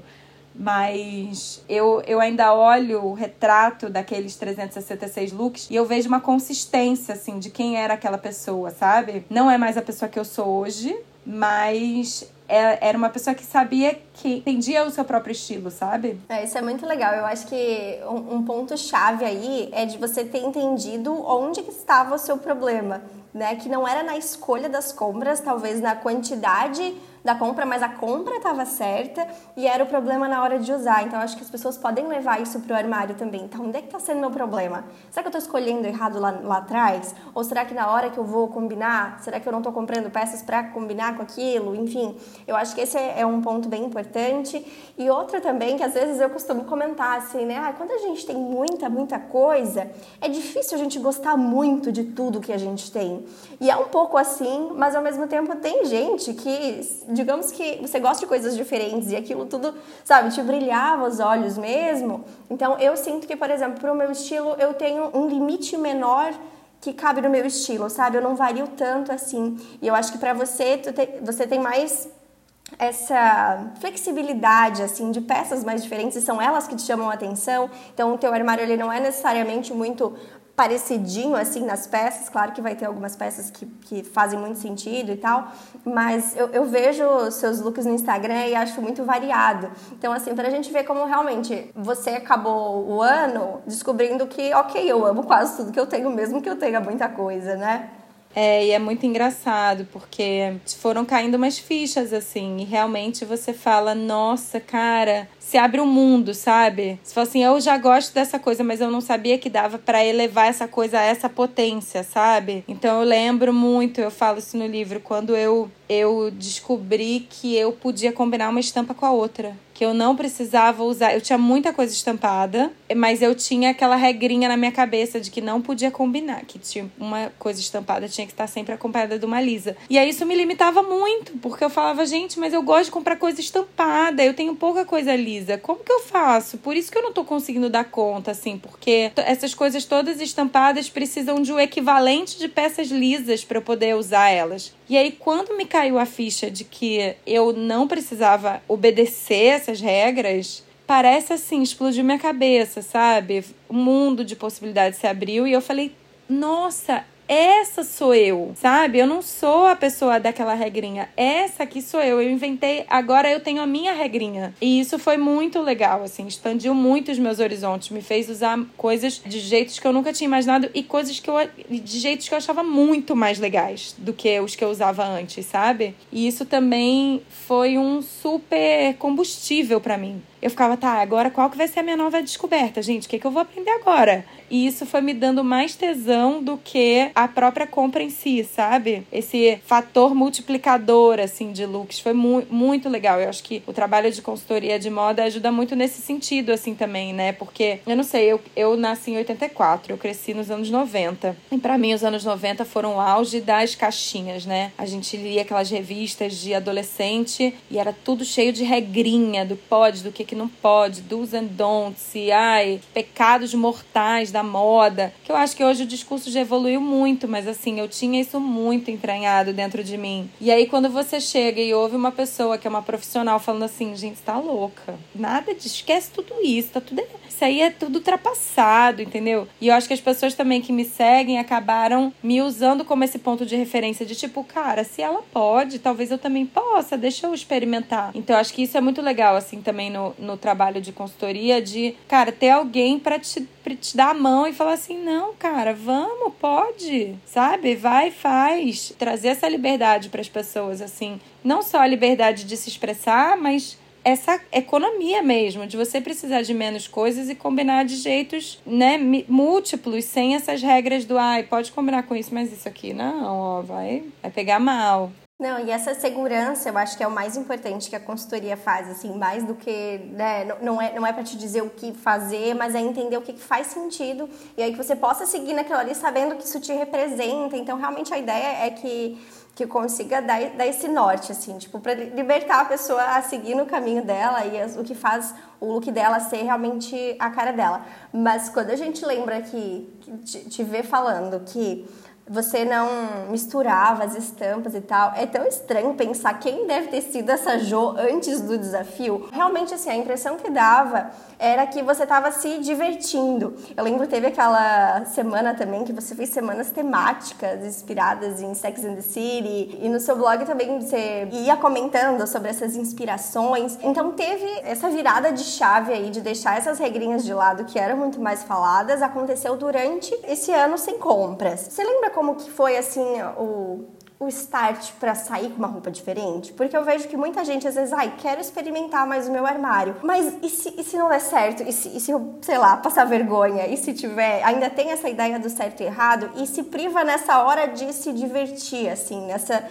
mas 0.58 1.64
eu, 1.68 2.02
eu 2.08 2.20
ainda 2.20 2.54
olho 2.54 3.04
o 3.04 3.14
retrato 3.14 3.90
daqueles 3.90 4.36
366 4.36 5.32
looks 5.34 5.68
e 5.70 5.76
eu 5.76 5.86
vejo 5.86 6.08
uma 6.08 6.22
consistência, 6.22 7.14
assim, 7.14 7.40
de 7.40 7.50
quem 7.50 7.78
era 7.78 7.96
aquela 7.96 8.18
pessoa, 8.18 8.72
sabe? 8.72 9.26
Não 9.30 9.52
é 9.52 9.58
mais 9.58 9.78
a 9.78 9.82
pessoa 9.82 10.08
que 10.08 10.18
eu 10.18 10.26
sou 10.26 10.48
hoje, 10.48 10.96
mas 11.26 12.30
é, 12.48 12.88
era 12.88 12.98
uma 12.98 13.10
pessoa 13.10 13.36
que 13.36 13.44
sabia 13.44 14.00
que 14.14 14.36
entendia 14.36 14.86
o 14.86 14.92
seu 14.92 15.04
próprio 15.04 15.32
estilo, 15.32 15.72
sabe? 15.72 16.20
É, 16.30 16.44
isso 16.44 16.58
é 16.58 16.62
muito 16.62 16.86
legal. 16.86 17.14
Eu 17.14 17.26
acho 17.26 17.48
que 17.48 18.00
um, 18.08 18.36
um 18.36 18.46
ponto-chave 18.46 19.26
aí 19.26 19.70
é 19.74 19.86
de 19.86 19.98
você 19.98 20.24
ter 20.24 20.40
entendido 20.40 21.14
onde 21.28 21.60
estava 21.62 22.16
o 22.16 22.18
seu 22.18 22.38
problema, 22.38 23.02
né? 23.34 23.56
Que 23.56 23.68
não 23.68 23.88
era 23.88 24.04
na 24.04 24.18
escolha 24.18 24.70
das 24.70 24.92
compras, 24.92 25.40
talvez 25.40 25.82
na 25.82 25.96
quantidade 25.96 26.96
da 27.26 27.34
compra, 27.34 27.66
mas 27.66 27.82
a 27.82 27.90
compra 27.90 28.36
estava 28.36 28.66
certa 28.68 29.28
e 29.58 29.66
era 29.66 29.84
o 29.84 29.88
problema 29.88 30.28
na 30.28 30.44
hora 30.44 30.60
de 30.60 30.72
usar. 30.72 31.04
Então 31.04 31.20
acho 31.20 31.36
que 31.36 31.44
as 31.44 31.50
pessoas 31.50 31.76
podem 31.76 32.08
levar 32.08 32.40
isso 32.40 32.60
pro 32.60 32.76
armário 32.76 33.16
também. 33.16 33.42
Então, 33.46 33.66
onde 33.66 33.78
é 33.78 33.82
que 33.82 33.88
está 33.88 34.00
sendo 34.00 34.20
meu 34.20 34.30
problema? 34.30 34.86
Será 35.10 35.24
que 35.24 35.36
eu 35.36 35.40
estou 35.40 35.42
escolhendo 35.42 35.88
errado 35.88 36.20
lá, 36.20 36.30
lá 36.44 36.58
atrás? 36.58 37.16
Ou 37.34 37.44
será 37.44 37.66
que 37.66 37.74
na 37.74 37.90
hora 37.90 38.12
que 38.12 38.18
eu 38.20 38.24
vou 38.24 38.48
combinar, 38.50 39.20
será 39.22 39.40
que 39.40 39.48
eu 39.48 39.52
não 39.52 39.60
estou 39.60 39.74
comprando 39.74 40.12
peças 40.12 40.44
para 40.44 40.66
combinar 40.66 41.16
com 41.16 41.24
aquilo? 41.24 41.76
Enfim, 41.76 42.16
eu 42.46 42.56
acho 42.56 42.76
que 42.76 42.82
esse 42.82 42.96
é, 42.96 43.22
é 43.22 43.26
um 43.26 43.42
ponto 43.42 43.68
bem 43.68 43.86
importante. 43.86 44.64
E 44.96 45.10
outra 45.10 45.42
também 45.42 45.78
que 45.78 45.84
às 45.84 45.96
vezes 45.96 46.22
eu 46.22 46.30
costumo 46.30 46.66
comentar 46.66 47.18
assim, 47.18 47.44
né? 47.44 47.58
Ah, 47.58 47.74
quando 47.74 47.90
a 47.90 47.98
gente 47.98 48.24
tem 48.24 48.36
muita, 48.36 48.88
muita 48.88 49.18
coisa, 49.18 49.90
é 50.22 50.30
difícil 50.30 50.78
a 50.78 50.80
gente 50.80 51.00
gostar 51.00 51.36
muito 51.36 51.92
de 51.92 52.04
tudo 52.04 52.40
que 52.40 52.54
a 52.54 52.58
gente 52.58 52.92
tem. 52.92 53.26
E 53.60 53.72
é 53.72 53.76
um 53.76 53.86
pouco 53.86 54.16
assim, 54.16 54.72
mas 54.76 54.94
ao 54.96 55.02
mesmo 55.02 55.26
tempo 55.26 55.56
tem 55.56 55.86
gente 55.86 56.32
que 56.36 57.15
digamos 57.16 57.52
que 57.52 57.80
você 57.82 58.00
gosta 58.00 58.20
de 58.20 58.28
coisas 58.28 58.56
diferentes 58.56 59.12
e 59.12 59.16
aquilo 59.16 59.46
tudo, 59.46 59.74
sabe, 60.04 60.30
te 60.30 60.42
brilhava 60.44 61.08
os 61.08 61.20
olhos 61.20 61.58
mesmo. 61.58 62.24
Então 62.50 62.78
eu 62.78 62.96
sinto 62.96 63.26
que, 63.26 63.36
por 63.36 63.50
exemplo, 63.50 63.80
para 63.80 63.92
o 63.92 63.96
meu 63.96 64.12
estilo, 64.12 64.56
eu 64.60 64.74
tenho 64.74 65.10
um 65.18 65.28
limite 65.28 65.76
menor 65.78 66.34
que 66.82 66.94
cabe 66.94 67.22
no 67.22 67.30
meu 67.30 67.46
estilo, 67.46 67.90
sabe? 67.90 68.18
Eu 68.18 68.22
não 68.22 68.36
vario 68.36 68.68
tanto 68.78 69.12
assim. 69.12 69.58
E 69.82 69.88
eu 69.88 69.96
acho 69.96 70.12
que 70.12 70.20
para 70.20 70.34
você, 70.34 70.78
te, 70.78 70.92
você 71.24 71.48
tem 71.48 71.60
mais 71.60 72.08
essa 72.78 73.72
flexibilidade 73.80 74.82
assim 74.82 75.12
de 75.12 75.22
peças 75.22 75.64
mais 75.64 75.84
diferentes 75.84 76.18
e 76.18 76.22
são 76.22 76.42
elas 76.42 76.68
que 76.68 76.76
te 76.76 76.84
chamam 76.84 77.10
a 77.10 77.14
atenção. 77.14 77.70
Então 77.94 78.14
o 78.14 78.18
teu 78.18 78.34
armário 78.34 78.64
ele 78.64 78.78
não 78.78 78.92
é 78.92 79.00
necessariamente 79.00 79.74
muito 79.74 80.16
parecidinho 80.56 81.36
assim 81.36 81.66
nas 81.66 81.86
peças, 81.86 82.30
claro 82.30 82.54
que 82.54 82.62
vai 82.62 82.76
ter 82.76 82.86
algumas 82.86 83.16
peças 83.16 83.50
que, 83.50 83.66
que 83.66 84.04
fazem 84.04 84.40
muito 84.40 84.58
sentido 84.58 85.12
e 85.12 85.18
tal, 85.18 85.52
mas 85.84 86.36
eu, 86.36 86.48
eu 86.50 86.66
vejo 86.66 87.04
seus 87.32 87.60
looks 87.60 87.86
no 87.86 87.94
Instagram 87.94 88.48
e 88.48 88.56
acho 88.56 88.82
muito 88.82 89.04
variado. 89.04 89.70
Então, 89.92 90.14
assim, 90.14 90.34
pra 90.34 90.50
gente 90.50 90.72
ver 90.72 90.84
como 90.84 91.06
realmente 91.06 91.72
você 91.76 92.12
acabou 92.12 92.88
o 92.88 93.02
ano 93.02 93.62
descobrindo 93.68 94.26
que, 94.28 94.54
ok, 94.54 94.90
eu 94.90 95.06
amo 95.06 95.24
quase 95.24 95.58
tudo 95.58 95.72
que 95.72 95.80
eu 95.80 95.88
tenho, 95.88 96.10
mesmo 96.10 96.42
que 96.42 96.50
eu 96.50 96.56
tenha 96.56 96.80
muita 96.80 97.10
coisa, 97.10 97.56
né? 97.56 97.90
É, 98.36 98.66
e 98.66 98.72
é 98.72 98.80
muito 98.80 99.06
engraçado, 99.06 99.88
porque 99.94 100.58
foram 100.80 101.06
caindo 101.06 101.36
umas 101.36 101.58
fichas, 101.58 102.12
assim, 102.12 102.58
e 102.60 102.64
realmente 102.66 103.24
você 103.24 103.54
fala, 103.54 103.96
nossa, 103.96 104.60
cara, 104.60 105.30
se 105.40 105.58
abre 105.58 105.80
um 105.80 105.86
mundo, 105.86 106.34
sabe? 106.34 107.00
Se 107.02 107.14
fala 107.14 107.26
assim, 107.26 107.44
eu 107.44 107.62
já 107.62 107.78
gosto 107.78 108.14
dessa 108.14 108.38
coisa, 108.38 108.62
mas 108.62 108.82
eu 108.82 108.92
não 108.92 109.00
sabia 109.00 109.38
que 109.38 109.50
dava 109.50 109.78
para 109.78 110.04
elevar 110.04 110.48
essa 110.48 110.68
coisa 110.68 111.00
a 111.00 111.04
essa 111.04 111.30
potência, 111.30 112.04
sabe? 112.04 112.66
Então 112.68 113.00
eu 113.00 113.08
lembro 113.08 113.54
muito, 113.54 114.02
eu 114.02 114.12
falo 114.12 114.40
isso 114.40 114.58
no 114.58 114.68
livro, 114.68 115.00
quando 115.00 115.36
eu 115.36 115.72
eu 115.88 116.32
descobri 116.32 117.28
que 117.30 117.56
eu 117.56 117.72
podia 117.72 118.12
combinar 118.12 118.50
uma 118.50 118.60
estampa 118.60 118.94
com 118.94 119.06
a 119.06 119.12
outra. 119.12 119.56
Que 119.76 119.86
eu 119.86 119.94
não 119.94 120.16
precisava 120.16 120.84
usar. 120.84 121.14
Eu 121.14 121.22
tinha 121.22 121.38
muita 121.38 121.74
coisa 121.74 121.94
estampada, 121.94 122.72
mas 122.96 123.22
eu 123.22 123.36
tinha 123.36 123.72
aquela 123.72 123.98
regrinha 123.98 124.48
na 124.48 124.56
minha 124.56 124.72
cabeça 124.72 125.20
de 125.20 125.30
que 125.30 125.42
não 125.42 125.62
podia 125.62 125.92
combinar. 125.92 126.46
Que 126.46 126.58
tinha 126.58 126.90
uma 126.98 127.32
coisa 127.38 127.60
estampada 127.60 128.08
tinha 128.08 128.26
que 128.26 128.34
estar 128.34 128.48
sempre 128.48 128.74
acompanhada 128.74 129.20
de 129.20 129.26
uma 129.26 129.42
lisa. 129.42 129.76
E 129.90 130.00
aí 130.00 130.10
isso 130.10 130.26
me 130.26 130.34
limitava 130.34 130.82
muito, 130.82 131.34
porque 131.40 131.64
eu 131.64 131.70
falava, 131.70 132.06
gente, 132.06 132.40
mas 132.40 132.54
eu 132.54 132.64
gosto 132.64 132.86
de 132.86 132.92
comprar 132.92 133.18
coisa 133.18 133.42
estampada, 133.42 134.24
eu 134.24 134.34
tenho 134.34 134.56
pouca 134.56 134.86
coisa 134.86 135.14
lisa. 135.16 135.58
Como 135.58 135.84
que 135.84 135.92
eu 135.92 136.00
faço? 136.00 136.58
Por 136.58 136.76
isso 136.76 136.90
que 136.90 136.98
eu 136.98 137.04
não 137.04 137.12
tô 137.12 137.26
conseguindo 137.26 137.70
dar 137.70 137.84
conta, 137.84 138.32
assim, 138.32 138.58
porque 138.58 139.12
essas 139.18 139.54
coisas 139.54 139.84
todas 139.84 140.22
estampadas 140.22 140.90
precisam 140.90 141.42
de 141.42 141.52
um 141.52 141.60
equivalente 141.60 142.40
de 142.40 142.48
peças 142.48 142.88
lisas 142.88 143.44
para 143.44 143.58
eu 143.58 143.62
poder 143.62 143.96
usar 143.96 144.30
elas. 144.30 144.74
E 144.88 144.96
aí, 144.96 145.12
quando 145.12 145.58
me 145.58 145.66
caiu 145.66 145.98
a 145.98 146.06
ficha 146.06 146.50
de 146.50 146.64
que 146.64 147.16
eu 147.26 147.52
não 147.52 147.88
precisava 147.88 148.62
obedecer 148.68 149.65
essas 149.66 149.82
regras, 149.82 150.64
parece 150.86 151.34
assim, 151.34 151.62
explodiu 151.62 152.04
minha 152.04 152.20
cabeça, 152.20 152.82
sabe? 152.82 153.44
Um 153.70 153.78
mundo 153.78 154.24
de 154.24 154.36
possibilidades 154.36 155.00
se 155.00 155.08
abriu 155.08 155.48
e 155.48 155.54
eu 155.54 155.62
falei: 155.62 155.96
nossa, 156.30 157.04
essa 157.28 157.84
sou 157.84 158.14
eu, 158.14 158.52
sabe? 158.56 159.00
Eu 159.00 159.08
não 159.08 159.22
sou 159.22 159.66
a 159.66 159.76
pessoa 159.76 160.20
daquela 160.20 160.54
regrinha. 160.54 161.10
Essa 161.18 161.64
aqui 161.64 161.82
sou 161.82 162.02
eu. 162.02 162.22
Eu 162.22 162.30
inventei, 162.30 162.86
agora 162.90 163.30
eu 163.30 163.40
tenho 163.40 163.62
a 163.62 163.66
minha 163.66 163.94
regrinha. 163.94 164.54
E 164.62 164.80
isso 164.80 165.00
foi 165.00 165.18
muito 165.18 165.62
legal, 165.62 166.04
assim, 166.04 166.28
expandiu 166.28 166.74
muito 166.74 167.12
os 167.12 167.20
meus 167.20 167.40
horizontes, 167.40 167.90
me 167.90 168.02
fez 168.02 168.30
usar 168.30 168.60
coisas 168.78 169.22
de 169.26 169.40
jeitos 169.40 169.80
que 169.80 169.88
eu 169.88 169.94
nunca 169.94 170.14
tinha 170.14 170.28
imaginado 170.28 170.70
e 170.74 170.84
coisas 170.84 171.20
que 171.20 171.30
eu 171.30 171.36
de 171.70 172.00
jeitos 172.00 172.28
que 172.28 172.34
eu 172.34 172.38
achava 172.38 172.64
muito 172.64 173.16
mais 173.16 173.40
legais 173.40 173.96
do 173.98 174.14
que 174.14 174.40
os 174.40 174.56
que 174.56 174.64
eu 174.64 174.70
usava 174.70 175.04
antes, 175.04 175.46
sabe? 175.46 175.96
E 176.12 176.28
isso 176.28 176.46
também 176.46 177.22
foi 177.48 177.78
um 177.78 178.02
super 178.02 178.96
combustível 178.98 179.82
para 179.82 179.98
mim 179.98 180.22
eu 180.46 180.52
ficava, 180.52 180.78
tá, 180.78 181.02
agora 181.02 181.32
qual 181.32 181.50
que 181.50 181.58
vai 181.58 181.68
ser 181.68 181.80
a 181.80 181.84
minha 181.84 181.98
nova 181.98 182.22
descoberta, 182.22 182.80
gente? 182.80 183.08
O 183.08 183.10
que, 183.10 183.18
que 183.18 183.26
eu 183.26 183.32
vou 183.32 183.42
aprender 183.42 183.72
agora? 183.72 184.24
E 184.48 184.68
isso 184.68 184.86
foi 184.86 185.02
me 185.02 185.12
dando 185.12 185.44
mais 185.44 185.74
tesão 185.76 186.44
do 186.44 186.56
que 186.56 187.10
a 187.16 187.28
própria 187.28 187.66
compra 187.66 188.04
em 188.04 188.12
si, 188.12 188.44
sabe? 188.44 189.02
Esse 189.12 189.60
fator 189.66 190.14
multiplicador, 190.14 191.20
assim, 191.20 191.52
de 191.52 191.66
looks 191.66 192.00
foi 192.00 192.14
mu 192.14 192.44
muito 192.48 192.88
legal. 192.88 193.20
Eu 193.20 193.28
acho 193.28 193.44
que 193.44 193.64
o 193.66 193.74
trabalho 193.74 194.12
de 194.12 194.22
consultoria 194.22 194.78
de 194.78 194.88
moda 194.88 195.24
ajuda 195.24 195.52
muito 195.52 195.76
nesse 195.76 196.00
sentido, 196.00 196.52
assim, 196.52 196.76
também, 196.76 197.12
né? 197.12 197.32
Porque, 197.32 197.80
eu 197.88 197.96
não 197.96 198.04
sei, 198.04 198.32
eu, 198.32 198.40
eu 198.56 198.78
nasci 198.78 199.12
em 199.12 199.18
84, 199.18 199.94
eu 199.94 199.98
cresci 199.98 200.36
nos 200.36 200.52
anos 200.52 200.70
90. 200.70 201.36
E 201.52 201.58
para 201.58 201.76
mim, 201.76 201.96
os 201.96 202.04
anos 202.04 202.24
90 202.24 202.64
foram 202.66 202.98
o 202.98 203.02
auge 203.02 203.42
das 203.42 203.74
caixinhas, 203.74 204.46
né? 204.46 204.72
A 204.78 204.86
gente 204.86 205.18
lia 205.18 205.42
aquelas 205.42 205.72
revistas 205.72 206.36
de 206.36 206.54
adolescente 206.54 207.56
e 207.72 207.80
era 207.80 207.92
tudo 207.92 208.24
cheio 208.24 208.54
de 208.54 208.64
regrinha 208.64 209.44
do 209.44 209.56
pode, 209.56 210.04
do 210.04 210.12
que, 210.12 210.24
que 210.24 210.35
que 210.36 210.38
não 210.38 210.50
pode, 210.50 211.02
do's 211.02 211.34
and 211.34 211.46
don'ts, 211.46 212.14
e 212.14 212.30
ai, 212.30 212.82
pecados 212.94 213.54
mortais 213.54 214.32
da 214.32 214.44
moda. 214.44 215.14
Que 215.24 215.32
eu 215.32 215.36
acho 215.36 215.56
que 215.56 215.64
hoje 215.64 215.84
o 215.84 215.88
discurso 215.88 216.30
já 216.30 216.42
evoluiu 216.42 216.82
muito, 216.82 217.28
mas 217.28 217.48
assim, 217.48 217.80
eu 217.80 217.88
tinha 217.88 218.20
isso 218.20 218.40
muito 218.40 218.92
entranhado 218.92 219.54
dentro 219.54 219.82
de 219.84 219.98
mim. 219.98 220.30
E 220.42 220.52
aí, 220.52 220.68
quando 220.68 220.90
você 220.90 221.22
chega 221.22 221.62
e 221.62 221.74
ouve 221.74 221.96
uma 221.96 222.12
pessoa 222.12 222.58
que 222.58 222.68
é 222.68 222.70
uma 222.70 222.82
profissional 222.82 223.40
falando 223.40 223.64
assim, 223.64 223.96
gente, 223.96 224.20
tá 224.20 224.38
louca. 224.38 224.96
Nada 225.16 225.56
de 225.56 225.68
esquece 225.68 226.12
tudo 226.12 226.34
isso, 226.44 226.70
tá 226.74 226.82
tudo. 226.82 227.02
Isso 227.36 227.44
aí 227.44 227.62
é 227.62 227.70
tudo 227.70 227.98
ultrapassado, 227.98 229.02
entendeu? 229.02 229.46
E 229.60 229.68
eu 229.68 229.74
acho 229.74 229.88
que 229.88 229.94
as 229.94 230.00
pessoas 230.00 230.34
também 230.34 230.62
que 230.62 230.72
me 230.72 230.86
seguem 230.86 231.38
acabaram 231.38 232.14
me 232.24 232.42
usando 232.42 232.86
como 232.86 233.04
esse 233.04 233.20
ponto 233.20 233.46
de 233.46 233.58
referência 233.58 234.06
de 234.06 234.16
tipo, 234.16 234.42
cara, 234.44 234.86
se 234.86 235.02
ela 235.02 235.22
pode, 235.34 235.80
talvez 235.80 236.12
eu 236.12 236.18
também 236.18 236.46
possa, 236.46 236.98
deixa 236.98 237.28
eu 237.28 237.34
experimentar. 237.34 238.12
Então, 238.16 238.38
eu 238.38 238.40
acho 238.40 238.54
que 238.54 238.64
isso 238.64 238.78
é 238.78 238.82
muito 238.82 239.02
legal, 239.02 239.36
assim, 239.36 239.62
também 239.62 239.90
no, 239.90 240.15
no 240.18 240.38
trabalho 240.38 240.82
de 240.82 240.92
consultoria 240.92 241.62
de, 241.62 241.96
cara, 242.08 242.32
ter 242.32 242.50
alguém 242.50 243.00
para 243.00 243.20
te, 243.20 243.42
pra 243.64 243.76
te 243.76 243.96
dar 243.96 244.10
a 244.10 244.14
mão 244.14 244.48
e 244.48 244.54
falar 244.54 244.74
assim: 244.74 244.98
não, 244.98 245.34
cara, 245.36 245.74
vamos, 245.74 246.34
pode, 246.40 247.16
sabe? 247.26 247.76
Vai, 247.76 248.12
faz. 248.12 248.94
Trazer 248.98 249.30
essa 249.30 249.48
liberdade 249.48 250.10
para 250.10 250.22
as 250.22 250.30
pessoas, 250.30 250.82
assim. 250.82 251.20
Não 251.44 251.62
só 251.62 251.80
a 251.80 251.88
liberdade 251.88 252.44
de 252.44 252.58
se 252.58 252.70
expressar, 252.70 253.38
mas 253.38 253.78
essa 254.06 254.40
economia 254.52 255.24
mesmo, 255.24 255.66
de 255.66 255.76
você 255.76 256.00
precisar 256.00 256.44
de 256.44 256.54
menos 256.54 256.88
coisas 256.88 257.28
e 257.28 257.34
combinar 257.34 257.86
de 257.86 257.96
jeitos, 257.96 258.62
né, 258.64 259.00
múltiplos, 259.28 260.06
sem 260.06 260.36
essas 260.36 260.62
regras 260.62 261.06
do 261.06 261.18
ai, 261.18 261.42
pode 261.42 261.72
combinar 261.72 262.04
com 262.04 262.16
isso, 262.16 262.32
mas 262.32 262.54
isso 262.54 262.68
aqui 262.68 262.94
não, 262.94 263.26
ó, 263.26 263.62
vai, 263.64 264.04
vai 264.22 264.30
pegar 264.30 264.60
mal. 264.60 265.12
Não, 265.38 265.60
e 265.60 265.70
essa 265.70 265.94
segurança 265.94 266.70
eu 266.70 266.78
acho 266.78 266.96
que 266.96 267.04
é 267.04 267.08
o 267.08 267.12
mais 267.12 267.36
importante 267.36 267.90
que 267.90 267.96
a 267.96 268.00
consultoria 268.00 268.56
faz, 268.56 268.90
assim, 268.90 269.18
mais 269.18 269.44
do 269.44 269.54
que, 269.54 269.98
né, 270.14 270.46
não 270.62 270.82
é, 270.82 270.96
não 270.96 271.06
é 271.06 271.12
para 271.12 271.24
te 271.26 271.38
dizer 271.38 271.62
o 271.62 271.70
que 271.70 271.92
fazer, 271.94 272.54
mas 272.54 272.74
é 272.74 272.80
entender 272.80 273.18
o 273.18 273.22
que 273.22 273.38
faz 273.38 273.68
sentido 273.68 274.30
e 274.56 274.64
aí 274.64 274.72
que 274.72 274.78
você 274.78 274.96
possa 274.96 275.26
seguir 275.26 275.54
naquilo 275.54 275.78
ali 275.78 275.94
sabendo 275.94 276.36
que 276.36 276.46
isso 276.46 276.62
te 276.62 276.72
representa. 276.72 277.58
Então, 277.58 277.78
realmente 277.78 278.14
a 278.14 278.18
ideia 278.18 278.66
é 278.66 278.70
que 278.70 279.20
que 279.56 279.66
consiga 279.66 280.22
dar, 280.22 280.50
dar 280.50 280.68
esse 280.68 280.90
norte, 280.90 281.32
assim, 281.32 281.58
tipo, 281.58 281.80
para 281.80 281.94
libertar 281.94 282.60
a 282.60 282.66
pessoa 282.66 283.02
a 283.02 283.22
seguir 283.22 283.56
no 283.56 283.66
caminho 283.66 284.04
dela 284.04 284.46
e 284.46 284.78
o 284.78 284.84
que 284.84 284.94
faz 284.94 285.34
o 285.62 285.72
look 285.72 285.90
dela 285.92 286.20
ser 286.20 286.44
realmente 286.44 287.16
a 287.18 287.30
cara 287.30 287.54
dela. 287.54 287.86
Mas 288.12 288.50
quando 288.50 288.72
a 288.72 288.76
gente 288.76 289.06
lembra 289.06 289.42
que, 289.42 289.90
que 290.02 290.18
te, 290.18 290.50
te 290.50 290.64
vê 290.64 290.84
falando 290.84 291.40
que 291.46 291.88
você 292.28 292.66
não 292.66 293.28
misturava 293.30 294.04
as 294.04 294.16
estampas 294.16 294.74
e 294.74 294.82
tal. 294.82 295.14
É 295.16 295.26
tão 295.26 295.46
estranho 295.46 295.94
pensar 295.94 296.34
quem 296.40 296.66
deve 296.66 296.88
ter 296.88 297.02
sido 297.02 297.30
essa 297.30 297.60
Jo 297.60 297.96
antes 297.98 298.42
do 298.42 298.58
desafio. 298.58 299.30
Realmente, 299.32 299.74
assim, 299.74 299.90
a 299.90 299.96
impressão 299.96 300.38
que 300.38 300.50
dava 300.50 301.12
era 301.38 301.66
que 301.68 301.84
você 301.84 302.04
estava 302.04 302.32
se 302.32 302.60
divertindo. 302.60 303.56
Eu 303.76 303.84
lembro 303.84 304.08
teve 304.08 304.28
aquela 304.28 305.06
semana 305.06 305.54
também 305.54 305.84
que 305.84 305.94
você 305.94 306.16
fez 306.16 306.30
semanas 306.30 306.72
temáticas 306.72 307.64
inspiradas 307.64 308.42
em 308.42 308.54
Sex 308.54 308.84
and 308.84 308.96
the 308.96 309.02
City 309.02 309.78
e 309.82 309.90
no 309.90 310.00
seu 310.00 310.16
blog 310.16 310.46
também 310.46 310.80
você 310.80 311.28
ia 311.32 311.56
comentando 311.58 312.26
sobre 312.26 312.50
essas 312.50 312.76
inspirações. 312.76 313.78
Então 313.84 314.14
teve 314.14 314.46
essa 314.64 314.90
virada 314.90 315.32
de 315.32 315.44
chave 315.44 315.94
aí 315.94 316.10
de 316.10 316.22
deixar 316.22 316.58
essas 316.58 316.80
regrinhas 316.80 317.24
de 317.24 317.34
lado 317.34 317.66
que 317.66 317.78
eram 317.78 317.98
muito 317.98 318.20
mais 318.20 318.44
faladas, 318.44 319.02
aconteceu 319.02 319.56
durante 319.56 320.18
esse 320.28 320.52
ano 320.52 320.78
sem 320.78 320.98
compras. 320.98 321.68
Você 321.70 321.84
lembra 321.84 322.10
como 322.16 322.36
que 322.36 322.50
foi 322.50 322.78
assim 322.78 323.22
o 323.38 323.94
o 324.18 324.30
start 324.30 324.94
para 325.00 325.14
sair 325.14 325.50
com 325.50 325.58
uma 325.58 325.68
roupa 325.68 325.92
diferente? 325.92 326.54
Porque 326.54 326.76
eu 326.76 326.86
vejo 326.86 327.08
que 327.08 327.18
muita 327.18 327.44
gente 327.44 327.68
às 327.68 327.76
vezes, 327.76 327.92
ai, 327.92 328.14
quero 328.18 328.40
experimentar 328.40 329.06
mais 329.06 329.28
o 329.28 329.32
meu 329.32 329.46
armário. 329.46 329.98
Mas 330.02 330.34
e 330.42 330.50
se, 330.50 330.74
e 330.78 330.84
se 330.84 330.98
não 330.98 331.10
der 331.10 331.20
certo? 331.20 331.64
E 331.64 331.74
se, 331.74 331.90
e 331.90 332.00
se 332.00 332.12
eu, 332.12 332.36
sei 332.42 332.58
lá, 332.58 332.78
passar 332.78 333.06
vergonha? 333.06 333.68
E 333.68 333.76
se 333.76 333.94
tiver, 333.94 334.42
ainda 334.44 334.70
tem 334.70 334.92
essa 334.92 335.10
ideia 335.10 335.38
do 335.38 335.50
certo 335.50 335.82
e 335.82 335.86
errado? 335.86 336.32
E 336.38 336.48
se 336.48 336.64
priva 336.64 337.04
nessa 337.04 337.44
hora 337.44 337.68
de 337.68 337.92
se 337.92 338.14
divertir, 338.14 338.88
assim, 338.90 339.28
nessa 339.28 339.64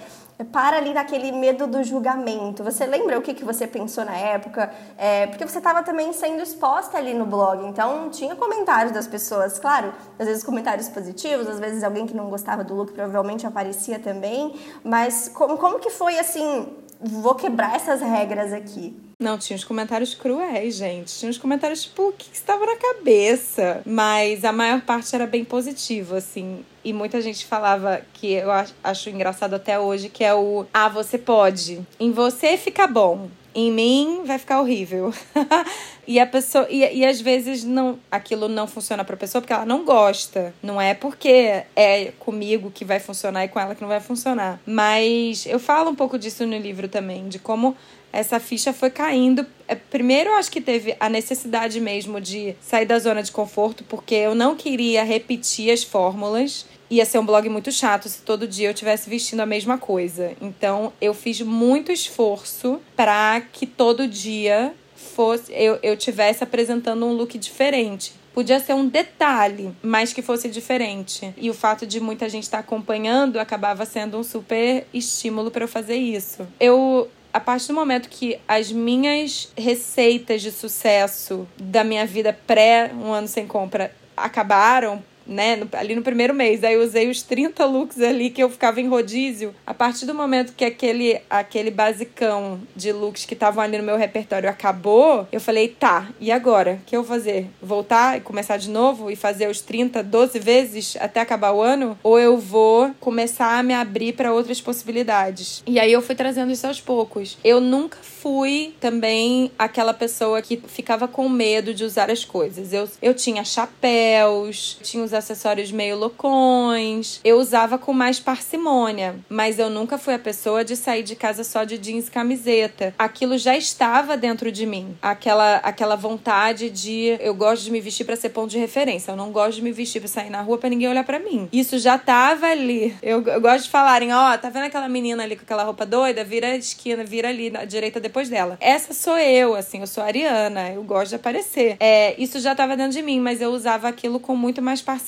para 0.42 0.78
ali 0.78 0.92
naquele 0.92 1.30
medo 1.30 1.66
do 1.66 1.84
julgamento. 1.84 2.64
Você 2.64 2.86
lembra 2.86 3.18
o 3.18 3.22
que, 3.22 3.34
que 3.34 3.44
você 3.44 3.66
pensou 3.66 4.04
na 4.04 4.16
época? 4.16 4.72
É, 4.98 5.26
porque 5.28 5.46
você 5.46 5.58
estava 5.58 5.82
também 5.82 6.12
sendo 6.12 6.42
exposta 6.42 6.98
ali 6.98 7.14
no 7.14 7.24
blog, 7.24 7.64
então 7.66 8.10
tinha 8.10 8.34
comentários 8.34 8.92
das 8.92 9.06
pessoas, 9.06 9.58
claro, 9.58 9.92
às 10.18 10.26
vezes 10.26 10.42
comentários 10.42 10.88
positivos, 10.88 11.46
às 11.46 11.60
vezes 11.60 11.84
alguém 11.84 12.06
que 12.06 12.16
não 12.16 12.28
gostava 12.28 12.64
do 12.64 12.74
look 12.74 12.92
provavelmente 12.92 13.46
aparecia 13.46 13.98
também, 13.98 14.54
mas 14.82 15.28
como, 15.28 15.56
como 15.56 15.78
que 15.78 15.90
foi 15.90 16.18
assim, 16.18 16.68
vou 17.00 17.34
quebrar 17.34 17.76
essas 17.76 18.00
regras 18.00 18.52
aqui? 18.52 19.13
Não, 19.24 19.38
tinha 19.38 19.56
os 19.56 19.64
comentários 19.64 20.14
cruéis, 20.14 20.74
gente. 20.74 21.18
Tinha 21.18 21.30
os 21.30 21.38
comentários, 21.38 21.84
tipo, 21.84 22.08
o 22.08 22.12
que 22.12 22.28
estava 22.30 22.66
na 22.66 22.76
cabeça? 22.76 23.80
Mas 23.86 24.44
a 24.44 24.52
maior 24.52 24.82
parte 24.82 25.14
era 25.14 25.26
bem 25.26 25.42
positivo, 25.42 26.14
assim. 26.14 26.62
E 26.84 26.92
muita 26.92 27.22
gente 27.22 27.46
falava 27.46 28.02
que 28.12 28.34
eu 28.34 28.50
acho 28.82 29.08
engraçado 29.08 29.54
até 29.54 29.78
hoje, 29.80 30.10
que 30.10 30.22
é 30.22 30.34
o 30.34 30.66
Ah, 30.74 30.90
você 30.90 31.16
pode. 31.16 31.80
Em 31.98 32.12
você 32.12 32.58
fica 32.58 32.86
bom. 32.86 33.30
Em 33.54 33.70
mim 33.70 34.22
vai 34.24 34.38
ficar 34.38 34.60
horrível. 34.60 35.12
e 36.06 36.18
a 36.18 36.26
pessoa. 36.26 36.66
E, 36.68 36.98
e 36.98 37.04
às 37.04 37.20
vezes 37.20 37.62
não 37.64 37.98
aquilo 38.10 38.48
não 38.48 38.66
funciona 38.66 39.04
pra 39.04 39.16
pessoa 39.16 39.40
porque 39.40 39.52
ela 39.52 39.64
não 39.64 39.84
gosta. 39.84 40.54
Não 40.62 40.80
é 40.80 40.94
porque 40.94 41.62
é 41.76 42.12
comigo 42.18 42.70
que 42.70 42.84
vai 42.84 42.98
funcionar 42.98 43.44
e 43.44 43.48
com 43.48 43.60
ela 43.60 43.74
que 43.74 43.80
não 43.80 43.88
vai 43.88 44.00
funcionar. 44.00 44.60
Mas 44.66 45.46
eu 45.46 45.58
falo 45.58 45.90
um 45.90 45.94
pouco 45.94 46.18
disso 46.18 46.46
no 46.46 46.56
livro 46.58 46.88
também, 46.88 47.28
de 47.28 47.38
como 47.38 47.76
essa 48.14 48.38
ficha 48.38 48.72
foi 48.72 48.90
caindo. 48.90 49.44
É, 49.66 49.74
primeiro, 49.74 50.30
eu 50.30 50.34
acho 50.34 50.50
que 50.50 50.60
teve 50.60 50.96
a 51.00 51.08
necessidade 51.08 51.80
mesmo 51.80 52.20
de 52.20 52.54
sair 52.60 52.86
da 52.86 52.98
zona 52.98 53.22
de 53.22 53.32
conforto, 53.32 53.82
porque 53.84 54.14
eu 54.14 54.34
não 54.34 54.54
queria 54.54 55.02
repetir 55.02 55.72
as 55.72 55.82
fórmulas. 55.82 56.64
Ia 56.90 57.04
ser 57.04 57.18
um 57.18 57.26
blog 57.26 57.48
muito 57.48 57.72
chato 57.72 58.08
se 58.08 58.22
todo 58.22 58.46
dia 58.46 58.68
eu 58.68 58.72
estivesse 58.72 59.08
vestindo 59.08 59.40
a 59.40 59.46
mesma 59.46 59.78
coisa. 59.78 60.32
Então, 60.40 60.92
eu 61.00 61.14
fiz 61.14 61.40
muito 61.40 61.90
esforço 61.90 62.80
para 62.94 63.40
que 63.40 63.66
todo 63.66 64.06
dia 64.06 64.74
fosse 64.94 65.52
eu, 65.52 65.78
eu 65.82 65.96
tivesse 65.96 66.42
apresentando 66.42 67.04
um 67.04 67.12
look 67.12 67.36
diferente 67.38 68.14
podia 68.34 68.58
ser 68.58 68.74
um 68.74 68.88
detalhe, 68.88 69.72
mas 69.80 70.12
que 70.12 70.20
fosse 70.20 70.48
diferente. 70.48 71.32
E 71.36 71.48
o 71.48 71.54
fato 71.54 71.86
de 71.86 72.00
muita 72.00 72.28
gente 72.28 72.42
estar 72.42 72.58
tá 72.58 72.64
acompanhando 72.64 73.38
acabava 73.38 73.86
sendo 73.86 74.18
um 74.18 74.24
super 74.24 74.86
estímulo 74.92 75.52
para 75.52 75.62
eu 75.64 75.68
fazer 75.68 75.94
isso. 75.94 76.46
Eu 76.58 77.08
a 77.32 77.40
partir 77.40 77.68
do 77.68 77.74
momento 77.74 78.08
que 78.08 78.38
as 78.46 78.70
minhas 78.70 79.52
receitas 79.56 80.42
de 80.42 80.52
sucesso 80.52 81.48
da 81.58 81.82
minha 81.82 82.06
vida 82.06 82.36
pré 82.46 82.92
um 82.94 83.12
ano 83.12 83.26
sem 83.26 83.46
compra 83.46 83.94
acabaram 84.16 85.02
né, 85.26 85.56
no, 85.56 85.68
ali 85.72 85.94
no 85.94 86.02
primeiro 86.02 86.34
mês. 86.34 86.62
Aí 86.64 86.74
eu 86.74 86.82
usei 86.82 87.08
os 87.08 87.22
30 87.22 87.64
looks 87.64 88.00
ali 88.00 88.30
que 88.30 88.42
eu 88.42 88.50
ficava 88.50 88.80
em 88.80 88.88
rodízio. 88.88 89.54
A 89.66 89.74
partir 89.74 90.06
do 90.06 90.14
momento 90.14 90.52
que 90.54 90.64
aquele, 90.64 91.20
aquele 91.28 91.70
basicão 91.70 92.60
de 92.74 92.92
looks 92.92 93.24
que 93.24 93.34
estavam 93.34 93.62
ali 93.62 93.78
no 93.78 93.84
meu 93.84 93.96
repertório 93.96 94.48
acabou, 94.48 95.26
eu 95.32 95.40
falei, 95.40 95.68
tá, 95.68 96.08
e 96.20 96.30
agora? 96.30 96.80
O 96.82 96.84
que 96.86 96.96
eu 96.96 97.02
vou 97.02 97.16
fazer? 97.16 97.48
Voltar 97.62 98.18
e 98.18 98.20
começar 98.20 98.56
de 98.56 98.70
novo 98.70 99.10
e 99.10 99.16
fazer 99.16 99.48
os 99.48 99.60
30, 99.60 100.02
12 100.02 100.38
vezes 100.38 100.96
até 101.00 101.20
acabar 101.20 101.52
o 101.52 101.62
ano? 101.62 101.98
Ou 102.02 102.18
eu 102.18 102.38
vou 102.38 102.90
começar 103.00 103.58
a 103.58 103.62
me 103.62 103.74
abrir 103.74 104.12
para 104.12 104.32
outras 104.32 104.60
possibilidades? 104.60 105.62
E 105.66 105.78
aí 105.78 105.92
eu 105.92 106.02
fui 106.02 106.14
trazendo 106.14 106.52
isso 106.52 106.66
aos 106.66 106.80
poucos. 106.80 107.38
Eu 107.42 107.60
nunca 107.60 107.98
fui 108.02 108.74
também 108.80 109.50
aquela 109.58 109.92
pessoa 109.92 110.40
que 110.40 110.60
ficava 110.66 111.06
com 111.06 111.28
medo 111.28 111.74
de 111.74 111.84
usar 111.84 112.10
as 112.10 112.24
coisas. 112.24 112.72
Eu, 112.72 112.88
eu 113.00 113.14
tinha 113.14 113.44
chapéus, 113.44 114.78
tinha 114.82 115.02
os 115.02 115.13
acessórios 115.14 115.70
meio 115.70 115.96
loucões. 115.96 117.20
Eu 117.24 117.38
usava 117.38 117.78
com 117.78 117.92
mais 117.92 118.20
parcimônia, 118.20 119.16
mas 119.28 119.58
eu 119.58 119.70
nunca 119.70 119.96
fui 119.96 120.14
a 120.14 120.18
pessoa 120.18 120.64
de 120.64 120.76
sair 120.76 121.02
de 121.02 121.16
casa 121.16 121.44
só 121.44 121.64
de 121.64 121.78
jeans 121.78 122.08
e 122.08 122.10
camiseta. 122.10 122.94
Aquilo 122.98 123.38
já 123.38 123.56
estava 123.56 124.16
dentro 124.16 124.50
de 124.50 124.66
mim. 124.66 124.96
Aquela, 125.00 125.56
aquela 125.56 125.96
vontade 125.96 126.70
de 126.70 127.16
eu 127.20 127.34
gosto 127.34 127.64
de 127.64 127.70
me 127.70 127.80
vestir 127.80 128.04
para 128.04 128.16
ser 128.16 128.30
ponto 128.30 128.50
de 128.50 128.58
referência. 128.58 129.12
Eu 129.12 129.16
não 129.16 129.30
gosto 129.30 129.56
de 129.56 129.62
me 129.62 129.72
vestir 129.72 130.00
para 130.00 130.08
sair 130.08 130.30
na 130.30 130.42
rua 130.42 130.58
para 130.58 130.68
ninguém 130.68 130.88
olhar 130.88 131.04
para 131.04 131.18
mim. 131.18 131.48
Isso 131.52 131.78
já 131.78 131.98
tava 131.98 132.46
ali. 132.46 132.94
Eu, 133.02 133.22
eu 133.22 133.40
gosto 133.40 133.64
de 133.64 133.70
falarem, 133.70 134.12
ó, 134.12 134.34
oh, 134.34 134.38
tá 134.38 134.48
vendo 134.50 134.64
aquela 134.64 134.88
menina 134.88 135.22
ali 135.22 135.36
com 135.36 135.42
aquela 135.42 135.62
roupa 135.62 135.86
doida? 135.86 136.24
Vira 136.24 136.48
a 136.48 136.56
esquina, 136.56 137.04
vira 137.04 137.28
ali 137.28 137.50
na 137.50 137.64
direita 137.64 138.00
depois 138.00 138.28
dela. 138.28 138.56
Essa 138.60 138.92
sou 138.92 139.18
eu, 139.18 139.54
assim, 139.54 139.80
eu 139.80 139.86
sou 139.86 140.02
Ariana, 140.02 140.70
eu 140.70 140.82
gosto 140.82 141.10
de 141.10 141.16
aparecer. 141.16 141.76
É, 141.80 142.14
isso 142.20 142.40
já 142.40 142.54
tava 142.54 142.76
dentro 142.76 142.92
de 142.92 143.02
mim, 143.02 143.20
mas 143.20 143.40
eu 143.40 143.50
usava 143.50 143.88
aquilo 143.88 144.18
com 144.18 144.36
muito 144.36 144.60
mais 144.62 144.80
parcimônia. 144.80 145.03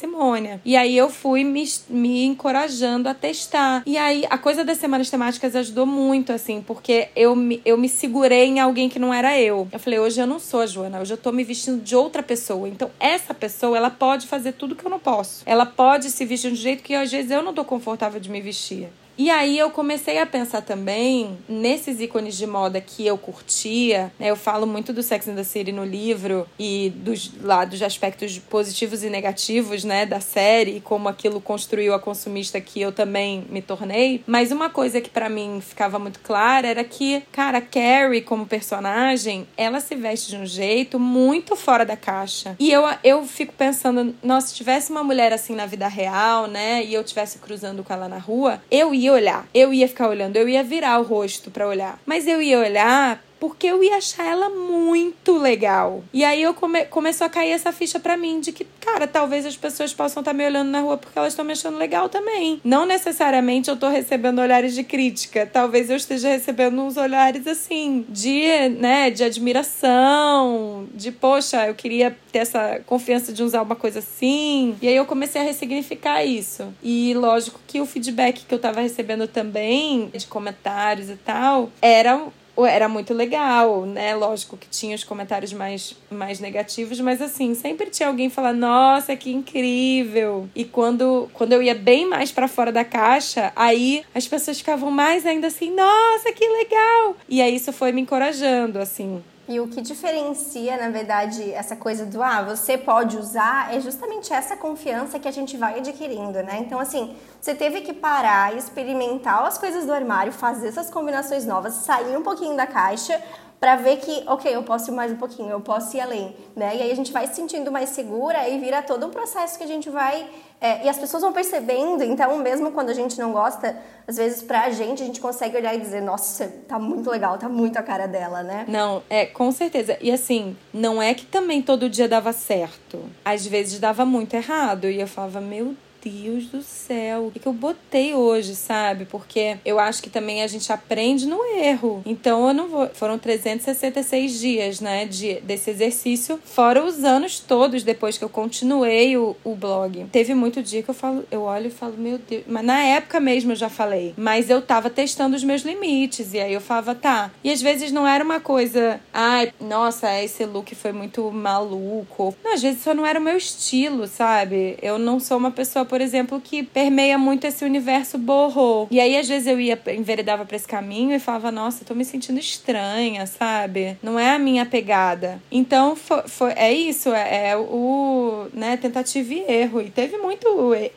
E 0.64 0.76
aí 0.76 0.97
eu 0.97 1.09
fui 1.09 1.44
me, 1.44 1.64
me 1.88 2.24
encorajando 2.24 3.09
a 3.09 3.14
testar. 3.14 3.82
E 3.86 3.97
aí 3.97 4.24
a 4.28 4.38
coisa 4.38 4.64
das 4.64 4.78
semanas 4.78 5.11
temáticas 5.11 5.57
ajudou 5.57 5.86
muito, 5.86 6.32
assim, 6.32 6.62
porque 6.62 7.09
eu 7.16 7.34
me, 7.34 7.61
eu 7.64 7.78
me 7.78 7.88
segurei 7.88 8.44
em 8.47 8.61
alguém 8.61 8.88
que 8.88 8.99
não 8.99 9.12
era 9.12 9.38
eu. 9.40 9.68
Eu 9.72 9.78
falei, 9.78 9.99
hoje 9.99 10.20
eu 10.20 10.26
não 10.26 10.38
sou 10.38 10.61
a 10.61 10.66
Joana, 10.66 11.01
hoje 11.01 11.12
eu 11.12 11.18
tô 11.18 11.32
me 11.32 11.44
vestindo 11.44 11.82
de 11.82 11.97
outra 11.97 12.22
pessoa. 12.22 12.68
Então 12.68 12.90
essa 13.01 13.32
pessoa, 13.32 13.76
ela 13.76 13.90
pode 13.90 14.26
fazer 14.26 14.53
tudo 14.53 14.74
que 14.74 14.84
eu 14.84 14.90
não 14.90 14.99
posso. 14.99 15.42
Ela 15.47 15.66
pode 15.66 16.11
se 16.11 16.24
vestir 16.24 16.51
de 16.51 16.55
um 16.55 16.57
jeito 16.57 16.82
que 16.82 16.94
às 16.94 17.11
vezes 17.11 17.30
eu 17.30 17.42
não 17.42 17.55
tô 17.55 17.64
confortável 17.64 18.20
de 18.20 18.30
me 18.30 18.40
vestir. 18.40 18.88
E 19.18 19.30
aí 19.30 19.58
eu 19.58 19.70
comecei 19.70 20.18
a 20.18 20.26
pensar 20.26 20.60
também 20.60 21.38
nesses 21.48 22.00
ícones 22.00 22.36
de 22.36 22.46
moda 22.46 22.80
que 22.80 23.06
eu 23.06 23.16
curtia. 23.16 24.12
Né? 24.18 24.30
Eu 24.30 24.36
falo 24.36 24.66
muito 24.66 24.92
do 24.92 25.02
Sex 25.02 25.26
and 25.28 25.34
the 25.34 25.44
City 25.44 25.72
no 25.72 25.84
livro 25.84 26.46
e 26.58 26.92
dos 26.96 27.32
lados 27.40 27.80
aspectos 27.82 28.38
positivos 28.38 29.02
e 29.02 29.08
negativos, 29.08 29.84
né, 29.84 30.04
da 30.04 30.20
série 30.20 30.76
e 30.76 30.80
como 30.80 31.08
aquilo 31.08 31.40
construiu 31.40 31.94
a 31.94 31.98
consumista 31.98 32.60
que 32.60 32.80
eu 32.80 32.92
também 32.92 33.46
me 33.48 33.62
tornei. 33.62 34.22
Mas 34.26 34.52
uma 34.52 34.68
coisa 34.68 35.00
que 35.00 35.08
para 35.08 35.28
mim 35.28 35.60
ficava 35.60 35.98
muito 35.98 36.20
clara 36.20 36.68
era 36.68 36.84
que, 36.84 37.22
cara, 37.32 37.60
Carrie 37.60 38.20
como 38.20 38.46
personagem, 38.46 39.46
ela 39.56 39.80
se 39.80 39.94
veste 39.94 40.30
de 40.30 40.36
um 40.36 40.46
jeito 40.46 40.98
muito 40.98 41.56
fora 41.56 41.86
da 41.86 41.96
caixa. 41.96 42.54
E 42.58 42.70
eu 42.70 42.86
eu 43.02 43.24
fico 43.24 43.52
pensando, 43.54 44.14
nossa, 44.22 44.48
se 44.48 44.54
tivesse 44.54 44.90
uma 44.90 45.02
mulher 45.02 45.32
assim 45.32 45.54
na 45.54 45.66
vida 45.66 45.88
real, 45.88 46.46
né, 46.46 46.84
e 46.84 46.92
eu 46.92 47.02
tivesse 47.02 47.38
cruzando 47.38 47.82
com 47.82 47.92
ela 47.92 48.08
na 48.08 48.18
rua, 48.18 48.60
eu 48.70 48.94
ia 48.94 49.05
ia 49.07 49.12
olhar, 49.12 49.48
eu 49.54 49.72
ia 49.72 49.88
ficar 49.88 50.09
olhando, 50.09 50.36
eu 50.36 50.48
ia 50.48 50.62
virar 50.62 50.98
o 50.98 51.02
rosto 51.02 51.50
para 51.50 51.66
olhar. 51.66 51.98
Mas 52.04 52.26
eu 52.26 52.42
ia 52.42 52.59
olhar 52.59 53.22
porque 53.39 53.66
eu 53.66 53.82
ia 53.82 53.97
achar 53.97 54.26
ela 54.26 54.49
muito 54.49 55.39
legal. 55.39 56.03
E 56.12 56.24
aí 56.24 56.43
eu 56.43 56.55
come 56.55 56.84
começou 56.87 57.26
a 57.26 57.30
cair 57.30 57.51
essa 57.51 57.72
ficha 57.72 57.99
para 57.99 58.16
mim 58.16 58.41
de 58.41 58.53
que, 58.53 58.66
cara, 58.80 59.07
talvez 59.07 59.45
as 59.47 59.57
pessoas 59.57 59.93
possam 59.93 60.20
estar 60.20 60.32
tá 60.32 60.37
me 60.37 60.47
olhando 60.47 60.70
na 60.70 60.80
rua 60.80 60.97
porque 60.97 61.18
elas 61.18 61.32
estão 61.32 61.45
me 61.45 61.53
achando 61.53 61.76
legal 61.76 62.09
também. 62.09 62.61
Não 62.64 62.87
necessariamente 62.87 63.70
eu 63.70 63.76
tô 63.76 63.89
recebendo 63.89 64.41
olhares 64.41 64.74
de 64.74 64.82
crítica, 64.82 65.49
talvez 65.51 65.91
eu 65.91 65.97
esteja 65.97 66.28
recebendo 66.28 66.80
uns 66.80 66.97
olhares 66.97 67.47
assim 67.47 68.05
de, 68.09 68.68
né, 68.78 69.11
de 69.11 69.24
admiração, 69.24 70.87
de 70.95 71.12
poxa, 71.12 71.66
eu 71.66 71.74
queria 71.74 72.16
ter 72.32 72.39
essa 72.39 72.80
confiança 72.87 73.32
de 73.32 73.43
usar 73.43 73.62
uma 73.62 73.76
coisa 73.76 73.99
assim. 73.99 74.76
E 74.80 74.89
aí 74.89 74.97
eu 74.97 75.07
comecei 75.07 75.41
a 75.41 75.45
ressignificar 75.45 76.24
isso. 76.24 76.72
E 76.82 77.14
lógico 77.14 77.61
que 77.66 77.80
o 77.80 77.87
feedback 77.87 78.45
que 78.47 78.55
eu 78.55 78.59
tava 78.59 78.80
recebendo 78.80 79.26
também 79.26 80.11
de 80.14 80.26
comentários 80.26 81.11
e 81.11 81.16
tal, 81.16 81.70
era 81.80 82.26
era 82.64 82.88
muito 82.88 83.12
legal, 83.12 83.84
né? 83.84 84.14
Lógico 84.14 84.57
que 84.57 84.68
tinha 84.68 84.94
os 84.94 85.04
comentários 85.04 85.52
mais, 85.52 85.96
mais 86.11 86.38
negativos, 86.38 87.00
mas 87.00 87.20
assim, 87.20 87.54
sempre 87.54 87.90
tinha 87.90 88.09
alguém 88.09 88.30
falando, 88.30 88.61
nossa, 88.61 89.16
que 89.16 89.32
incrível. 89.32 90.48
E 90.54 90.64
quando, 90.64 91.28
quando 91.34 91.52
eu 91.52 91.62
ia 91.62 91.74
bem 91.74 92.09
mais 92.09 92.30
para 92.30 92.46
fora 92.46 92.70
da 92.70 92.84
caixa, 92.84 93.52
aí 93.57 94.04
as 94.14 94.26
pessoas 94.26 94.59
ficavam 94.59 94.90
mais 94.90 95.26
ainda 95.26 95.48
assim, 95.48 95.74
nossa, 95.74 96.32
que 96.32 96.46
legal. 96.48 97.16
E 97.28 97.42
aí 97.42 97.57
isso 97.57 97.72
foi 97.72 97.92
me 97.92 98.00
encorajando, 98.00 98.78
assim. 98.78 99.22
E 99.49 99.61
o 99.61 99.68
que 99.68 99.80
diferencia, 99.80 100.76
na 100.76 100.90
verdade, 100.90 101.53
essa 101.53 101.76
coisa 101.76 102.05
do 102.05 102.20
ah, 102.20 102.42
você 102.42 102.76
pode 102.76 103.16
usar 103.16 103.72
é 103.72 103.80
justamente 103.80 104.32
essa 104.32 104.57
confiança 104.57 105.20
que 105.20 105.28
a 105.28 105.30
gente 105.30 105.57
vai 105.57 105.78
adquirindo, 105.78 106.42
né? 106.42 106.59
Então, 106.59 106.80
assim, 106.80 107.14
você 107.40 107.55
teve 107.55 107.82
que 107.82 107.92
parar, 107.92 108.57
experimentar 108.57 109.44
as 109.44 109.57
coisas 109.57 109.86
do 109.86 109.92
armário, 109.92 110.32
fazer 110.32 110.66
essas 110.66 110.90
combinações 110.90 111.47
novas, 111.47 111.74
sair 111.74 112.16
um 112.16 112.24
pouquinho 112.24 112.57
da 112.57 112.66
caixa 112.66 113.22
para 113.61 113.76
ver 113.76 113.99
que, 113.99 114.24
ok, 114.26 114.55
eu 114.55 114.64
posso 114.64 114.90
ir 114.90 114.94
mais 114.94 115.12
um 115.12 115.16
pouquinho, 115.16 115.51
eu 115.51 115.61
posso 115.61 115.97
ir 115.97 116.01
além, 116.01 116.36
né? 116.57 116.76
E 116.76 116.82
aí 116.82 116.90
a 116.90 116.97
gente 116.97 117.12
vai 117.12 117.28
se 117.28 117.34
sentindo 117.34 117.70
mais 117.70 117.90
segura 117.90 118.49
e 118.49 118.59
vira 118.59 118.82
todo 118.82 119.07
um 119.07 119.11
processo 119.11 119.57
que 119.57 119.64
a 119.64 119.68
gente 119.68 119.88
vai 119.88 120.28
é, 120.66 120.84
e 120.84 120.88
as 120.88 120.98
pessoas 120.98 121.22
vão 121.22 121.32
percebendo, 121.32 122.02
então 122.02 122.36
mesmo 122.38 122.72
quando 122.72 122.90
a 122.90 122.94
gente 122.94 123.16
não 123.20 123.30
gosta, 123.30 123.76
às 124.06 124.16
vezes 124.16 124.42
pra 124.42 124.68
gente 124.70 125.00
a 125.00 125.06
gente 125.06 125.20
consegue 125.20 125.56
olhar 125.56 125.72
e 125.76 125.80
dizer, 125.80 126.02
nossa, 126.02 126.52
tá 126.66 126.76
muito 126.76 127.08
legal, 127.08 127.38
tá 127.38 127.48
muito 127.48 127.76
a 127.76 127.82
cara 127.82 128.08
dela, 128.08 128.42
né? 128.42 128.64
Não, 128.66 129.00
é, 129.08 129.26
com 129.26 129.52
certeza. 129.52 129.96
E 130.00 130.10
assim, 130.10 130.56
não 130.74 131.00
é 131.00 131.14
que 131.14 131.24
também 131.24 131.62
todo 131.62 131.88
dia 131.88 132.08
dava 132.08 132.32
certo. 132.32 133.04
Às 133.24 133.46
vezes 133.46 133.78
dava 133.78 134.04
muito 134.04 134.34
errado. 134.34 134.88
E 134.88 135.00
eu 135.00 135.06
falava, 135.06 135.40
meu 135.40 135.76
Deus 136.09 136.46
do 136.46 136.62
céu, 136.62 137.26
o 137.26 137.30
que, 137.32 137.40
que 137.40 137.46
eu 137.46 137.52
botei 137.52 138.14
hoje, 138.14 138.54
sabe? 138.54 139.04
Porque 139.04 139.57
eu 139.64 139.78
acho 139.78 140.02
que 140.02 140.09
também 140.09 140.42
a 140.42 140.46
gente 140.46 140.72
aprende 140.72 141.26
no 141.26 141.44
erro. 141.44 142.02
Então 142.07 142.46
eu 142.48 142.54
não 142.54 142.68
vou. 142.68 142.88
Foram 142.94 143.18
366 143.18 144.38
dias, 144.38 144.80
né, 144.80 145.04
de, 145.07 145.40
desse 145.40 145.70
exercício, 145.70 146.40
fora 146.44 146.84
os 146.84 147.02
anos 147.04 147.40
todos 147.40 147.82
depois 147.82 148.16
que 148.16 148.24
eu 148.24 148.28
continuei 148.28 149.16
o, 149.16 149.36
o 149.44 149.54
blog. 149.54 150.07
Teve 150.12 150.34
muito 150.34 150.62
dia 150.62 150.82
que 150.82 150.90
eu 150.90 150.94
falo, 150.94 151.24
eu 151.30 151.42
olho 151.42 151.66
e 151.66 151.70
falo, 151.70 151.94
meu 151.96 152.18
Deus. 152.18 152.44
Mas 152.46 152.64
na 152.64 152.80
época 152.80 153.18
mesmo 153.18 153.52
eu 153.52 153.57
já 153.57 153.68
falei. 153.68 154.14
Mas 154.16 154.48
eu 154.48 154.62
tava 154.62 154.88
testando 154.88 155.34
os 155.34 155.42
meus 155.42 155.62
limites. 155.62 156.34
E 156.34 156.40
aí 156.40 156.52
eu 156.52 156.61
falava, 156.61 156.94
tá. 156.94 157.30
E 157.42 157.50
às 157.50 157.61
vezes 157.61 157.90
não 157.90 158.07
era 158.07 158.22
uma 158.22 158.40
coisa, 158.40 159.00
ai, 159.12 159.52
nossa, 159.61 160.22
esse 160.22 160.44
look 160.44 160.74
foi 160.74 160.92
muito 160.92 161.30
maluco. 161.32 162.34
Não, 162.44 162.54
às 162.54 162.62
vezes 162.62 162.82
só 162.82 162.94
não 162.94 163.04
era 163.04 163.18
o 163.18 163.22
meu 163.22 163.36
estilo, 163.36 164.07
sabe? 164.07 164.78
Eu 164.80 164.98
não 164.98 165.18
sou 165.18 165.36
uma 165.36 165.50
pessoa, 165.50 165.84
por 165.84 165.95
por 165.97 166.03
exemplo, 166.03 166.38
que 166.38 166.62
permeia 166.62 167.16
muito 167.16 167.47
esse 167.47 167.64
universo 167.64 168.18
borro. 168.18 168.86
E 168.90 169.01
aí, 169.01 169.16
às 169.16 169.26
vezes, 169.26 169.49
eu 169.49 169.59
ia, 169.59 169.80
enveredava 169.97 170.44
pra 170.44 170.55
esse 170.55 170.68
caminho 170.68 171.16
e 171.16 171.18
falava, 171.18 171.51
nossa, 171.51 171.86
tô 171.86 171.94
me 171.94 172.05
sentindo 172.05 172.38
estranha, 172.38 173.24
sabe? 173.24 173.97
Não 174.03 174.18
é 174.18 174.34
a 174.34 174.38
minha 174.38 174.66
pegada. 174.66 175.40
Então, 175.51 175.97
foi, 175.97 176.28
foi 176.28 176.53
é 176.53 176.70
isso, 176.70 177.09
é, 177.14 177.49
é 177.49 177.57
o, 177.57 178.47
né, 178.53 178.76
tentativa 178.76 179.32
e 179.32 179.51
erro. 179.51 179.80
E 179.80 179.88
teve 179.88 180.18
muito 180.18 180.47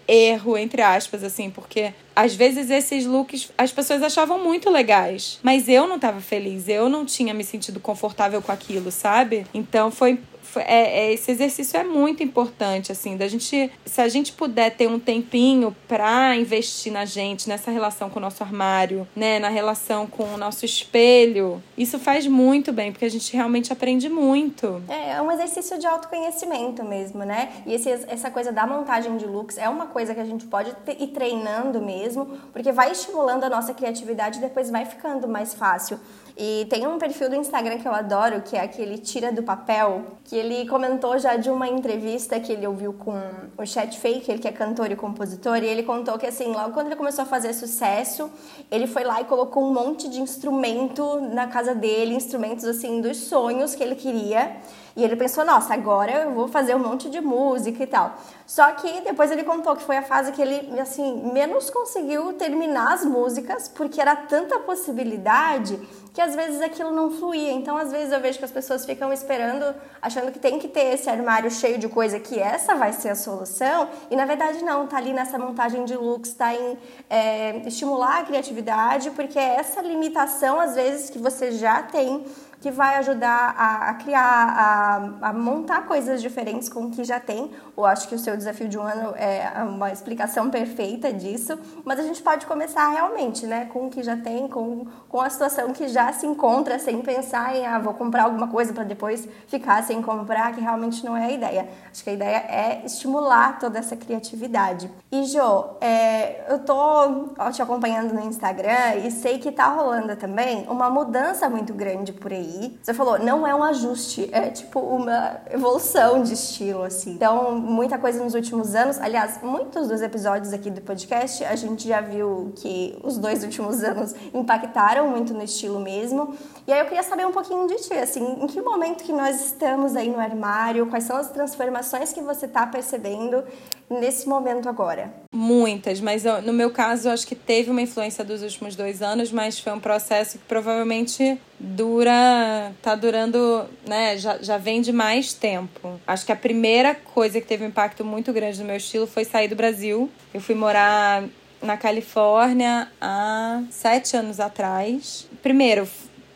erro, 0.05 0.57
entre 0.57 0.81
aspas, 0.81 1.23
assim, 1.23 1.49
porque 1.49 1.93
às 2.13 2.35
vezes 2.35 2.69
esses 2.69 3.05
looks 3.05 3.53
as 3.57 3.71
pessoas 3.71 4.03
achavam 4.03 4.43
muito 4.43 4.69
legais, 4.69 5.39
mas 5.41 5.69
eu 5.69 5.87
não 5.87 5.95
estava 5.95 6.19
feliz, 6.19 6.67
eu 6.67 6.89
não 6.89 7.05
tinha 7.05 7.33
me 7.33 7.45
sentido 7.45 7.79
confortável 7.79 8.41
com 8.41 8.51
aquilo, 8.51 8.91
sabe? 8.91 9.45
Então 9.53 9.89
foi 9.89 10.19
é, 10.57 10.99
é, 10.99 11.13
esse 11.13 11.31
exercício 11.31 11.77
é 11.77 11.83
muito 11.83 12.23
importante, 12.23 12.91
assim, 12.91 13.17
da 13.17 13.27
gente, 13.27 13.71
se 13.85 14.01
a 14.01 14.07
gente 14.07 14.31
puder 14.31 14.75
ter 14.75 14.87
um 14.87 14.99
tempinho 14.99 15.75
para 15.87 16.35
investir 16.35 16.91
na 16.91 17.05
gente, 17.05 17.47
nessa 17.47 17.69
relação 17.69 18.09
com 18.09 18.19
o 18.19 18.21
nosso 18.21 18.43
armário, 18.43 19.07
né, 19.15 19.39
na 19.39 19.49
relação 19.49 20.07
com 20.07 20.23
o 20.23 20.37
nosso 20.37 20.65
espelho, 20.65 21.61
isso 21.77 21.99
faz 21.99 22.25
muito 22.25 22.71
bem, 22.71 22.91
porque 22.91 23.05
a 23.05 23.09
gente 23.09 23.33
realmente 23.33 23.71
aprende 23.73 24.09
muito. 24.09 24.81
É, 24.87 25.11
é 25.11 25.21
um 25.21 25.31
exercício 25.31 25.77
de 25.77 25.85
autoconhecimento 25.85 26.83
mesmo, 26.83 27.23
né? 27.23 27.51
E 27.65 27.73
esse, 27.73 27.89
essa 27.89 28.31
coisa 28.31 28.51
da 28.51 28.65
montagem 28.65 29.17
de 29.17 29.25
looks 29.25 29.57
é 29.57 29.67
uma 29.67 29.87
coisa 29.87 30.13
que 30.13 30.19
a 30.19 30.25
gente 30.25 30.45
pode 30.45 30.73
ir 30.99 31.07
treinando 31.07 31.81
mesmo, 31.81 32.25
porque 32.53 32.71
vai 32.71 32.91
estimulando 32.91 33.43
a 33.43 33.49
nossa 33.49 33.73
criatividade 33.73 34.39
e 34.39 34.41
depois 34.41 34.69
vai 34.69 34.85
ficando 34.85 35.27
mais 35.27 35.53
fácil. 35.53 35.99
E 36.41 36.65
tem 36.69 36.87
um 36.87 36.97
perfil 36.97 37.29
do 37.29 37.35
Instagram 37.35 37.79
que 37.79 37.85
eu 37.85 37.93
adoro, 37.93 38.41
que 38.41 38.55
é 38.55 38.61
aquele 38.61 38.97
Tira 38.97 39.29
do 39.29 39.43
Papel, 39.43 40.05
que 40.23 40.37
ele 40.37 40.65
comentou 40.69 41.19
já 41.19 41.35
de 41.35 41.49
uma 41.49 41.67
entrevista 41.67 42.39
que 42.39 42.53
ele 42.53 42.65
ouviu 42.65 42.93
com 42.93 43.21
o 43.57 43.65
Chet 43.65 43.99
Fake, 43.99 44.31
ele 44.31 44.39
que 44.39 44.47
é 44.47 44.51
cantor 44.53 44.89
e 44.89 44.95
compositor, 44.95 45.57
e 45.57 45.65
ele 45.65 45.83
contou 45.83 46.17
que 46.17 46.25
assim, 46.25 46.53
logo 46.53 46.71
quando 46.71 46.87
ele 46.87 46.95
começou 46.95 47.23
a 47.23 47.25
fazer 47.25 47.51
sucesso, 47.51 48.31
ele 48.71 48.87
foi 48.87 49.03
lá 49.03 49.19
e 49.19 49.25
colocou 49.25 49.69
um 49.69 49.73
monte 49.73 50.07
de 50.07 50.21
instrumento 50.21 51.19
na 51.19 51.47
casa 51.47 51.75
dele, 51.75 52.15
instrumentos 52.15 52.63
assim 52.63 53.01
dos 53.01 53.17
sonhos 53.17 53.75
que 53.75 53.83
ele 53.83 53.95
queria. 53.95 54.55
E 54.95 55.03
ele 55.03 55.15
pensou, 55.15 55.45
nossa, 55.45 55.73
agora 55.73 56.11
eu 56.11 56.33
vou 56.33 56.47
fazer 56.47 56.75
um 56.75 56.79
monte 56.79 57.09
de 57.09 57.21
música 57.21 57.83
e 57.83 57.87
tal. 57.87 58.15
Só 58.45 58.71
que 58.71 59.01
depois 59.01 59.31
ele 59.31 59.43
contou 59.43 59.75
que 59.75 59.83
foi 59.83 59.97
a 59.97 60.01
fase 60.01 60.31
que 60.31 60.41
ele, 60.41 60.79
assim, 60.79 61.31
menos 61.31 61.69
conseguiu 61.69 62.33
terminar 62.33 62.93
as 62.93 63.05
músicas, 63.05 63.67
porque 63.67 64.01
era 64.01 64.15
tanta 64.15 64.59
possibilidade 64.59 65.79
que 66.13 66.21
às 66.21 66.35
vezes 66.35 66.59
aquilo 66.59 66.91
não 66.91 67.11
fluía. 67.11 67.51
Então, 67.51 67.77
às 67.77 67.91
vezes 67.91 68.11
eu 68.11 68.19
vejo 68.19 68.39
que 68.39 68.45
as 68.45 68.51
pessoas 68.51 68.85
ficam 68.85 69.13
esperando, 69.13 69.75
achando 70.01 70.31
que 70.31 70.39
tem 70.39 70.57
que 70.59 70.67
ter 70.67 70.93
esse 70.93 71.09
armário 71.09 71.49
cheio 71.51 71.77
de 71.77 71.87
coisa, 71.87 72.19
que 72.19 72.39
essa 72.39 72.75
vai 72.75 72.91
ser 72.91 73.09
a 73.09 73.15
solução, 73.15 73.87
e 74.09 74.15
na 74.15 74.25
verdade 74.25 74.63
não, 74.63 74.87
tá 74.87 74.97
ali 74.97 75.13
nessa 75.13 75.37
montagem 75.37 75.85
de 75.85 75.95
looks, 75.95 76.33
tá 76.33 76.53
em 76.53 76.77
é, 77.09 77.61
estimular 77.67 78.19
a 78.19 78.23
criatividade, 78.23 79.11
porque 79.11 79.37
é 79.37 79.55
essa 79.55 79.81
limitação, 79.81 80.59
às 80.59 80.75
vezes, 80.75 81.09
que 81.09 81.19
você 81.19 81.51
já 81.51 81.83
tem 81.83 82.25
que 82.61 82.69
vai 82.71 82.97
ajudar 82.97 83.55
a, 83.57 83.89
a 83.89 83.93
criar, 83.93 84.21
a, 84.21 85.29
a, 85.29 85.33
montar 85.33 85.85
coisas 85.85 86.21
diferentes 86.21 86.67
com 86.67 86.85
o 86.85 86.91
que 86.91 87.03
já 87.03 87.19
tem. 87.19 87.51
Eu 87.77 87.85
acho 87.85 88.07
que 88.07 88.15
o 88.15 88.19
seu 88.19 88.35
desafio 88.35 88.67
de 88.67 88.77
um 88.77 88.81
ano 88.81 89.13
é 89.15 89.63
uma 89.63 89.91
explicação 89.91 90.49
perfeita 90.49 91.13
disso, 91.13 91.57
mas 91.85 91.99
a 91.99 92.03
gente 92.03 92.21
pode 92.21 92.45
começar 92.45 92.89
realmente, 92.89 93.45
né, 93.47 93.69
com 93.71 93.87
o 93.87 93.89
que 93.89 94.03
já 94.03 94.17
tem, 94.17 94.47
com, 94.47 94.85
com 95.07 95.21
a 95.21 95.29
situação 95.29 95.71
que 95.71 95.87
já 95.87 96.11
se 96.11 96.25
encontra, 96.25 96.77
sem 96.79 97.01
pensar 97.01 97.55
em, 97.55 97.65
ah, 97.65 97.79
vou 97.79 97.93
comprar 97.93 98.23
alguma 98.23 98.47
coisa 98.47 98.73
para 98.73 98.83
depois 98.83 99.27
ficar 99.47 99.81
sem 99.83 100.01
comprar, 100.01 100.53
que 100.53 100.59
realmente 100.59 101.05
não 101.05 101.15
é 101.15 101.25
a 101.25 101.31
ideia. 101.31 101.69
Acho 101.89 102.03
que 102.03 102.09
a 102.09 102.13
ideia 102.13 102.37
é 102.37 102.81
estimular 102.85 103.57
toda 103.59 103.79
essa 103.79 103.95
criatividade. 103.95 104.91
E, 105.11 105.23
Jo, 105.23 105.77
é, 105.79 106.51
eu 106.51 106.59
tô 106.59 107.29
te 107.51 107.61
acompanhando 107.61 108.13
no 108.13 108.21
Instagram 108.21 108.95
e 109.05 109.11
sei 109.11 109.39
que 109.39 109.51
tá 109.51 109.67
rolando 109.67 110.15
também 110.17 110.67
uma 110.67 110.89
mudança 110.89 111.49
muito 111.49 111.73
grande 111.73 112.11
por 112.11 112.33
aí 112.33 112.48
você 112.81 112.93
falou, 112.93 113.19
não 113.19 113.45
é 113.45 113.53
um 113.53 113.63
ajuste, 113.63 114.29
é 114.31 114.49
tipo 114.49 114.79
uma 114.79 115.41
evolução 115.51 116.21
de 116.23 116.33
estilo, 116.33 116.83
assim. 116.83 117.11
Então, 117.11 117.55
muita 117.55 117.97
coisa 117.97 118.23
nos 118.23 118.33
últimos 118.33 118.75
anos. 118.75 118.97
Aliás, 118.99 119.41
muitos 119.41 119.87
dos 119.87 120.01
episódios 120.01 120.53
aqui 120.53 120.69
do 120.69 120.81
podcast 120.81 121.43
a 121.43 121.55
gente 121.55 121.87
já 121.87 122.01
viu 122.01 122.53
que 122.55 122.97
os 123.03 123.17
dois 123.17 123.43
últimos 123.43 123.83
anos 123.83 124.15
impactaram 124.33 125.09
muito 125.09 125.33
no 125.33 125.43
estilo 125.43 125.79
mesmo. 125.79 126.33
E 126.67 126.73
aí 126.73 126.79
eu 126.79 126.85
queria 126.85 127.03
saber 127.03 127.25
um 127.25 127.31
pouquinho 127.31 127.67
de 127.67 127.75
ti, 127.75 127.93
assim, 127.93 128.37
em 128.41 128.47
que 128.47 128.61
momento 128.61 129.03
que 129.03 129.13
nós 129.13 129.45
estamos 129.45 129.95
aí 129.95 130.09
no 130.09 130.19
armário, 130.19 130.87
quais 130.87 131.03
são 131.03 131.17
as 131.17 131.29
transformações 131.29 132.13
que 132.13 132.21
você 132.21 132.45
está 132.45 132.65
percebendo 132.67 133.43
nesse 133.89 134.27
momento 134.27 134.69
agora? 134.69 135.11
Muitas, 135.33 135.99
mas 135.99 136.25
eu, 136.25 136.41
no 136.41 136.53
meu 136.53 136.71
caso 136.71 137.07
eu 137.07 137.13
acho 137.13 137.25
que 137.25 137.35
teve 137.35 137.71
uma 137.71 137.81
influência 137.81 138.23
dos 138.23 138.43
últimos 138.43 138.75
dois 138.75 139.01
anos, 139.01 139.31
mas 139.31 139.59
foi 139.59 139.73
um 139.73 139.79
processo 139.79 140.37
que 140.37 140.45
provavelmente 140.45 141.39
dura, 141.59 142.71
tá 142.81 142.95
durando, 142.95 143.65
né, 143.85 144.17
já, 144.17 144.37
já 144.37 144.57
vem 144.57 144.81
de 144.81 144.93
mais 144.93 145.33
tempo. 145.33 145.99
Acho 146.07 146.25
que 146.25 146.31
a 146.31 146.35
primeira 146.35 146.95
coisa 146.95 147.41
que 147.41 147.47
teve 147.47 147.63
um 147.63 147.67
impacto 147.67 148.05
muito 148.05 148.31
grande 148.31 148.59
no 148.59 148.65
meu 148.65 148.77
estilo 148.77 149.05
foi 149.05 149.25
sair 149.25 149.47
do 149.47 149.55
Brasil. 149.55 150.09
Eu 150.33 150.39
fui 150.39 150.55
morar 150.55 151.23
na 151.61 151.75
Califórnia 151.75 152.87
há 153.01 153.61
sete 153.69 154.15
anos 154.15 154.39
atrás. 154.39 155.27
Primeiro, 155.41 155.87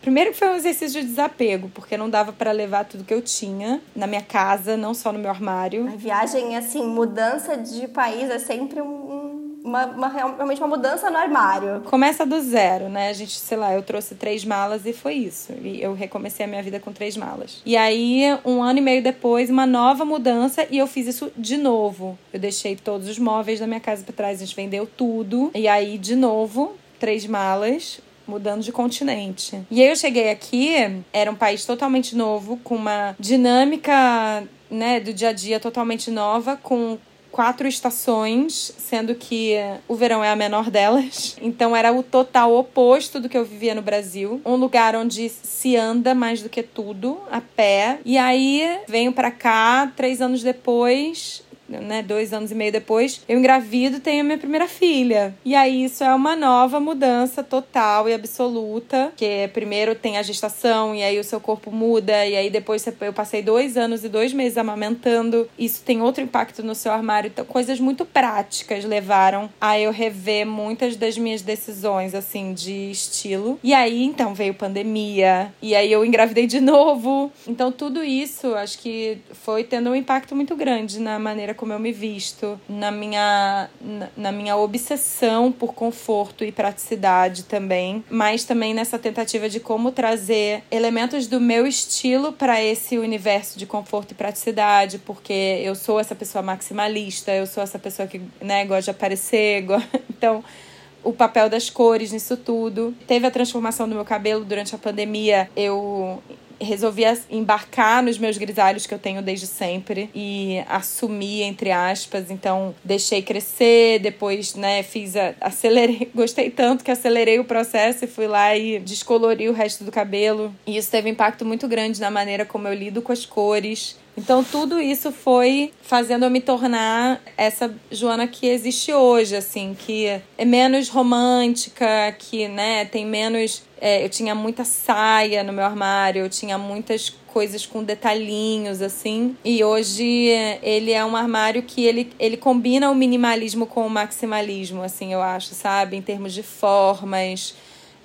Primeiro 0.03 0.31
que 0.31 0.37
foi 0.37 0.49
um 0.49 0.55
exercício 0.55 0.99
de 0.99 1.07
desapego, 1.07 1.71
porque 1.73 1.95
não 1.95 2.09
dava 2.09 2.33
para 2.33 2.51
levar 2.51 2.83
tudo 2.83 3.05
que 3.05 3.13
eu 3.13 3.21
tinha 3.21 3.81
na 3.95 4.05
minha 4.05 4.21
casa, 4.21 4.75
não 4.75 4.93
só 4.93 5.13
no 5.13 5.17
meu 5.17 5.29
armário. 5.29 5.87
A 5.87 5.95
viagem, 5.95 6.57
assim, 6.57 6.85
mudança 6.85 7.55
de 7.55 7.87
país 7.87 8.29
é 8.29 8.37
sempre 8.37 8.81
um, 8.81 9.22
uma, 9.63 9.85
uma, 9.85 10.07
realmente 10.09 10.59
uma 10.59 10.67
mudança 10.67 11.09
no 11.09 11.17
armário. 11.17 11.81
Começa 11.85 12.25
do 12.25 12.39
zero, 12.41 12.89
né? 12.89 13.09
A 13.09 13.13
gente, 13.13 13.31
sei 13.31 13.57
lá, 13.57 13.73
eu 13.73 13.81
trouxe 13.81 14.13
três 14.15 14.43
malas 14.43 14.85
e 14.85 14.91
foi 14.91 15.13
isso. 15.13 15.53
E 15.61 15.81
eu 15.81 15.93
recomecei 15.93 16.45
a 16.45 16.49
minha 16.49 16.61
vida 16.61 16.79
com 16.79 16.91
três 16.91 17.15
malas. 17.15 17.61
E 17.65 17.77
aí, 17.77 18.23
um 18.43 18.61
ano 18.61 18.79
e 18.79 18.81
meio 18.81 19.01
depois, 19.01 19.49
uma 19.49 19.65
nova 19.65 20.03
mudança 20.03 20.67
e 20.69 20.77
eu 20.77 20.87
fiz 20.87 21.07
isso 21.07 21.31
de 21.37 21.55
novo. 21.57 22.17
Eu 22.33 22.39
deixei 22.39 22.75
todos 22.75 23.07
os 23.07 23.17
móveis 23.17 23.59
da 23.59 23.67
minha 23.67 23.79
casa 23.79 24.03
para 24.03 24.13
trás, 24.13 24.41
a 24.41 24.45
gente 24.45 24.55
vendeu 24.55 24.85
tudo. 24.85 25.49
E 25.55 25.67
aí, 25.67 25.97
de 25.97 26.15
novo, 26.15 26.73
três 26.99 27.25
malas, 27.25 28.01
mudando 28.27 28.61
de 28.61 28.71
continente. 28.71 29.61
E 29.71 29.81
aí 29.81 29.89
eu 29.89 29.95
cheguei 29.95 30.29
aqui, 30.29 30.73
era 31.13 31.31
um 31.31 31.35
país 31.35 31.65
totalmente 31.65 32.15
novo, 32.15 32.57
com 32.57 32.75
uma 32.75 33.15
dinâmica, 33.17 34.43
né, 34.69 34.99
do 34.99 35.13
dia 35.13 35.29
a 35.29 35.33
dia 35.33 35.59
totalmente 35.59 36.09
nova, 36.11 36.57
com 36.57 36.97
quatro 37.33 37.67
estações, 37.67 38.71
sendo 38.77 39.15
que 39.15 39.55
o 39.87 39.95
verão 39.95 40.23
é 40.23 40.29
a 40.29 40.35
menor 40.35 40.69
delas. 40.69 41.35
Então 41.43 41.75
era 41.75 41.91
o 41.91 42.03
total 42.03 42.55
oposto 42.55 43.19
do 43.19 43.27
que 43.27 43.37
eu 43.37 43.43
vivia 43.43 43.75
no 43.75 43.81
Brasil. 43.81 44.39
Um 44.45 44.55
lugar 44.55 44.95
onde 44.95 45.29
se 45.29 45.75
anda 45.75 46.13
mais 46.13 46.41
do 46.41 46.49
que 46.49 46.61
tudo, 46.63 47.19
a 47.31 47.41
pé. 47.41 47.99
E 48.05 48.17
aí 48.17 48.79
venho 48.87 49.11
para 49.11 49.31
cá, 49.31 49.91
três 49.95 50.21
anos 50.21 50.41
depois, 50.43 51.43
né, 51.79 52.03
dois 52.03 52.33
anos 52.33 52.51
e 52.51 52.55
meio 52.55 52.71
depois, 52.71 53.21
eu 53.27 53.37
engravido 53.37 53.97
e 53.97 53.99
tenho 53.99 54.21
a 54.21 54.23
minha 54.23 54.37
primeira 54.37 54.67
filha. 54.67 55.35
E 55.45 55.55
aí 55.55 55.85
isso 55.85 56.03
é 56.03 56.13
uma 56.13 56.35
nova 56.35 56.79
mudança 56.79 57.43
total 57.43 58.09
e 58.09 58.13
absoluta, 58.13 59.11
que 59.15 59.47
primeiro 59.53 59.95
tem 59.95 60.17
a 60.17 60.23
gestação 60.23 60.95
e 60.95 61.03
aí 61.03 61.19
o 61.19 61.23
seu 61.23 61.39
corpo 61.39 61.71
muda 61.71 62.25
e 62.25 62.35
aí 62.35 62.49
depois 62.49 62.85
eu 63.01 63.13
passei 63.13 63.41
dois 63.41 63.77
anos 63.77 64.03
e 64.03 64.09
dois 64.09 64.33
meses 64.33 64.57
amamentando. 64.57 65.49
Isso 65.57 65.83
tem 65.83 66.01
outro 66.01 66.23
impacto 66.23 66.63
no 66.63 66.75
seu 66.75 66.91
armário. 66.91 67.27
Então, 67.27 67.45
coisas 67.45 67.79
muito 67.79 68.05
práticas 68.05 68.83
levaram 68.83 69.49
a 69.61 69.79
eu 69.79 69.91
rever 69.91 70.45
muitas 70.45 70.95
das 70.95 71.17
minhas 71.17 71.41
decisões, 71.41 72.13
assim, 72.13 72.53
de 72.53 72.91
estilo. 72.91 73.59
E 73.63 73.73
aí, 73.73 74.03
então, 74.03 74.33
veio 74.33 74.53
pandemia. 74.53 75.53
E 75.61 75.75
aí 75.75 75.91
eu 75.91 76.03
engravidei 76.03 76.47
de 76.47 76.59
novo. 76.61 77.31
Então, 77.47 77.71
tudo 77.71 78.03
isso, 78.03 78.53
acho 78.55 78.79
que 78.79 79.17
foi 79.31 79.63
tendo 79.63 79.89
um 79.89 79.95
impacto 79.95 80.35
muito 80.35 80.55
grande 80.55 80.99
na 80.99 81.17
maneira 81.17 81.53
como 81.53 81.62
eu 81.71 81.79
me 81.79 81.91
visto, 81.91 82.59
na 82.67 82.91
minha, 82.91 83.69
na, 83.79 84.09
na 84.17 84.31
minha 84.31 84.57
obsessão 84.57 85.51
por 85.51 85.73
conforto 85.73 86.43
e 86.43 86.51
praticidade 86.51 87.43
também, 87.43 88.03
mas 88.09 88.43
também 88.43 88.73
nessa 88.73 88.99
tentativa 88.99 89.47
de 89.47 89.59
como 89.59 89.91
trazer 89.91 90.63
elementos 90.69 91.27
do 91.27 91.39
meu 91.39 91.65
estilo 91.65 92.33
para 92.33 92.61
esse 92.61 92.97
universo 92.97 93.57
de 93.57 93.65
conforto 93.65 94.11
e 94.11 94.15
praticidade, 94.15 94.97
porque 94.97 95.61
eu 95.63 95.75
sou 95.75 95.99
essa 95.99 96.15
pessoa 96.15 96.41
maximalista, 96.41 97.31
eu 97.31 97.45
sou 97.45 97.63
essa 97.63 97.79
pessoa 97.79 98.07
que 98.07 98.19
né, 98.41 98.65
gosta 98.65 98.83
de 98.83 98.91
aparecer, 98.91 99.63
então 100.09 100.43
o 101.03 101.11
papel 101.11 101.49
das 101.49 101.69
cores 101.69 102.11
nisso 102.11 102.37
tudo. 102.37 102.95
Teve 103.05 103.27
a 103.27 103.31
transformação 103.31 103.87
do 103.87 103.95
meu 103.95 104.05
cabelo 104.05 104.45
durante 104.45 104.73
a 104.73 104.77
pandemia. 104.77 105.49
Eu 105.55 106.23
resolvi 106.59 107.03
embarcar 107.29 108.01
nos 108.03 108.17
meus 108.17 108.37
grisalhos 108.37 108.85
que 108.85 108.93
eu 108.93 108.99
tenho 108.99 109.21
desde 109.21 109.47
sempre 109.47 110.09
e 110.13 110.63
assumir, 110.67 111.43
entre 111.43 111.71
aspas. 111.71 112.29
Então, 112.29 112.73
deixei 112.83 113.21
crescer, 113.21 113.99
depois, 113.99 114.55
né, 114.55 114.83
fiz 114.83 115.15
a, 115.15 115.33
acelerei, 115.41 116.09
gostei 116.15 116.49
tanto 116.49 116.83
que 116.83 116.91
acelerei 116.91 117.39
o 117.39 117.45
processo 117.45 118.05
e 118.05 118.07
fui 118.07 118.27
lá 118.27 118.55
e 118.55 118.79
descolori 118.79 119.49
o 119.49 119.53
resto 119.53 119.83
do 119.83 119.91
cabelo. 119.91 120.53
E 120.65 120.77
isso 120.77 120.89
teve 120.89 121.09
um 121.09 121.11
impacto 121.11 121.45
muito 121.45 121.67
grande 121.67 121.99
na 121.99 122.11
maneira 122.11 122.45
como 122.45 122.67
eu 122.67 122.73
lido 122.73 123.01
com 123.01 123.11
as 123.11 123.25
cores. 123.25 123.97
Então, 124.15 124.43
tudo 124.43 124.79
isso 124.79 125.11
foi 125.11 125.73
fazendo 125.81 126.25
eu 126.25 126.29
me 126.29 126.39
tornar 126.39 127.19
essa 127.35 127.73
Joana 127.91 128.27
que 128.27 128.45
existe 128.47 128.93
hoje, 128.93 129.35
assim, 129.35 129.75
que 129.77 130.05
é 130.37 130.45
menos 130.45 130.87
romântica, 130.87 132.15
que, 132.19 132.47
né, 132.47 132.85
tem 132.85 133.05
menos 133.05 133.63
é, 133.85 134.01
eu 134.01 134.07
tinha 134.07 134.33
muita 134.33 134.63
saia 134.63 135.43
no 135.43 135.51
meu 135.51 135.65
armário, 135.65 136.21
eu 136.21 136.29
tinha 136.29 136.57
muitas 136.57 137.09
coisas 137.09 137.65
com 137.65 137.83
detalhinhos, 137.83 138.81
assim. 138.81 139.35
E 139.43 139.61
hoje 139.61 140.29
ele 140.61 140.93
é 140.93 141.03
um 141.03 141.17
armário 141.17 141.61
que 141.63 141.83
ele, 141.83 142.13
ele 142.17 142.37
combina 142.37 142.89
o 142.89 142.95
minimalismo 142.95 143.65
com 143.65 143.85
o 143.85 143.89
maximalismo, 143.89 144.81
assim, 144.81 145.11
eu 145.11 145.21
acho, 145.21 145.53
sabe? 145.53 145.97
Em 145.97 146.01
termos 146.01 146.33
de 146.33 146.43
formas, 146.43 147.55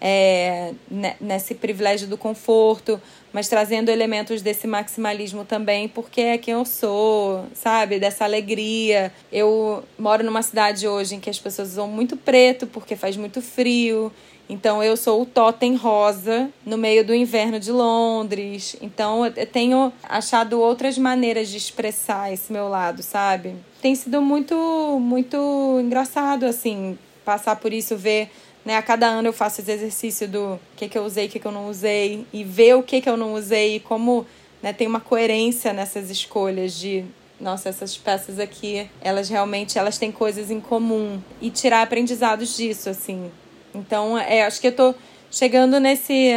é, 0.01 0.73
nesse 1.21 1.55
privilégio 1.55 2.09
do 2.09 2.19
conforto, 2.19 3.01
mas 3.33 3.49
trazendo 3.49 3.91
elementos 3.91 4.43
desse 4.43 4.67
maximalismo 4.67 5.45
também, 5.45 5.89
porque 5.89 6.21
é 6.21 6.39
quem 6.39 6.55
eu 6.55 6.65
sou, 6.65 7.45
sabe? 7.55 7.99
Dessa 7.99 8.25
alegria. 8.25 9.13
Eu 9.33 9.85
moro 9.99 10.25
numa 10.25 10.43
cidade 10.43 10.87
hoje 10.87 11.15
em 11.15 11.21
que 11.21 11.31
as 11.31 11.39
pessoas 11.39 11.71
usam 11.71 11.89
muito 11.89 12.17
preto 12.17 12.67
porque 12.67 12.97
faz 12.97 13.17
muito 13.17 13.43
frio. 13.43 14.13
Então 14.49 14.83
eu 14.83 14.97
sou 14.97 15.21
o 15.21 15.27
totem 15.27 15.77
rosa 15.77 16.49
no 16.65 16.79
meio 16.79 17.05
do 17.05 17.15
inverno 17.15 17.61
de 17.61 17.71
Londres. 17.71 18.77
Então 18.81 19.27
eu 19.27 19.47
tenho 19.47 19.93
achado 20.03 20.59
outras 20.59 20.97
maneiras 20.97 21.49
de 21.49 21.59
expressar 21.59 22.33
esse 22.33 22.51
meu 22.51 22.69
lado, 22.69 23.03
sabe? 23.03 23.55
Tem 23.83 23.95
sido 23.95 24.23
muito 24.23 24.99
muito 25.01 25.79
engraçado 25.81 26.47
assim 26.47 26.99
passar 27.25 27.57
por 27.57 27.75
isso, 27.75 27.95
ver 27.95 28.31
né, 28.69 28.77
a 28.77 28.83
cada 28.83 29.07
ano 29.07 29.29
eu 29.29 29.33
faço 29.33 29.63
esse 29.63 29.73
exercício 29.73 30.29
do 30.29 30.61
que 30.77 30.91
que 30.91 30.99
eu 30.99 31.03
usei, 31.03 31.25
o 31.25 31.29
que 31.31 31.39
que 31.39 31.47
eu 31.47 31.53
não 31.53 31.71
usei 31.71 32.27
e 32.31 32.45
ver 32.45 32.75
o 32.75 32.83
que 32.83 33.01
que 33.01 33.09
eu 33.09 33.17
não 33.17 33.33
usei 33.33 33.77
e 33.77 33.81
como 33.81 34.27
né, 34.63 34.75
tem 34.75 34.87
uma 34.87 35.01
coerência 35.01 35.73
nessas 35.73 36.11
escolhas 36.11 36.75
de 36.75 37.03
nossa, 37.41 37.71
essas 37.71 37.97
peças 37.97 38.39
aqui, 38.39 38.87
elas 39.01 39.31
realmente 39.31 39.79
elas 39.79 39.97
têm 39.97 40.13
coisas 40.13 40.51
em 40.51 40.61
comum 40.61 41.19
e 41.41 41.49
tirar 41.49 41.81
aprendizados 41.81 42.59
disso, 42.59 42.91
assim. 42.91 43.31
Então, 43.75 44.19
é, 44.19 44.45
acho 44.45 44.61
que 44.61 44.67
eu 44.67 44.77
tô 44.77 44.95
chegando 45.31 45.81
nesse, 45.81 46.33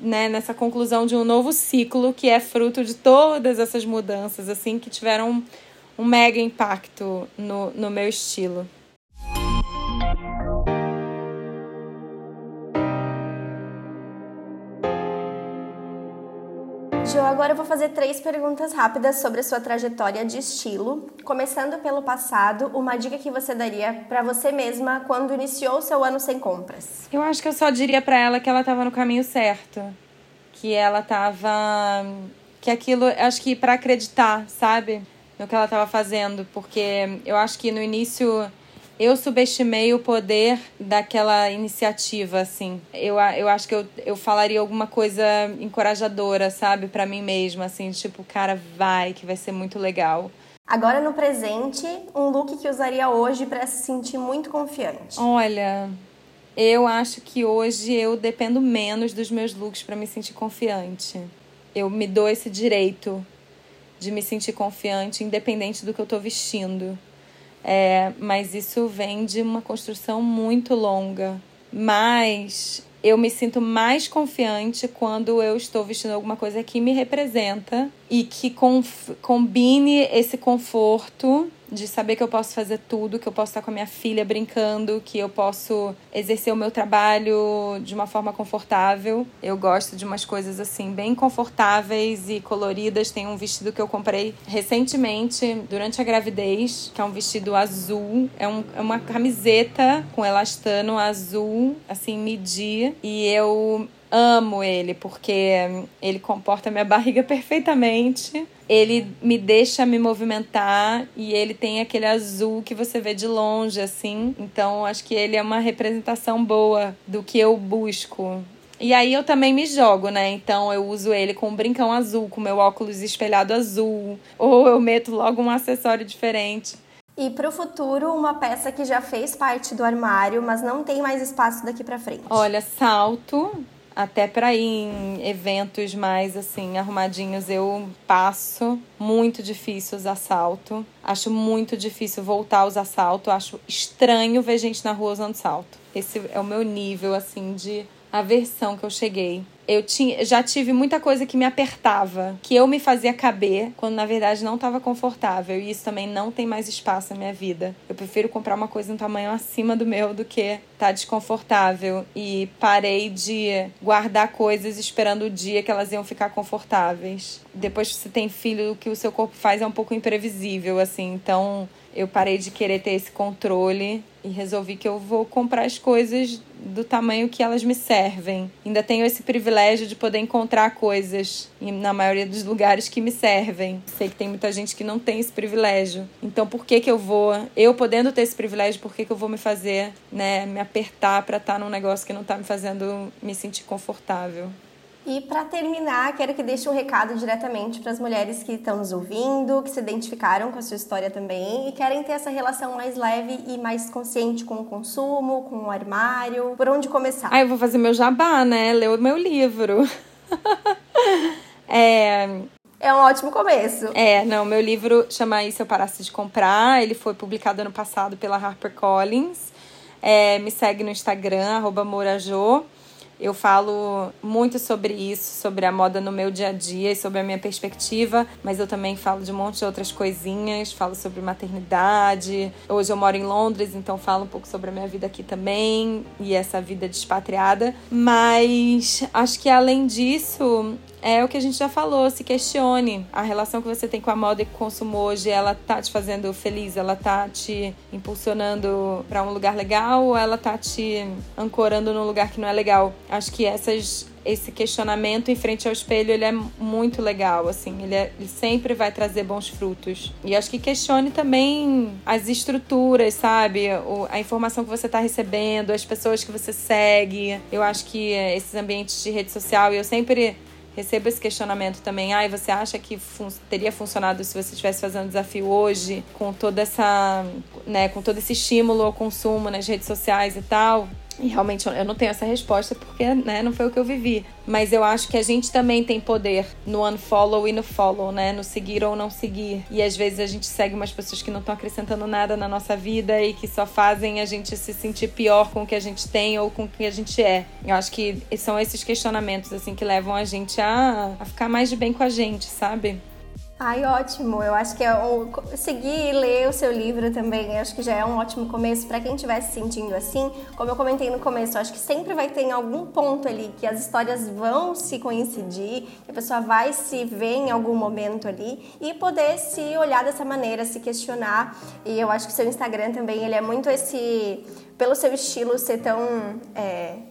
né, 0.00 0.30
nessa 0.30 0.54
conclusão 0.54 1.04
de 1.04 1.14
um 1.14 1.24
novo 1.24 1.52
ciclo 1.52 2.14
que 2.14 2.30
é 2.30 2.40
fruto 2.40 2.82
de 2.82 2.94
todas 2.94 3.58
essas 3.58 3.84
mudanças, 3.84 4.48
assim, 4.48 4.78
que 4.78 4.88
tiveram 4.88 5.44
um, 5.98 6.04
mega 6.06 6.40
impacto 6.40 7.28
no, 7.36 7.70
no 7.72 7.90
meu 7.90 8.08
estilo. 8.08 8.66
Agora 17.30 17.52
eu 17.52 17.56
vou 17.56 17.64
fazer 17.64 17.90
três 17.90 18.20
perguntas 18.20 18.72
rápidas 18.72 19.20
sobre 19.20 19.40
a 19.40 19.42
sua 19.42 19.60
trajetória 19.60 20.24
de 20.24 20.38
estilo. 20.38 21.08
Começando 21.24 21.80
pelo 21.80 22.02
passado, 22.02 22.70
uma 22.74 22.96
dica 22.96 23.16
que 23.18 23.30
você 23.30 23.54
daria 23.54 24.04
para 24.08 24.22
você 24.22 24.50
mesma 24.50 25.04
quando 25.06 25.32
iniciou 25.32 25.78
o 25.78 25.82
seu 25.82 26.02
ano 26.02 26.18
sem 26.18 26.38
compras? 26.40 27.08
Eu 27.12 27.22
acho 27.22 27.40
que 27.40 27.48
eu 27.48 27.52
só 27.52 27.70
diria 27.70 28.02
para 28.02 28.18
ela 28.18 28.40
que 28.40 28.50
ela 28.50 28.60
estava 28.60 28.84
no 28.84 28.90
caminho 28.90 29.22
certo. 29.22 29.82
que 30.54 30.74
ela 30.74 31.02
tava. 31.02 32.04
Que 32.60 32.70
aquilo, 32.70 33.06
acho 33.06 33.40
que 33.40 33.56
para 33.56 33.74
acreditar, 33.74 34.44
sabe? 34.48 35.02
No 35.38 35.46
que 35.46 35.54
ela 35.54 35.66
tava 35.68 35.86
fazendo. 35.86 36.46
Porque 36.52 37.20
eu 37.24 37.36
acho 37.36 37.58
que 37.58 37.72
no 37.72 37.80
início 37.80 38.50
eu 39.00 39.16
subestimei 39.16 39.94
o 39.94 39.98
poder 39.98 40.60
daquela 40.78 41.50
iniciativa, 41.50 42.40
assim. 42.40 42.78
Eu, 42.92 43.18
eu 43.18 43.48
acho 43.48 43.66
que 43.66 43.74
eu, 43.74 43.86
eu 44.04 44.14
falaria 44.14 44.60
alguma 44.60 44.86
coisa 44.86 45.24
encorajadora, 45.58 46.50
sabe, 46.50 46.86
para 46.86 47.06
mim 47.06 47.22
mesma, 47.22 47.64
assim, 47.64 47.90
tipo, 47.92 48.22
cara, 48.22 48.60
vai, 48.76 49.14
que 49.14 49.24
vai 49.24 49.36
ser 49.36 49.52
muito 49.52 49.78
legal. 49.78 50.30
Agora 50.66 51.00
no 51.00 51.14
presente, 51.14 51.86
um 52.14 52.28
look 52.28 52.58
que 52.58 52.68
usaria 52.68 53.08
hoje 53.08 53.46
para 53.46 53.66
se 53.66 53.82
sentir 53.84 54.18
muito 54.18 54.50
confiante. 54.50 55.18
Olha, 55.18 55.88
eu 56.54 56.86
acho 56.86 57.22
que 57.22 57.42
hoje 57.42 57.94
eu 57.94 58.18
dependo 58.18 58.60
menos 58.60 59.14
dos 59.14 59.30
meus 59.30 59.54
looks 59.54 59.82
para 59.82 59.96
me 59.96 60.06
sentir 60.06 60.34
confiante. 60.34 61.18
Eu 61.74 61.88
me 61.88 62.06
dou 62.06 62.28
esse 62.28 62.50
direito 62.50 63.24
de 63.98 64.10
me 64.10 64.20
sentir 64.20 64.52
confiante, 64.52 65.24
independente 65.24 65.86
do 65.86 65.94
que 65.94 66.00
eu 66.00 66.06
tô 66.06 66.18
vestindo. 66.18 66.98
É, 67.62 68.12
mas 68.18 68.54
isso 68.54 68.86
vem 68.86 69.24
de 69.24 69.42
uma 69.42 69.60
construção 69.60 70.22
muito 70.22 70.74
longa. 70.74 71.40
Mas 71.72 72.82
eu 73.02 73.16
me 73.16 73.30
sinto 73.30 73.60
mais 73.60 74.08
confiante 74.08 74.86
quando 74.86 75.42
eu 75.42 75.56
estou 75.56 75.84
vestindo 75.84 76.12
alguma 76.12 76.36
coisa 76.36 76.62
que 76.62 76.80
me 76.80 76.92
representa 76.92 77.88
e 78.10 78.24
que 78.24 78.54
combine 79.20 80.00
esse 80.12 80.36
conforto 80.36 81.50
de 81.70 81.86
saber 81.86 82.16
que 82.16 82.22
eu 82.22 82.28
posso 82.28 82.54
fazer 82.54 82.78
tudo, 82.88 83.18
que 83.18 83.26
eu 83.26 83.32
posso 83.32 83.50
estar 83.50 83.62
com 83.62 83.70
a 83.70 83.74
minha 83.74 83.86
filha 83.86 84.24
brincando, 84.24 85.02
que 85.04 85.18
eu 85.18 85.28
posso 85.28 85.94
exercer 86.12 86.52
o 86.52 86.56
meu 86.56 86.70
trabalho 86.70 87.80
de 87.82 87.94
uma 87.94 88.06
forma 88.06 88.32
confortável. 88.32 89.26
Eu 89.42 89.56
gosto 89.56 89.96
de 89.96 90.04
umas 90.04 90.24
coisas 90.24 90.58
assim 90.58 90.92
bem 90.92 91.14
confortáveis 91.14 92.28
e 92.28 92.40
coloridas. 92.40 93.10
Tem 93.10 93.26
um 93.26 93.36
vestido 93.36 93.72
que 93.72 93.80
eu 93.80 93.88
comprei 93.88 94.34
recentemente 94.46 95.62
durante 95.68 96.00
a 96.00 96.04
gravidez, 96.04 96.90
que 96.94 97.00
é 97.00 97.04
um 97.04 97.12
vestido 97.12 97.54
azul, 97.54 98.28
é, 98.38 98.48
um, 98.48 98.64
é 98.76 98.80
uma 98.80 98.98
camiseta 98.98 100.04
com 100.14 100.24
elastano 100.24 100.98
azul, 100.98 101.76
assim 101.88 102.18
midi, 102.18 102.94
e 103.02 103.26
eu 103.26 103.88
amo 104.10 104.62
ele 104.62 104.94
porque 104.94 105.52
ele 106.02 106.18
comporta 106.18 106.70
minha 106.70 106.84
barriga 106.84 107.22
perfeitamente. 107.22 108.46
Ele 108.68 109.06
me 109.20 109.36
deixa 109.36 109.84
me 109.84 109.98
movimentar 109.98 111.06
e 111.16 111.32
ele 111.32 111.54
tem 111.54 111.80
aquele 111.80 112.06
azul 112.06 112.62
que 112.62 112.74
você 112.74 113.00
vê 113.00 113.14
de 113.14 113.26
longe 113.26 113.80
assim. 113.80 114.34
Então 114.38 114.84
acho 114.84 115.04
que 115.04 115.14
ele 115.14 115.36
é 115.36 115.42
uma 115.42 115.58
representação 115.58 116.44
boa 116.44 116.96
do 117.06 117.22
que 117.22 117.38
eu 117.38 117.56
busco. 117.56 118.42
E 118.78 118.94
aí 118.94 119.12
eu 119.12 119.22
também 119.22 119.52
me 119.52 119.66
jogo, 119.66 120.08
né? 120.08 120.30
Então 120.30 120.72
eu 120.72 120.86
uso 120.86 121.12
ele 121.12 121.34
com 121.34 121.48
um 121.48 121.54
brincão 121.54 121.92
azul, 121.92 122.28
com 122.28 122.40
meu 122.40 122.56
óculos 122.56 123.02
espelhado 123.02 123.52
azul, 123.52 124.18
ou 124.38 124.66
eu 124.66 124.80
meto 124.80 125.10
logo 125.10 125.42
um 125.42 125.50
acessório 125.50 126.04
diferente. 126.04 126.76
E 127.18 127.28
para 127.28 127.48
o 127.50 127.52
futuro, 127.52 128.14
uma 128.14 128.34
peça 128.34 128.72
que 128.72 128.82
já 128.86 129.02
fez 129.02 129.36
parte 129.36 129.74
do 129.74 129.84
armário, 129.84 130.40
mas 130.40 130.62
não 130.62 130.82
tem 130.82 131.02
mais 131.02 131.20
espaço 131.20 131.66
daqui 131.66 131.84
para 131.84 131.98
frente. 131.98 132.22
Olha, 132.30 132.62
salto 132.62 133.62
até 133.94 134.26
para 134.26 134.54
ir 134.54 134.60
em 134.60 135.28
eventos 135.28 135.94
mais 135.94 136.36
assim 136.36 136.78
arrumadinhos 136.78 137.48
eu 137.48 137.88
passo. 138.06 138.78
Muito 138.98 139.42
difícil 139.42 139.98
usar 139.98 140.16
salto 140.16 140.84
acho 141.02 141.30
muito 141.30 141.76
difícil 141.76 142.22
voltar 142.22 142.60
a 142.60 142.66
usar 142.66 142.84
salto 142.84 143.30
acho 143.30 143.60
estranho 143.66 144.42
ver 144.42 144.58
gente 144.58 144.84
na 144.84 144.92
rua 144.92 145.12
usando 145.12 145.34
salto. 145.34 145.78
Esse 145.94 146.22
é 146.32 146.38
o 146.38 146.44
meu 146.44 146.62
nível 146.62 147.14
assim 147.14 147.54
de 147.54 147.84
aversão 148.12 148.76
que 148.76 148.84
eu 148.84 148.90
cheguei 148.90 149.44
eu 149.70 149.84
tinha, 149.84 150.24
já 150.24 150.42
tive 150.42 150.72
muita 150.72 150.98
coisa 150.98 151.24
que 151.24 151.36
me 151.36 151.44
apertava, 151.44 152.36
que 152.42 152.56
eu 152.56 152.66
me 152.66 152.80
fazia 152.80 153.14
caber, 153.14 153.70
quando 153.76 153.94
na 153.94 154.04
verdade 154.04 154.42
não 154.42 154.56
estava 154.56 154.80
confortável. 154.80 155.60
E 155.60 155.70
isso 155.70 155.84
também 155.84 156.08
não 156.08 156.32
tem 156.32 156.44
mais 156.44 156.68
espaço 156.68 157.12
na 157.12 157.18
minha 157.20 157.32
vida. 157.32 157.72
Eu 157.88 157.94
prefiro 157.94 158.28
comprar 158.28 158.56
uma 158.56 158.66
coisa 158.66 158.92
um 158.92 158.96
tamanho 158.96 159.30
acima 159.30 159.76
do 159.76 159.86
meu 159.86 160.12
do 160.12 160.24
que 160.24 160.58
tá 160.76 160.90
desconfortável. 160.90 162.04
E 162.16 162.48
parei 162.58 163.10
de 163.10 163.70
guardar 163.80 164.32
coisas 164.32 164.76
esperando 164.76 165.26
o 165.26 165.30
dia 165.30 165.62
que 165.62 165.70
elas 165.70 165.92
iam 165.92 166.02
ficar 166.02 166.30
confortáveis. 166.30 167.40
Depois 167.54 167.90
que 167.90 167.94
você 167.94 168.08
tem 168.08 168.28
filho, 168.28 168.72
o 168.72 168.76
que 168.76 168.90
o 168.90 168.96
seu 168.96 169.12
corpo 169.12 169.36
faz 169.36 169.62
é 169.62 169.66
um 169.66 169.70
pouco 169.70 169.94
imprevisível, 169.94 170.80
assim. 170.80 171.14
Então 171.14 171.68
eu 171.94 172.08
parei 172.08 172.38
de 172.38 172.50
querer 172.50 172.80
ter 172.80 172.92
esse 172.92 173.12
controle 173.12 174.02
e 174.22 174.28
resolvi 174.28 174.76
que 174.76 174.86
eu 174.86 174.98
vou 174.98 175.24
comprar 175.24 175.64
as 175.64 175.78
coisas 175.78 176.40
do 176.64 176.84
tamanho 176.84 177.28
que 177.28 177.42
elas 177.42 177.64
me 177.64 177.74
servem. 177.74 178.50
Ainda 178.64 178.82
tenho 178.82 179.04
esse 179.04 179.22
privilégio 179.22 179.86
de 179.86 179.96
poder 179.96 180.18
encontrar 180.18 180.74
coisas 180.74 181.48
na 181.60 181.92
maioria 181.92 182.26
dos 182.26 182.44
lugares 182.44 182.88
que 182.88 183.00
me 183.00 183.10
servem. 183.10 183.82
Sei 183.86 184.08
que 184.08 184.14
tem 184.14 184.28
muita 184.28 184.52
gente 184.52 184.76
que 184.76 184.84
não 184.84 184.98
tem 184.98 185.18
esse 185.18 185.32
privilégio. 185.32 186.08
Então, 186.22 186.46
por 186.46 186.66
que 186.66 186.80
que 186.80 186.90
eu 186.90 186.98
vou, 186.98 187.32
eu 187.56 187.74
podendo 187.74 188.12
ter 188.12 188.22
esse 188.22 188.34
privilégio, 188.34 188.80
por 188.80 188.94
que 188.94 189.04
que 189.04 189.10
eu 189.10 189.16
vou 189.16 189.28
me 189.28 189.38
fazer, 189.38 189.92
né, 190.12 190.44
me 190.46 190.60
apertar 190.60 191.22
para 191.22 191.38
estar 191.38 191.54
tá 191.54 191.58
num 191.58 191.70
negócio 191.70 192.06
que 192.06 192.12
não 192.12 192.24
tá 192.24 192.36
me 192.36 192.44
fazendo 192.44 193.12
me 193.22 193.34
sentir 193.34 193.64
confortável? 193.64 194.50
E 195.10 195.20
para 195.22 195.44
terminar, 195.44 196.14
quero 196.14 196.32
que 196.34 196.42
deixe 196.42 196.68
um 196.68 196.72
recado 196.72 197.16
diretamente 197.16 197.80
para 197.80 197.90
as 197.90 197.98
mulheres 197.98 198.44
que 198.44 198.52
estão 198.52 198.76
nos 198.76 198.92
ouvindo, 198.92 199.60
que 199.60 199.68
se 199.68 199.80
identificaram 199.80 200.52
com 200.52 200.60
a 200.60 200.62
sua 200.62 200.76
história 200.76 201.10
também 201.10 201.68
e 201.68 201.72
querem 201.72 202.00
ter 202.04 202.12
essa 202.12 202.30
relação 202.30 202.76
mais 202.76 202.94
leve 202.94 203.40
e 203.48 203.58
mais 203.58 203.90
consciente 203.90 204.44
com 204.44 204.54
o 204.54 204.64
consumo, 204.64 205.42
com 205.50 205.64
o 205.64 205.70
armário. 205.70 206.54
Por 206.56 206.68
onde 206.68 206.86
começar? 206.86 207.28
Ah, 207.32 207.40
eu 207.40 207.48
vou 207.48 207.58
fazer 207.58 207.76
meu 207.76 207.92
jabá, 207.92 208.44
né? 208.44 208.72
Ler 208.72 208.88
o 208.88 208.96
meu 208.98 209.18
livro. 209.18 209.82
é, 211.66 212.42
é 212.78 212.94
um 212.94 212.98
ótimo 212.98 213.32
começo. 213.32 213.88
É, 213.94 214.24
não, 214.24 214.44
meu 214.44 214.60
livro 214.60 215.06
chama 215.10 215.42
Isso 215.42 215.60
Eu 215.60 215.66
Parasse 215.66 216.04
de 216.04 216.12
Comprar. 216.12 216.84
Ele 216.84 216.94
foi 216.94 217.14
publicado 217.14 217.62
ano 217.62 217.72
passado 217.72 218.16
pela 218.16 218.36
HarperCollins. 218.36 219.50
É, 220.00 220.38
me 220.38 220.52
segue 220.52 220.84
no 220.84 220.90
Instagram, 220.90 221.56
arroba 221.56 221.84
Morajô. 221.84 222.64
Eu 223.20 223.34
falo 223.34 224.10
muito 224.22 224.58
sobre 224.58 224.94
isso, 224.94 225.42
sobre 225.42 225.66
a 225.66 225.72
moda 225.72 226.00
no 226.00 226.10
meu 226.10 226.30
dia 226.30 226.48
a 226.48 226.52
dia 226.52 226.92
e 226.92 226.96
sobre 226.96 227.20
a 227.20 227.22
minha 227.22 227.38
perspectiva, 227.38 228.26
mas 228.42 228.58
eu 228.58 228.66
também 228.66 228.96
falo 228.96 229.22
de 229.22 229.30
um 229.30 229.34
monte 229.34 229.58
de 229.58 229.64
outras 229.66 229.92
coisinhas, 229.92 230.72
falo 230.72 230.94
sobre 230.94 231.20
maternidade. 231.20 232.50
Hoje 232.66 232.90
eu 232.90 232.96
moro 232.96 233.14
em 233.14 233.22
Londres, 233.22 233.74
então 233.74 233.98
falo 233.98 234.24
um 234.24 234.26
pouco 234.26 234.48
sobre 234.48 234.70
a 234.70 234.72
minha 234.72 234.88
vida 234.88 235.06
aqui 235.06 235.22
também 235.22 236.06
e 236.18 236.32
essa 236.32 236.62
vida 236.62 236.88
despatriada. 236.88 237.74
Mas 237.90 239.04
acho 239.12 239.38
que 239.38 239.50
além 239.50 239.86
disso, 239.86 240.78
é 241.02 241.24
o 241.24 241.28
que 241.28 241.36
a 241.36 241.40
gente 241.40 241.56
já 241.56 241.68
falou, 241.68 242.10
se 242.10 242.24
questione. 242.24 243.06
A 243.12 243.22
relação 243.22 243.62
que 243.62 243.68
você 243.68 243.88
tem 243.88 244.00
com 244.00 244.10
a 244.10 244.16
moda 244.16 244.42
e 244.42 244.44
com 244.44 244.54
o 244.54 244.58
consumo 244.58 244.98
hoje, 244.98 245.30
ela 245.30 245.54
tá 245.54 245.80
te 245.80 245.90
fazendo 245.90 246.32
feliz, 246.32 246.76
ela 246.76 246.96
tá 246.96 247.28
te 247.28 247.74
impulsionando 247.92 249.04
para 249.08 249.22
um 249.22 249.32
lugar 249.32 249.56
legal 249.56 250.04
ou 250.04 250.16
ela 250.16 250.36
tá 250.36 250.56
te 250.58 251.06
ancorando 251.36 251.92
num 251.92 252.04
lugar 252.04 252.30
que 252.30 252.40
não 252.40 252.48
é 252.48 252.52
legal? 252.52 252.92
Acho 253.08 253.32
que 253.32 253.44
essas 253.44 254.08
esse 254.24 254.52
questionamento 254.52 255.30
em 255.30 255.34
frente 255.34 255.66
ao 255.66 255.72
espelho 255.72 256.10
ele 256.10 256.24
é 256.24 256.32
muito 256.32 257.00
legal, 257.00 257.48
assim, 257.48 257.82
ele, 257.82 257.94
é, 257.94 258.12
ele, 258.18 258.28
sempre 258.28 258.74
vai 258.74 258.92
trazer 258.92 259.24
bons 259.24 259.48
frutos. 259.48 260.12
E 260.22 260.36
acho 260.36 260.50
que 260.50 260.58
questione 260.58 261.10
também 261.10 261.92
as 262.04 262.28
estruturas, 262.28 263.14
sabe? 263.14 263.68
O, 263.86 264.06
a 264.10 264.20
informação 264.20 264.62
que 264.62 264.70
você 264.70 264.86
está 264.86 265.00
recebendo, 265.00 265.70
as 265.70 265.84
pessoas 265.84 266.22
que 266.22 266.30
você 266.30 266.52
segue. 266.52 267.40
Eu 267.50 267.62
acho 267.62 267.86
que 267.86 268.12
esses 268.12 268.54
ambientes 268.54 269.02
de 269.02 269.10
rede 269.10 269.30
social, 269.30 269.72
eu 269.72 269.82
sempre 269.82 270.36
recebo 270.76 271.08
esse 271.08 271.20
questionamento 271.20 271.80
também. 271.80 272.14
Ai, 272.14 272.26
ah, 272.26 272.28
você 272.28 272.50
acha 272.50 272.78
que 272.78 272.98
fun 272.98 273.28
teria 273.48 273.72
funcionado 273.72 274.22
se 274.24 274.32
você 274.32 274.50
estivesse 274.50 274.80
fazendo 274.80 275.08
desafio 275.08 275.46
hoje, 275.46 276.04
com 276.14 276.32
toda 276.32 276.62
essa, 276.62 277.24
né, 277.66 277.88
com 277.88 278.02
todo 278.02 278.18
esse 278.18 278.32
estímulo 278.32 278.82
ao 278.82 278.92
consumo 278.92 279.50
nas 279.50 279.66
redes 279.66 279.86
sociais 279.86 280.36
e 280.36 280.42
tal? 280.42 280.88
E 281.20 281.28
realmente 281.28 281.68
eu 281.68 281.84
não 281.84 281.94
tenho 281.94 282.10
essa 282.10 282.24
resposta 282.24 282.74
porque 282.74 283.14
né, 283.14 283.42
não 283.42 283.52
foi 283.52 283.66
o 283.66 283.70
que 283.70 283.78
eu 283.78 283.84
vivi. 283.84 284.24
Mas 284.46 284.72
eu 284.72 284.82
acho 284.82 285.08
que 285.08 285.16
a 285.16 285.22
gente 285.22 285.52
também 285.52 285.84
tem 285.84 286.00
poder 286.00 286.46
no 286.66 286.88
unfollow 286.88 287.46
e 287.46 287.52
no 287.52 287.62
follow, 287.62 288.10
né? 288.10 288.32
No 288.32 288.42
seguir 288.42 288.82
ou 288.82 288.96
não 288.96 289.10
seguir. 289.10 289.64
E 289.70 289.82
às 289.82 289.96
vezes 289.96 290.18
a 290.18 290.26
gente 290.26 290.46
segue 290.46 290.74
umas 290.74 290.90
pessoas 290.90 291.22
que 291.22 291.30
não 291.30 291.40
estão 291.40 291.54
acrescentando 291.54 292.06
nada 292.06 292.36
na 292.36 292.48
nossa 292.48 292.76
vida 292.76 293.22
e 293.22 293.34
que 293.34 293.46
só 293.46 293.66
fazem 293.66 294.20
a 294.20 294.24
gente 294.24 294.56
se 294.56 294.72
sentir 294.72 295.08
pior 295.08 295.50
com 295.50 295.62
o 295.62 295.66
que 295.66 295.74
a 295.74 295.80
gente 295.80 296.08
tem 296.08 296.38
ou 296.38 296.50
com 296.50 296.64
o 296.64 296.68
que 296.68 296.84
a 296.84 296.90
gente 296.90 297.22
é. 297.22 297.44
Eu 297.64 297.74
acho 297.74 297.92
que 297.92 298.22
são 298.36 298.58
esses 298.58 298.82
questionamentos 298.82 299.52
assim 299.52 299.74
que 299.74 299.84
levam 299.84 300.14
a 300.14 300.24
gente 300.24 300.60
a, 300.60 301.14
a 301.20 301.24
ficar 301.24 301.48
mais 301.48 301.68
de 301.68 301.76
bem 301.76 301.92
com 301.92 302.02
a 302.02 302.08
gente, 302.08 302.46
sabe? 302.46 303.00
Ai, 303.62 303.84
ótimo. 303.84 304.42
Eu 304.42 304.54
acho 304.54 304.74
que 304.74 304.82
é 304.82 304.94
um, 305.04 305.30
seguir 305.54 306.08
e 306.08 306.12
ler 306.12 306.48
o 306.48 306.52
seu 306.52 306.72
livro 306.72 307.12
também, 307.12 307.58
acho 307.58 307.74
que 307.74 307.82
já 307.82 307.94
é 307.94 308.02
um 308.02 308.16
ótimo 308.16 308.46
começo 308.48 308.86
para 308.86 308.98
quem 308.98 309.14
estiver 309.14 309.38
se 309.42 309.52
sentindo 309.52 309.94
assim. 309.94 310.32
Como 310.56 310.70
eu 310.70 310.74
comentei 310.74 311.10
no 311.10 311.18
começo, 311.18 311.58
acho 311.58 311.70
que 311.70 311.78
sempre 311.78 312.14
vai 312.14 312.30
ter 312.30 312.50
algum 312.50 312.86
ponto 312.86 313.28
ali 313.28 313.52
que 313.58 313.66
as 313.66 313.78
histórias 313.78 314.26
vão 314.30 314.74
se 314.74 314.98
coincidir, 314.98 315.82
que 316.06 316.10
a 316.10 316.14
pessoa 316.14 316.40
vai 316.40 316.72
se 316.72 317.04
ver 317.04 317.34
em 317.34 317.50
algum 317.50 317.74
momento 317.74 318.26
ali 318.26 318.66
e 318.80 318.94
poder 318.94 319.36
se 319.36 319.60
olhar 319.76 320.04
dessa 320.04 320.24
maneira, 320.24 320.64
se 320.64 320.80
questionar. 320.80 321.54
E 321.84 322.00
eu 322.00 322.10
acho 322.10 322.28
que 322.28 322.32
seu 322.32 322.48
Instagram 322.48 322.92
também, 322.92 323.22
ele 323.26 323.34
é 323.34 323.42
muito 323.42 323.68
esse, 323.68 324.42
pelo 324.78 324.94
seu 324.94 325.12
estilo 325.12 325.58
ser 325.58 325.82
tão 325.82 326.40
é, 326.54 327.09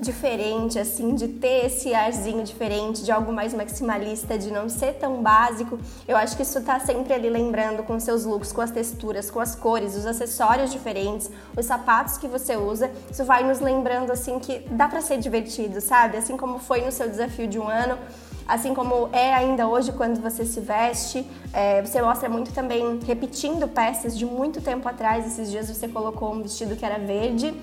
diferente, 0.00 0.78
assim, 0.78 1.14
de 1.14 1.26
ter 1.26 1.66
esse 1.66 1.92
arzinho 1.92 2.44
diferente, 2.44 3.02
de 3.02 3.10
algo 3.10 3.32
mais 3.32 3.52
maximalista, 3.52 4.38
de 4.38 4.50
não 4.50 4.68
ser 4.68 4.94
tão 4.94 5.20
básico. 5.22 5.78
Eu 6.06 6.16
acho 6.16 6.36
que 6.36 6.42
isso 6.42 6.60
tá 6.62 6.78
sempre 6.78 7.12
ali 7.12 7.28
lembrando 7.28 7.82
com 7.82 7.98
seus 7.98 8.24
looks, 8.24 8.52
com 8.52 8.60
as 8.60 8.70
texturas, 8.70 9.28
com 9.28 9.40
as 9.40 9.56
cores, 9.56 9.96
os 9.96 10.06
acessórios 10.06 10.70
diferentes, 10.70 11.28
os 11.56 11.66
sapatos 11.66 12.16
que 12.16 12.28
você 12.28 12.56
usa. 12.56 12.90
Isso 13.10 13.24
vai 13.24 13.42
nos 13.42 13.58
lembrando, 13.58 14.12
assim, 14.12 14.38
que 14.38 14.60
dá 14.70 14.88
para 14.88 15.00
ser 15.00 15.18
divertido, 15.18 15.80
sabe? 15.80 16.16
Assim 16.16 16.36
como 16.36 16.60
foi 16.60 16.80
no 16.80 16.92
seu 16.92 17.08
desafio 17.08 17.48
de 17.48 17.58
um 17.58 17.68
ano 17.68 17.98
assim 18.48 18.72
como 18.72 19.10
é 19.12 19.34
ainda 19.34 19.68
hoje 19.68 19.92
quando 19.92 20.22
você 20.22 20.42
se 20.46 20.58
veste. 20.58 21.22
É, 21.52 21.82
você 21.82 22.00
mostra 22.00 22.30
muito 22.30 22.50
também 22.50 22.98
repetindo 23.06 23.68
peças 23.68 24.16
de 24.16 24.24
muito 24.24 24.62
tempo 24.62 24.88
atrás. 24.88 25.26
Esses 25.26 25.50
dias 25.50 25.68
você 25.68 25.86
colocou 25.86 26.32
um 26.32 26.40
vestido 26.40 26.74
que 26.74 26.82
era 26.82 26.98
verde 26.98 27.54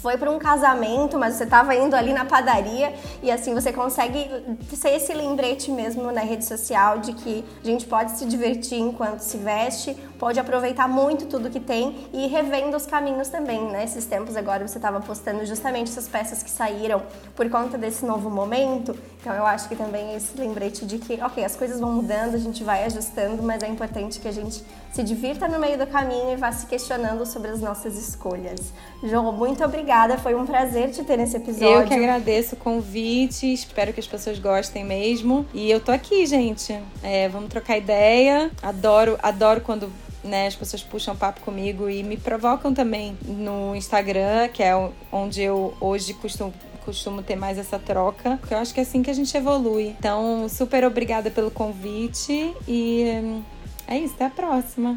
foi 0.00 0.16
para 0.16 0.30
um 0.30 0.38
casamento, 0.38 1.18
mas 1.18 1.34
você 1.34 1.44
estava 1.44 1.74
indo 1.74 1.94
ali 1.94 2.12
na 2.12 2.24
padaria 2.24 2.94
e 3.22 3.30
assim 3.30 3.54
você 3.54 3.72
consegue 3.72 4.28
ser 4.74 4.90
esse 4.90 5.12
lembrete 5.12 5.70
mesmo 5.70 6.10
na 6.12 6.20
rede 6.20 6.44
social 6.44 6.98
de 6.98 7.12
que 7.12 7.44
a 7.62 7.66
gente 7.66 7.86
pode 7.86 8.12
se 8.12 8.26
divertir 8.26 8.78
enquanto 8.78 9.20
se 9.20 9.36
veste, 9.36 9.96
pode 10.18 10.40
aproveitar 10.40 10.88
muito 10.88 11.26
tudo 11.26 11.50
que 11.50 11.60
tem 11.60 12.08
e 12.12 12.24
ir 12.24 12.28
revendo 12.28 12.76
os 12.76 12.86
caminhos 12.86 13.28
também, 13.28 13.60
né? 13.62 13.84
Esses 13.84 14.04
tempos 14.06 14.36
agora 14.36 14.66
você 14.66 14.78
estava 14.78 15.00
postando 15.00 15.44
justamente 15.44 15.90
essas 15.90 16.08
peças 16.08 16.42
que 16.42 16.50
saíram 16.50 17.02
por 17.34 17.48
conta 17.50 17.76
desse 17.76 18.04
novo 18.04 18.30
momento, 18.30 18.96
então 19.20 19.34
eu 19.34 19.44
acho 19.44 19.68
que 19.68 19.76
também 19.76 20.12
é 20.12 20.16
esse 20.16 20.36
lembrete 20.38 20.86
de 20.86 20.98
que, 20.98 21.20
ok, 21.22 21.44
as 21.44 21.56
coisas 21.56 21.80
vão 21.80 21.92
mudando, 21.92 22.34
a 22.34 22.38
gente 22.38 22.62
vai 22.62 22.84
ajustando, 22.84 23.42
mas 23.42 23.62
é 23.62 23.68
importante 23.68 24.20
que 24.20 24.28
a 24.28 24.32
gente 24.32 24.62
se 24.92 25.02
divirta 25.02 25.46
no 25.46 25.58
meio 25.58 25.76
do 25.76 25.86
caminho 25.86 26.32
e 26.32 26.36
vá 26.36 26.50
se 26.52 26.66
questionando 26.66 27.26
sobre 27.26 27.50
as 27.50 27.60
nossas 27.60 27.98
escolhas. 27.98 28.72
João, 29.02 29.30
muito 29.32 29.62
obrigada, 29.64 30.16
foi 30.16 30.34
um 30.34 30.46
prazer 30.46 30.90
te 30.90 31.04
ter 31.04 31.16
nesse 31.18 31.36
episódio. 31.36 31.66
Eu 31.66 31.84
que 31.86 31.94
agradeço 31.94 32.54
o 32.54 32.58
convite, 32.58 33.52
espero 33.52 33.92
que 33.92 34.00
as 34.00 34.06
pessoas 34.06 34.38
gostem 34.38 34.84
mesmo. 34.84 35.44
E 35.52 35.70
eu 35.70 35.80
tô 35.80 35.92
aqui, 35.92 36.24
gente. 36.24 36.80
É, 37.02 37.28
vamos 37.28 37.48
trocar 37.48 37.76
ideia. 37.76 38.50
Adoro, 38.62 39.18
adoro 39.22 39.60
quando 39.60 39.90
né, 40.26 40.46
as 40.46 40.56
pessoas 40.56 40.82
puxam 40.82 41.16
papo 41.16 41.40
comigo 41.40 41.88
e 41.88 42.02
me 42.02 42.16
provocam 42.16 42.74
também 42.74 43.16
no 43.24 43.74
Instagram, 43.74 44.48
que 44.48 44.62
é 44.62 44.74
onde 45.12 45.42
eu 45.42 45.74
hoje 45.80 46.14
costumo 46.14 46.52
costumo 46.84 47.20
ter 47.20 47.34
mais 47.34 47.58
essa 47.58 47.80
troca, 47.80 48.36
porque 48.36 48.54
eu 48.54 48.58
acho 48.58 48.72
que 48.72 48.78
é 48.78 48.84
assim 48.84 49.02
que 49.02 49.10
a 49.10 49.12
gente 49.12 49.36
evolui. 49.36 49.96
Então, 49.98 50.48
super 50.48 50.84
obrigada 50.84 51.32
pelo 51.32 51.50
convite 51.50 52.54
e 52.68 53.04
hum, 53.24 53.42
é 53.88 53.98
isso, 53.98 54.14
até 54.14 54.26
a 54.26 54.30
próxima. 54.30 54.96